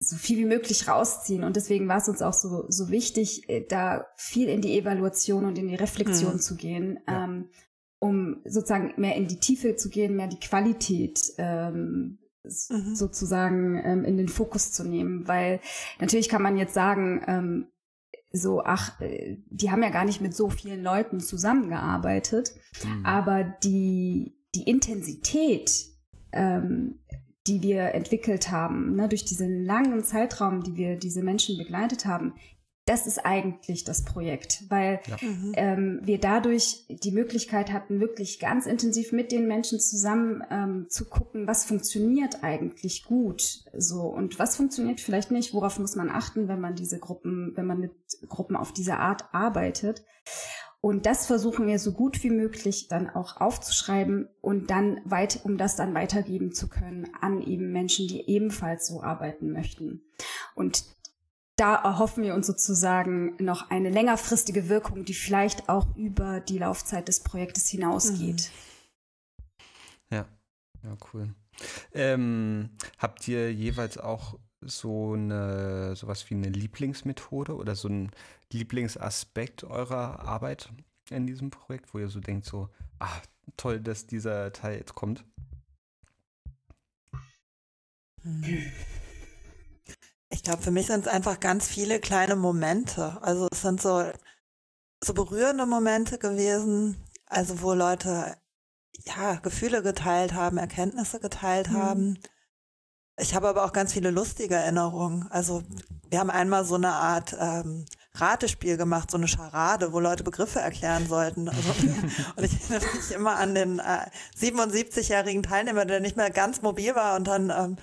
so 0.03 0.17
viel 0.17 0.39
wie 0.39 0.47
möglich 0.47 0.89
rausziehen. 0.89 1.45
Und 1.45 1.57
deswegen 1.57 1.87
war 1.87 1.99
es 1.99 2.09
uns 2.09 2.23
auch 2.23 2.33
so, 2.33 2.65
so 2.69 2.89
wichtig, 2.89 3.49
äh, 3.49 3.65
da 3.67 4.07
viel 4.17 4.49
in 4.49 4.63
die 4.63 4.79
Evaluation 4.79 5.45
und 5.45 5.59
in 5.59 5.69
die 5.69 5.75
Reflexion 5.75 6.35
mhm. 6.35 6.41
zu 6.41 6.57
gehen, 6.57 6.99
ja. 7.07 7.25
ähm, 7.25 7.51
um 7.99 8.41
sozusagen 8.47 8.95
mehr 8.97 9.15
in 9.17 9.29
die 9.29 9.39
Tiefe 9.39 9.77
zu 9.77 9.91
gehen, 9.91 10.17
mehr 10.17 10.27
die 10.27 10.41
Qualität 10.41 11.21
ähm, 11.37 12.19
mhm. 12.43 12.95
sozusagen 12.95 13.79
ähm, 13.85 14.05
in 14.07 14.17
den 14.17 14.29
Fokus 14.29 14.73
zu 14.73 14.85
nehmen. 14.85 15.29
Weil 15.29 15.61
natürlich 16.01 16.31
kann 16.31 16.43
man 16.43 16.57
jetzt 16.57 16.73
sagen, 16.73 17.23
ähm, 17.27 17.67
so, 18.33 18.63
ach, 18.65 18.99
äh, 19.03 19.37
die 19.51 19.71
haben 19.71 19.83
ja 19.83 19.91
gar 19.91 20.07
nicht 20.07 20.23
mit 20.23 20.35
so 20.35 20.49
vielen 20.49 20.83
Leuten 20.83 21.21
zusammengearbeitet, 21.21 22.55
mhm. 22.83 23.05
aber 23.05 23.45
die, 23.45 24.35
die 24.55 24.63
Intensität, 24.63 25.89
ähm, 26.33 27.01
die 27.47 27.63
wir 27.63 27.95
entwickelt 27.95 28.51
haben, 28.51 28.97
ne, 28.97 29.09
durch 29.09 29.25
diesen 29.25 29.65
langen 29.65 30.05
Zeitraum, 30.05 30.63
die 30.63 30.77
wir 30.77 30.97
diese 30.97 31.23
Menschen 31.23 31.57
begleitet 31.57 32.05
haben, 32.05 32.35
das 32.87 33.07
ist 33.07 33.25
eigentlich 33.25 33.85
das 33.85 34.05
Projekt, 34.05 34.65
weil 34.69 35.01
ja. 35.07 35.17
Mhm. 35.21 35.53
ähm, 35.55 36.01
wir 36.03 36.19
dadurch 36.19 36.87
die 36.89 37.13
Möglichkeit 37.13 37.73
hatten, 37.73 38.01
wirklich 38.01 38.41
ganz 38.41 38.67
intensiv 38.67 39.13
mit 39.13 39.31
den 39.31 39.47
Menschen 39.47 39.79
zusammen 39.79 40.43
ähm, 40.51 40.87
zu 40.89 41.09
gucken, 41.09 41.47
was 41.47 41.65
funktioniert 41.65 42.43
eigentlich 42.43 43.05
gut, 43.05 43.63
so 43.77 44.03
und 44.03 44.41
was 44.41 44.57
funktioniert 44.57 45.01
vielleicht 45.01 45.31
nicht, 45.31 45.55
worauf 45.55 45.79
muss 45.79 45.95
man 45.95 46.11
achten, 46.11 46.49
wenn 46.49 46.61
man 46.61 46.75
diese 46.75 46.99
Gruppen, 46.99 47.53
wenn 47.55 47.67
man 47.67 47.79
mit 47.79 47.93
Gruppen 48.29 48.57
auf 48.57 48.73
diese 48.73 48.97
Art 48.97 49.33
arbeitet. 49.33 50.03
Und 50.83 51.05
das 51.05 51.27
versuchen 51.27 51.67
wir 51.67 51.79
so 51.79 51.93
gut 51.93 52.23
wie 52.23 52.31
möglich 52.31 52.89
dann 52.89 53.11
auch 53.11 53.37
aufzuschreiben 53.39 54.29
und 54.41 54.71
dann 54.71 55.01
weit, 55.05 55.41
um 55.45 55.59
das 55.59 55.77
dann 55.77 55.95
weitergeben 55.95 56.53
zu 56.53 56.69
können 56.69 57.09
an 57.21 57.43
eben 57.43 57.71
Menschen, 57.71 58.09
die 58.09 58.29
ebenfalls 58.29 58.87
so 58.87 59.03
arbeiten 59.03 59.53
möchten. 59.53 60.03
Und 60.55 60.85
da 61.57 61.75
erhoffen 61.75 62.25
wir 62.25 62.35
uns 62.35 62.47
sozusagen 62.47 63.37
noch 63.39 63.69
eine 63.71 63.91
längerfristige 63.91 64.71
Wirkung, 64.71 65.05
die 65.05 65.13
vielleicht 65.13 65.69
auch 65.69 65.95
über 65.97 66.41
die 66.41 66.57
Laufzeit 66.57 67.07
des 67.09 67.21
Projektes 67.21 67.69
hinausgeht. 67.69 68.51
Mhm. 70.09 70.17
Ja, 70.17 70.29
ja, 70.83 70.97
cool. 71.13 71.35
Ähm, 71.93 72.71
habt 72.97 73.29
ihr 73.29 73.53
jeweils 73.53 73.99
auch 73.99 74.39
so 74.61 75.15
eine 75.15 75.97
sowas 75.97 76.29
wie 76.29 76.35
eine 76.35 76.49
Lieblingsmethode 76.49 77.55
oder 77.55 77.75
so 77.75 77.89
ein 77.89 78.11
Lieblingsaspekt 78.53 79.65
eurer 79.65 80.21
Arbeit 80.21 80.71
in 81.11 81.27
diesem 81.27 81.51
Projekt, 81.51 81.93
wo 81.93 81.99
ihr 81.99 82.09
so 82.09 82.21
denkt, 82.21 82.47
so, 82.47 82.69
ah, 82.99 83.21
toll, 83.57 83.81
dass 83.81 84.07
dieser 84.07 84.53
Teil 84.53 84.79
jetzt 84.79 84.95
kommt? 84.95 85.25
Ich 90.29 90.43
glaube, 90.43 90.63
für 90.63 90.71
mich 90.71 90.87
sind 90.87 91.07
es 91.07 91.09
einfach 91.09 91.41
ganz 91.41 91.67
viele 91.67 92.01
kleine 92.01 92.37
Momente. 92.37 93.21
Also 93.23 93.49
es 93.51 93.63
sind 93.63 93.81
so, 93.81 94.05
so 95.03 95.15
berührende 95.15 95.67
Momente 95.67 96.19
gewesen, 96.19 96.97
also 97.27 97.63
wo 97.63 97.73
Leute 97.73 98.37
ja 99.05 99.37
Gefühle 99.37 99.83
geteilt 99.83 100.35
haben, 100.35 100.59
Erkenntnisse 100.59 101.19
geteilt 101.19 101.71
mhm. 101.71 101.77
haben. 101.77 102.19
Ich 103.21 103.35
habe 103.35 103.49
aber 103.49 103.65
auch 103.65 103.73
ganz 103.73 103.93
viele 103.93 104.11
lustige 104.11 104.55
Erinnerungen. 104.55 105.27
Also 105.31 105.63
wir 106.09 106.19
haben 106.19 106.31
einmal 106.31 106.65
so 106.65 106.75
eine 106.75 106.93
Art 106.93 107.37
ähm, 107.39 107.85
Ratespiel 108.15 108.77
gemacht, 108.77 109.11
so 109.11 109.17
eine 109.17 109.29
Scharade, 109.29 109.93
wo 109.93 110.01
Leute 110.01 110.25
Begriffe 110.25 110.61
erklären 110.61 111.07
sollten. 111.07 111.49
Also, 111.49 111.71
und 112.37 112.45
ich 112.45 112.53
erinnere 112.71 112.97
mich 112.97 113.11
immer 113.13 113.37
an 113.37 113.55
den 113.55 113.79
äh, 113.79 114.07
77-jährigen 114.39 115.43
Teilnehmer, 115.43 115.85
der 115.85 116.01
nicht 116.01 116.17
mehr 116.17 116.31
ganz 116.31 116.63
mobil 116.63 116.95
war 116.95 117.17
und 117.17 117.27
dann 117.27 117.51
ähm, 117.51 117.77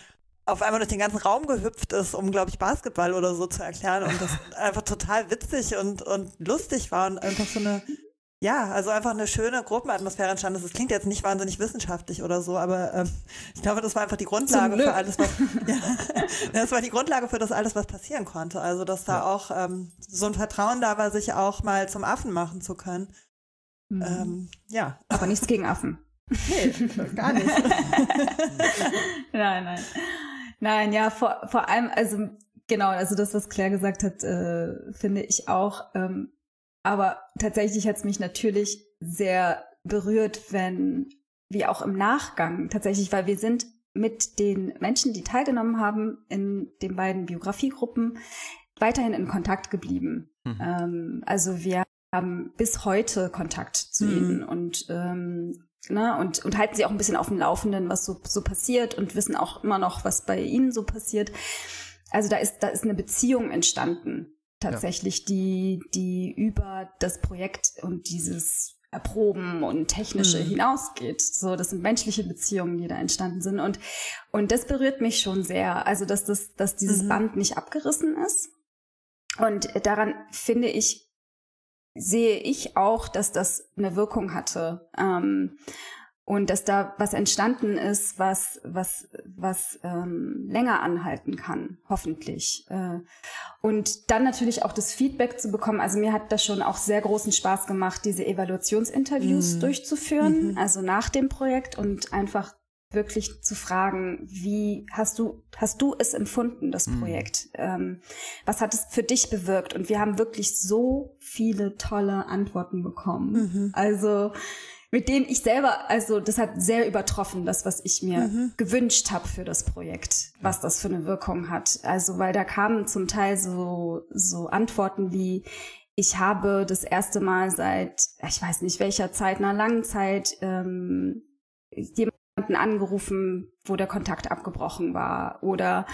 auf 0.45 0.61
einmal 0.61 0.79
durch 0.79 0.89
den 0.89 0.99
ganzen 0.99 1.17
Raum 1.17 1.45
gehüpft 1.45 1.93
ist, 1.93 2.15
um, 2.15 2.31
glaube 2.31 2.49
ich, 2.49 2.57
Basketball 2.57 3.13
oder 3.13 3.35
so 3.35 3.47
zu 3.47 3.63
erklären 3.63 4.03
und 4.03 4.21
das 4.21 4.31
einfach 4.57 4.81
total 4.81 5.29
witzig 5.29 5.75
und, 5.77 6.01
und 6.01 6.31
lustig 6.39 6.91
war 6.91 7.07
und 7.07 7.19
einfach 7.19 7.45
so 7.45 7.59
eine 7.59 7.81
ja, 8.39 8.69
also 8.71 8.91
einfach 8.91 9.11
eine 9.11 9.25
schöne 9.25 9.63
Gruppenatmosphäre 9.63 10.29
entstanden 10.29 10.57
ist. 10.57 10.65
Das 10.65 10.73
klingt 10.73 10.91
jetzt 10.91 11.07
nicht 11.07 11.23
wahnsinnig 11.23 11.57
wissenschaftlich 11.57 12.21
oder 12.21 12.41
so, 12.41 12.57
aber 12.57 12.93
ähm, 12.93 13.09
ich 13.55 13.61
glaube, 13.61 13.81
das 13.81 13.95
war 13.95 14.03
einfach 14.03 14.17
die 14.17 14.25
Grundlage 14.25 14.77
für 14.77 14.93
alles, 14.93 15.17
was 15.17 15.29
ja, 15.67 16.21
das 16.53 16.71
war 16.71 16.81
die 16.81 16.91
Grundlage 16.91 17.27
für 17.27 17.39
das 17.39 17.51
alles, 17.51 17.75
was 17.75 17.87
passieren 17.87 18.25
konnte. 18.25 18.61
Also 18.61 18.85
dass 18.85 19.05
da 19.05 19.17
ja. 19.19 19.23
auch 19.23 19.49
ähm, 19.51 19.91
so 19.99 20.27
ein 20.27 20.35
Vertrauen 20.35 20.81
da 20.81 20.97
war, 20.97 21.09
sich 21.09 21.33
auch 21.33 21.63
mal 21.63 21.89
zum 21.89 22.03
Affen 22.03 22.31
machen 22.31 22.61
zu 22.61 22.75
können. 22.75 23.07
Mhm. 23.89 24.01
Ähm, 24.03 24.49
ja. 24.67 24.99
Aber 25.09 25.25
nichts 25.25 25.47
gegen 25.47 25.65
Affen. 25.65 25.97
Nee, 26.29 26.73
gar 27.15 27.33
nicht. 27.33 27.47
nein, 29.31 29.63
nein. 29.63 29.79
Nein, 30.59 30.91
ja, 30.91 31.09
vor, 31.09 31.47
vor 31.49 31.69
allem, 31.69 31.89
also 31.95 32.29
genau, 32.67 32.89
also 32.89 33.15
das, 33.15 33.33
was 33.33 33.49
Claire 33.49 33.71
gesagt 33.71 34.03
hat, 34.03 34.23
äh, 34.23 34.91
finde 34.93 35.21
ich 35.21 35.47
auch. 35.47 35.85
Ähm, 35.95 36.33
aber 36.83 37.21
tatsächlich 37.39 37.87
hat 37.87 37.97
es 37.97 38.03
mich 38.03 38.19
natürlich 38.19 38.85
sehr 38.99 39.65
berührt, 39.83 40.51
wenn, 40.51 41.09
wie 41.49 41.65
auch 41.65 41.81
im 41.81 41.97
Nachgang 41.97 42.69
tatsächlich, 42.69 43.11
weil 43.11 43.27
wir 43.27 43.37
sind 43.37 43.65
mit 43.93 44.39
den 44.39 44.73
Menschen, 44.79 45.13
die 45.13 45.23
teilgenommen 45.23 45.79
haben 45.79 46.25
in 46.29 46.71
den 46.81 46.95
beiden 46.95 47.25
Biografiegruppen, 47.25 48.19
weiterhin 48.79 49.13
in 49.13 49.27
Kontakt 49.27 49.71
geblieben. 49.71 50.29
Mhm. 50.43 50.61
Ähm, 50.61 51.23
also 51.25 51.63
wir 51.63 51.83
haben 52.13 52.53
bis 52.57 52.85
heute 52.85 53.29
Kontakt 53.29 53.75
zu 53.75 54.05
mhm. 54.05 54.17
ihnen 54.17 54.43
und 54.43 54.85
ähm, 54.89 55.67
ne, 55.89 56.17
und, 56.19 56.45
und 56.45 56.57
halten 56.57 56.75
sie 56.75 56.85
auch 56.85 56.91
ein 56.91 56.97
bisschen 56.97 57.15
auf 57.15 57.27
dem 57.27 57.39
Laufenden, 57.39 57.89
was 57.89 58.05
so, 58.05 58.21
so 58.23 58.43
passiert 58.43 58.95
und 58.95 59.15
wissen 59.15 59.35
auch 59.35 59.63
immer 59.63 59.79
noch, 59.79 60.05
was 60.05 60.25
bei 60.25 60.39
ihnen 60.41 60.71
so 60.71 60.83
passiert. 60.83 61.31
Also 62.11 62.29
da 62.29 62.37
ist, 62.37 62.59
da 62.59 62.67
ist 62.67 62.83
eine 62.83 62.93
Beziehung 62.93 63.51
entstanden 63.51 64.36
tatsächlich, 64.59 65.19
ja. 65.19 65.25
die, 65.29 65.79
die 65.93 66.33
über 66.35 66.89
das 66.99 67.21
Projekt 67.21 67.73
und 67.81 68.09
dieses 68.09 68.77
Erproben 68.89 69.63
und 69.63 69.89
Technische 69.89 70.39
mhm. 70.39 70.49
hinausgeht. 70.49 71.21
So, 71.21 71.55
das 71.55 71.71
sind 71.71 71.81
menschliche 71.81 72.23
Beziehungen, 72.23 72.77
die 72.77 72.87
da 72.87 72.95
entstanden 72.95 73.41
sind. 73.41 73.59
Und, 73.59 73.79
und 74.31 74.51
das 74.51 74.65
berührt 74.65 75.01
mich 75.01 75.19
schon 75.19 75.43
sehr. 75.43 75.85
Also, 75.85 76.05
dass 76.05 76.23
das, 76.23 76.53
dass 76.55 76.75
dieses 76.75 77.03
mhm. 77.03 77.09
Band 77.09 77.35
nicht 77.35 77.57
abgerissen 77.57 78.15
ist. 78.25 78.49
Und 79.39 79.85
daran 79.85 80.15
finde 80.31 80.69
ich, 80.69 81.07
sehe 81.93 82.37
ich 82.37 82.77
auch, 82.77 83.07
dass 83.07 83.31
das 83.31 83.69
eine 83.77 83.95
Wirkung 83.95 84.33
hatte. 84.33 84.89
Ähm, 84.97 85.57
und 86.27 86.49
dass 86.49 86.65
da 86.65 86.93
was 86.97 87.13
entstanden 87.13 87.77
ist, 87.77 88.19
was 88.19 88.59
was 88.65 89.07
was 89.37 89.79
ähm, 89.81 90.45
länger 90.49 90.81
anhalten 90.81 91.37
kann, 91.37 91.77
hoffentlich. 91.87 92.65
Äh, 92.67 92.99
und 93.61 94.11
dann 94.11 94.25
natürlich 94.25 94.65
auch 94.65 94.73
das 94.73 94.93
Feedback 94.93 95.39
zu 95.39 95.51
bekommen. 95.51 95.79
Also 95.79 95.97
mir 95.97 96.11
hat 96.11 96.33
das 96.33 96.43
schon 96.43 96.61
auch 96.61 96.75
sehr 96.75 96.99
großen 96.99 97.31
Spaß 97.31 97.65
gemacht, 97.65 98.01
diese 98.03 98.25
Evaluationsinterviews 98.25 99.55
mhm. 99.55 99.59
durchzuführen, 99.61 100.51
mhm. 100.51 100.57
also 100.57 100.81
nach 100.81 101.07
dem 101.07 101.29
Projekt 101.29 101.77
und 101.77 102.11
einfach 102.11 102.53
wirklich 102.91 103.41
zu 103.41 103.55
fragen, 103.55 104.19
wie 104.29 104.85
hast 104.91 105.19
du 105.19 105.43
hast 105.55 105.81
du 105.81 105.95
es 105.97 106.13
empfunden, 106.13 106.73
das 106.73 106.87
mhm. 106.87 106.99
Projekt? 106.99 107.47
Ähm, 107.53 108.01
was 108.45 108.59
hat 108.59 108.73
es 108.73 108.87
für 108.89 109.03
dich 109.03 109.29
bewirkt? 109.29 109.73
Und 109.73 109.87
wir 109.87 110.01
haben 110.01 110.19
wirklich 110.19 110.59
so 110.59 111.15
viele 111.19 111.77
tolle 111.77 112.25
Antworten 112.25 112.83
bekommen. 112.83 113.31
Mhm. 113.31 113.69
Also 113.71 114.33
mit 114.91 115.09
denen 115.09 115.25
ich 115.27 115.41
selber, 115.41 115.89
also 115.89 116.19
das 116.19 116.37
hat 116.37 116.61
sehr 116.61 116.87
übertroffen, 116.87 117.45
das, 117.45 117.65
was 117.65 117.83
ich 117.83 118.03
mir 118.03 118.27
mhm. 118.27 118.53
gewünscht 118.55 119.11
habe 119.11 119.27
für 119.27 119.43
das 119.43 119.65
Projekt, 119.65 120.31
was 120.41 120.61
das 120.61 120.79
für 120.79 120.87
eine 120.87 121.05
Wirkung 121.05 121.49
hat. 121.49 121.79
Also, 121.83 122.17
weil 122.17 122.33
da 122.33 122.43
kamen 122.43 122.87
zum 122.87 123.07
Teil 123.07 123.37
so, 123.37 124.03
so 124.09 124.47
Antworten 124.47 125.11
wie, 125.11 125.43
ich 125.95 126.17
habe 126.19 126.65
das 126.67 126.83
erste 126.83 127.19
Mal 127.19 127.51
seit, 127.51 128.01
ich 128.27 128.41
weiß 128.41 128.61
nicht 128.61 128.79
welcher 128.79 129.11
Zeit, 129.11 129.37
einer 129.37 129.53
langen 129.53 129.83
Zeit, 129.83 130.37
ähm, 130.41 131.23
jemand 131.71 132.17
jemanden 132.37 132.55
angerufen, 132.55 133.51
wo 133.65 133.75
der 133.75 133.87
Kontakt 133.87 134.31
abgebrochen 134.31 134.93
war. 134.93 135.39
Oder 135.41 135.85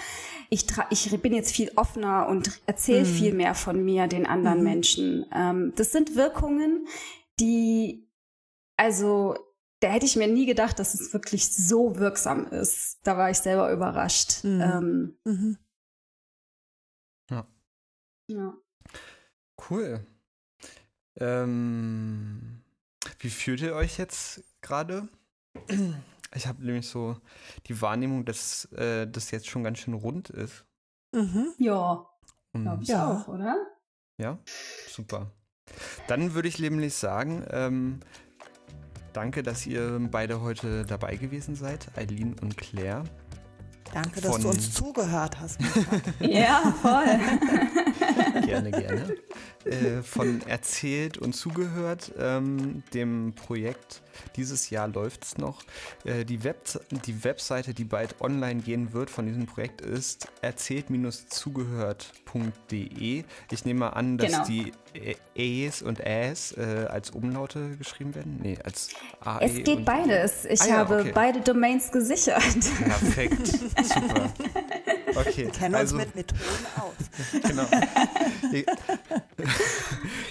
ich, 0.50 0.66
ich 0.90 1.22
bin 1.22 1.34
jetzt 1.34 1.54
viel 1.54 1.72
offener 1.76 2.28
und 2.28 2.62
erzähle 2.66 3.06
mhm. 3.06 3.14
viel 3.14 3.34
mehr 3.34 3.56
von 3.56 3.84
mir 3.84 4.08
den 4.08 4.26
anderen 4.26 4.60
mhm. 4.60 4.64
Menschen. 4.64 5.26
Ähm, 5.34 5.74
das 5.76 5.92
sind 5.92 6.16
Wirkungen, 6.16 6.86
die, 7.40 8.03
also 8.84 9.38
da 9.80 9.88
hätte 9.88 10.06
ich 10.06 10.18
mir 10.18 10.28
nie 10.28 10.46
gedacht, 10.46 10.78
dass 10.78 10.94
es 10.94 11.14
wirklich 11.14 11.56
so 11.56 11.98
wirksam 11.98 12.48
ist. 12.48 13.00
Da 13.04 13.18
war 13.18 13.30
ich 13.30 13.38
selber 13.38 13.72
überrascht. 13.72 14.44
Mhm. 14.44 14.62
Ähm, 14.62 15.18
mhm. 15.24 15.58
ja. 17.30 17.48
Ja. 18.28 18.54
Cool. 19.70 20.06
Ähm, 21.18 22.62
wie 23.20 23.30
fühlt 23.30 23.62
ihr 23.62 23.74
euch 23.74 23.98
jetzt 23.98 24.44
gerade? 24.62 25.08
Ich 26.36 26.48
habe 26.48 26.66
nämlich 26.66 26.90
so 26.90 27.16
die 27.68 27.80
Wahrnehmung, 27.82 28.26
dass 28.26 28.66
äh, 28.74 29.08
das 29.08 29.32
jetzt 29.32 29.48
schon 29.48 29.64
ganz 29.64 29.78
schön 29.80 29.94
rund 29.94 30.30
ist. 30.30 30.66
Mhm. 31.14 31.54
Ja. 31.58 32.10
Glaube 32.52 32.84
ich 32.84 32.90
ja. 32.90 33.08
auch, 33.08 33.28
oder? 33.28 33.56
Ja, 34.18 34.40
super. 34.90 35.32
Dann 36.08 36.34
würde 36.34 36.48
ich 36.48 36.60
nämlich 36.60 36.96
sagen, 36.96 37.46
ähm, 37.50 38.00
danke, 39.14 39.44
dass 39.44 39.66
ihr 39.66 40.00
beide 40.12 40.42
heute 40.42 40.86
dabei 40.86 41.16
gewesen 41.16 41.56
seid, 41.56 41.88
Eileen 41.96 42.36
und 42.42 42.58
Claire. 42.58 43.04
Danke, 43.94 44.22
dass 44.22 44.40
du 44.40 44.50
uns 44.50 44.74
zugehört 44.74 45.40
hast. 45.40 45.60
ja, 46.20 46.74
voll. 46.82 47.06
gerne, 48.42 48.72
gerne. 48.72 49.16
Äh, 49.66 50.02
von 50.02 50.42
erzählt 50.48 51.18
und 51.18 51.34
zugehört, 51.34 52.14
ähm, 52.20 52.84
dem 52.94 53.34
Projekt. 53.34 54.02
Dieses 54.36 54.70
Jahr 54.70 54.88
läuft 54.88 55.24
es 55.24 55.38
noch. 55.38 55.64
Äh, 56.04 56.26
die, 56.26 56.44
Web 56.44 56.58
die 57.06 57.24
Webseite, 57.24 57.74
die 57.74 57.86
bald 57.86 58.20
online 58.22 58.62
gehen 58.62 58.94
wird 58.94 59.10
von 59.10 59.26
diesem 59.26 59.46
Projekt, 59.46 59.80
ist 59.82 60.28
erzählt-zugehört.de. 60.42 63.24
Ich 63.52 63.66
nehme 63.66 63.96
an, 63.96 64.18
dass 64.18 64.32
genau. 64.32 64.46
die 64.46 64.74
Äs 65.36 65.82
und 65.82 66.00
Äs 66.00 66.56
äh, 66.58 66.88
als 66.90 67.12
Umlaute 67.12 67.76
geschrieben 67.78 68.16
werden? 68.16 68.40
Nee, 68.42 68.58
als 68.64 68.90
AE. 69.22 69.46
Es 69.46 69.64
geht 69.64 69.86
beides. 69.86 70.46
Ich 70.46 70.62
ah, 70.62 70.68
ja, 70.68 70.78
habe 70.78 71.02
okay. 71.02 71.12
beide 71.14 71.42
Domains 71.42 71.92
gesichert. 71.92 72.42
Perfekt. 72.84 73.48
Super. 73.48 74.34
Okay. 75.16 75.46
Wir 75.46 75.52
kennen 75.52 75.76
also, 75.76 75.96
uns 75.96 76.06
mit 76.06 76.16
Methoden 76.16 76.66
aus. 76.78 76.94
Genau. 77.48 77.66
ihr, 78.52 78.66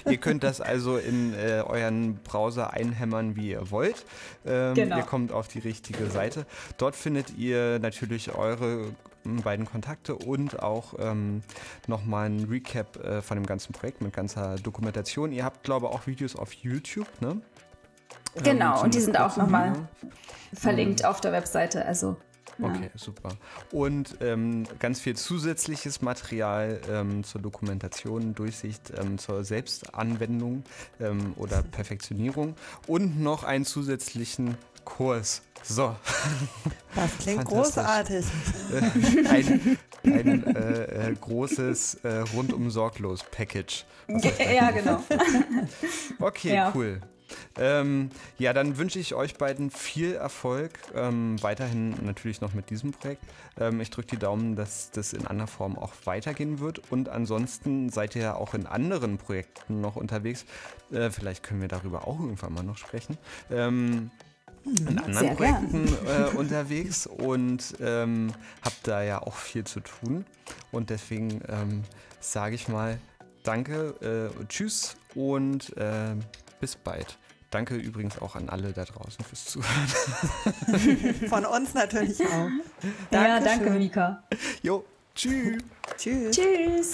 ihr, 0.11 0.17
könnt 0.17 0.43
das 0.43 0.61
also 0.61 0.97
in 0.97 1.33
äh, 1.33 1.63
euren 1.65 2.15
Browser 2.23 2.73
einhämmern, 2.73 3.35
wie 3.35 3.51
ihr 3.51 3.71
wollt. 3.71 4.05
Ähm, 4.45 4.73
genau. 4.73 4.97
Ihr 4.97 5.03
kommt 5.03 5.31
auf 5.31 5.47
die 5.47 5.59
richtige 5.59 6.07
Seite. 6.07 6.45
Dort 6.77 6.95
findet 6.95 7.37
ihr 7.37 7.79
natürlich 7.79 8.33
eure 8.35 8.91
beiden 9.23 9.65
Kontakte 9.65 10.15
und 10.15 10.61
auch 10.61 10.95
ähm, 10.99 11.41
nochmal 11.87 12.29
ein 12.29 12.45
Recap 12.49 12.97
äh, 13.03 13.21
von 13.21 13.37
dem 13.37 13.45
ganzen 13.45 13.73
Projekt 13.73 14.01
mit 14.01 14.13
ganzer 14.13 14.55
Dokumentation. 14.55 15.31
Ihr 15.31 15.45
habt, 15.45 15.63
glaube 15.63 15.87
ich, 15.87 15.93
auch 15.93 16.07
Videos 16.07 16.35
auf 16.35 16.53
YouTube, 16.53 17.07
ne? 17.21 17.41
Genau, 18.43 18.77
ähm, 18.77 18.83
und 18.83 18.95
die 18.95 18.99
sind 18.99 19.19
auch 19.19 19.37
nochmal 19.37 19.87
verlinkt 20.53 21.01
mhm. 21.01 21.05
auf 21.05 21.21
der 21.21 21.31
Webseite. 21.31 21.85
Also 21.85 22.17
Okay, 22.61 22.91
super. 22.95 23.29
Und 23.71 24.17
ähm, 24.21 24.65
ganz 24.79 24.99
viel 24.99 25.15
zusätzliches 25.15 26.01
Material 26.01 26.79
ähm, 26.89 27.23
zur 27.23 27.41
Dokumentation, 27.41 28.35
Durchsicht, 28.35 28.93
ähm, 28.97 29.17
zur 29.17 29.43
Selbstanwendung 29.43 30.63
ähm, 30.99 31.33
oder 31.37 31.63
Perfektionierung 31.63 32.55
und 32.87 33.19
noch 33.21 33.43
einen 33.43 33.65
zusätzlichen 33.65 34.57
Kurs. 34.85 35.41
So. 35.63 35.95
Das 36.95 37.17
klingt 37.17 37.45
großartig. 37.45 38.23
Äh, 38.71 39.27
ein, 39.27 39.77
ein 40.03 40.55
äh, 40.55 41.09
äh, 41.09 41.15
großes 41.19 41.95
äh, 42.03 42.19
rundum 42.35 42.69
sorglos 42.69 43.23
Package. 43.31 43.85
Ja, 44.53 44.69
genau. 44.69 45.03
Okay, 46.19 46.53
ja. 46.53 46.71
cool. 46.75 47.01
Ähm, 47.57 48.09
ja, 48.37 48.53
dann 48.53 48.77
wünsche 48.77 48.99
ich 48.99 49.13
euch 49.13 49.35
beiden 49.35 49.71
viel 49.71 50.13
Erfolg. 50.13 50.71
Ähm, 50.95 51.41
weiterhin 51.41 51.95
natürlich 52.03 52.41
noch 52.41 52.53
mit 52.53 52.69
diesem 52.69 52.91
Projekt. 52.91 53.23
Ähm, 53.59 53.79
ich 53.81 53.89
drücke 53.89 54.09
die 54.09 54.17
Daumen, 54.17 54.55
dass 54.55 54.91
das 54.91 55.13
in 55.13 55.27
anderer 55.27 55.47
Form 55.47 55.77
auch 55.77 55.93
weitergehen 56.05 56.59
wird. 56.59 56.91
Und 56.91 57.09
ansonsten 57.09 57.89
seid 57.89 58.15
ihr 58.15 58.21
ja 58.21 58.35
auch 58.35 58.53
in 58.53 58.65
anderen 58.65 59.17
Projekten 59.17 59.81
noch 59.81 59.95
unterwegs. 59.95 60.45
Äh, 60.91 61.09
vielleicht 61.09 61.43
können 61.43 61.61
wir 61.61 61.67
darüber 61.67 62.07
auch 62.07 62.19
irgendwann 62.19 62.53
mal 62.53 62.63
noch 62.63 62.77
sprechen. 62.77 63.17
Ähm, 63.51 64.11
in 64.65 64.93
mhm. 64.93 64.97
anderen 64.99 65.13
Sehr 65.13 65.35
Projekten 65.35 65.87
äh, 66.07 66.37
unterwegs 66.37 67.07
und 67.07 67.75
ähm, 67.81 68.33
habe 68.63 68.75
da 68.83 69.03
ja 69.03 69.21
auch 69.21 69.35
viel 69.35 69.65
zu 69.65 69.81
tun. 69.81 70.25
Und 70.71 70.89
deswegen 70.89 71.41
ähm, 71.47 71.83
sage 72.19 72.55
ich 72.55 72.67
mal 72.67 72.99
Danke, 73.43 74.31
äh, 74.39 74.45
Tschüss 74.45 74.95
und 75.15 75.75
äh, 75.75 76.15
bis 76.61 76.77
bald. 76.77 77.17
Danke 77.53 77.75
übrigens 77.75 78.19
auch 78.19 78.35
an 78.35 78.49
alle 78.49 78.73
da 78.73 78.83
draußen 78.83 79.23
fürs 79.23 79.45
Zuhören. 79.45 79.87
Von 81.29 81.45
uns 81.45 81.75
natürlich 81.75 82.19
auch. 82.25 82.49
Dankeschön. 83.11 83.11
Ja, 83.11 83.39
danke, 83.39 83.69
Mika. 83.69 84.23
Jo, 84.63 84.83
tschüss. 85.13 85.61
tschüss. 85.95 86.35
Tschüss. 86.35 86.91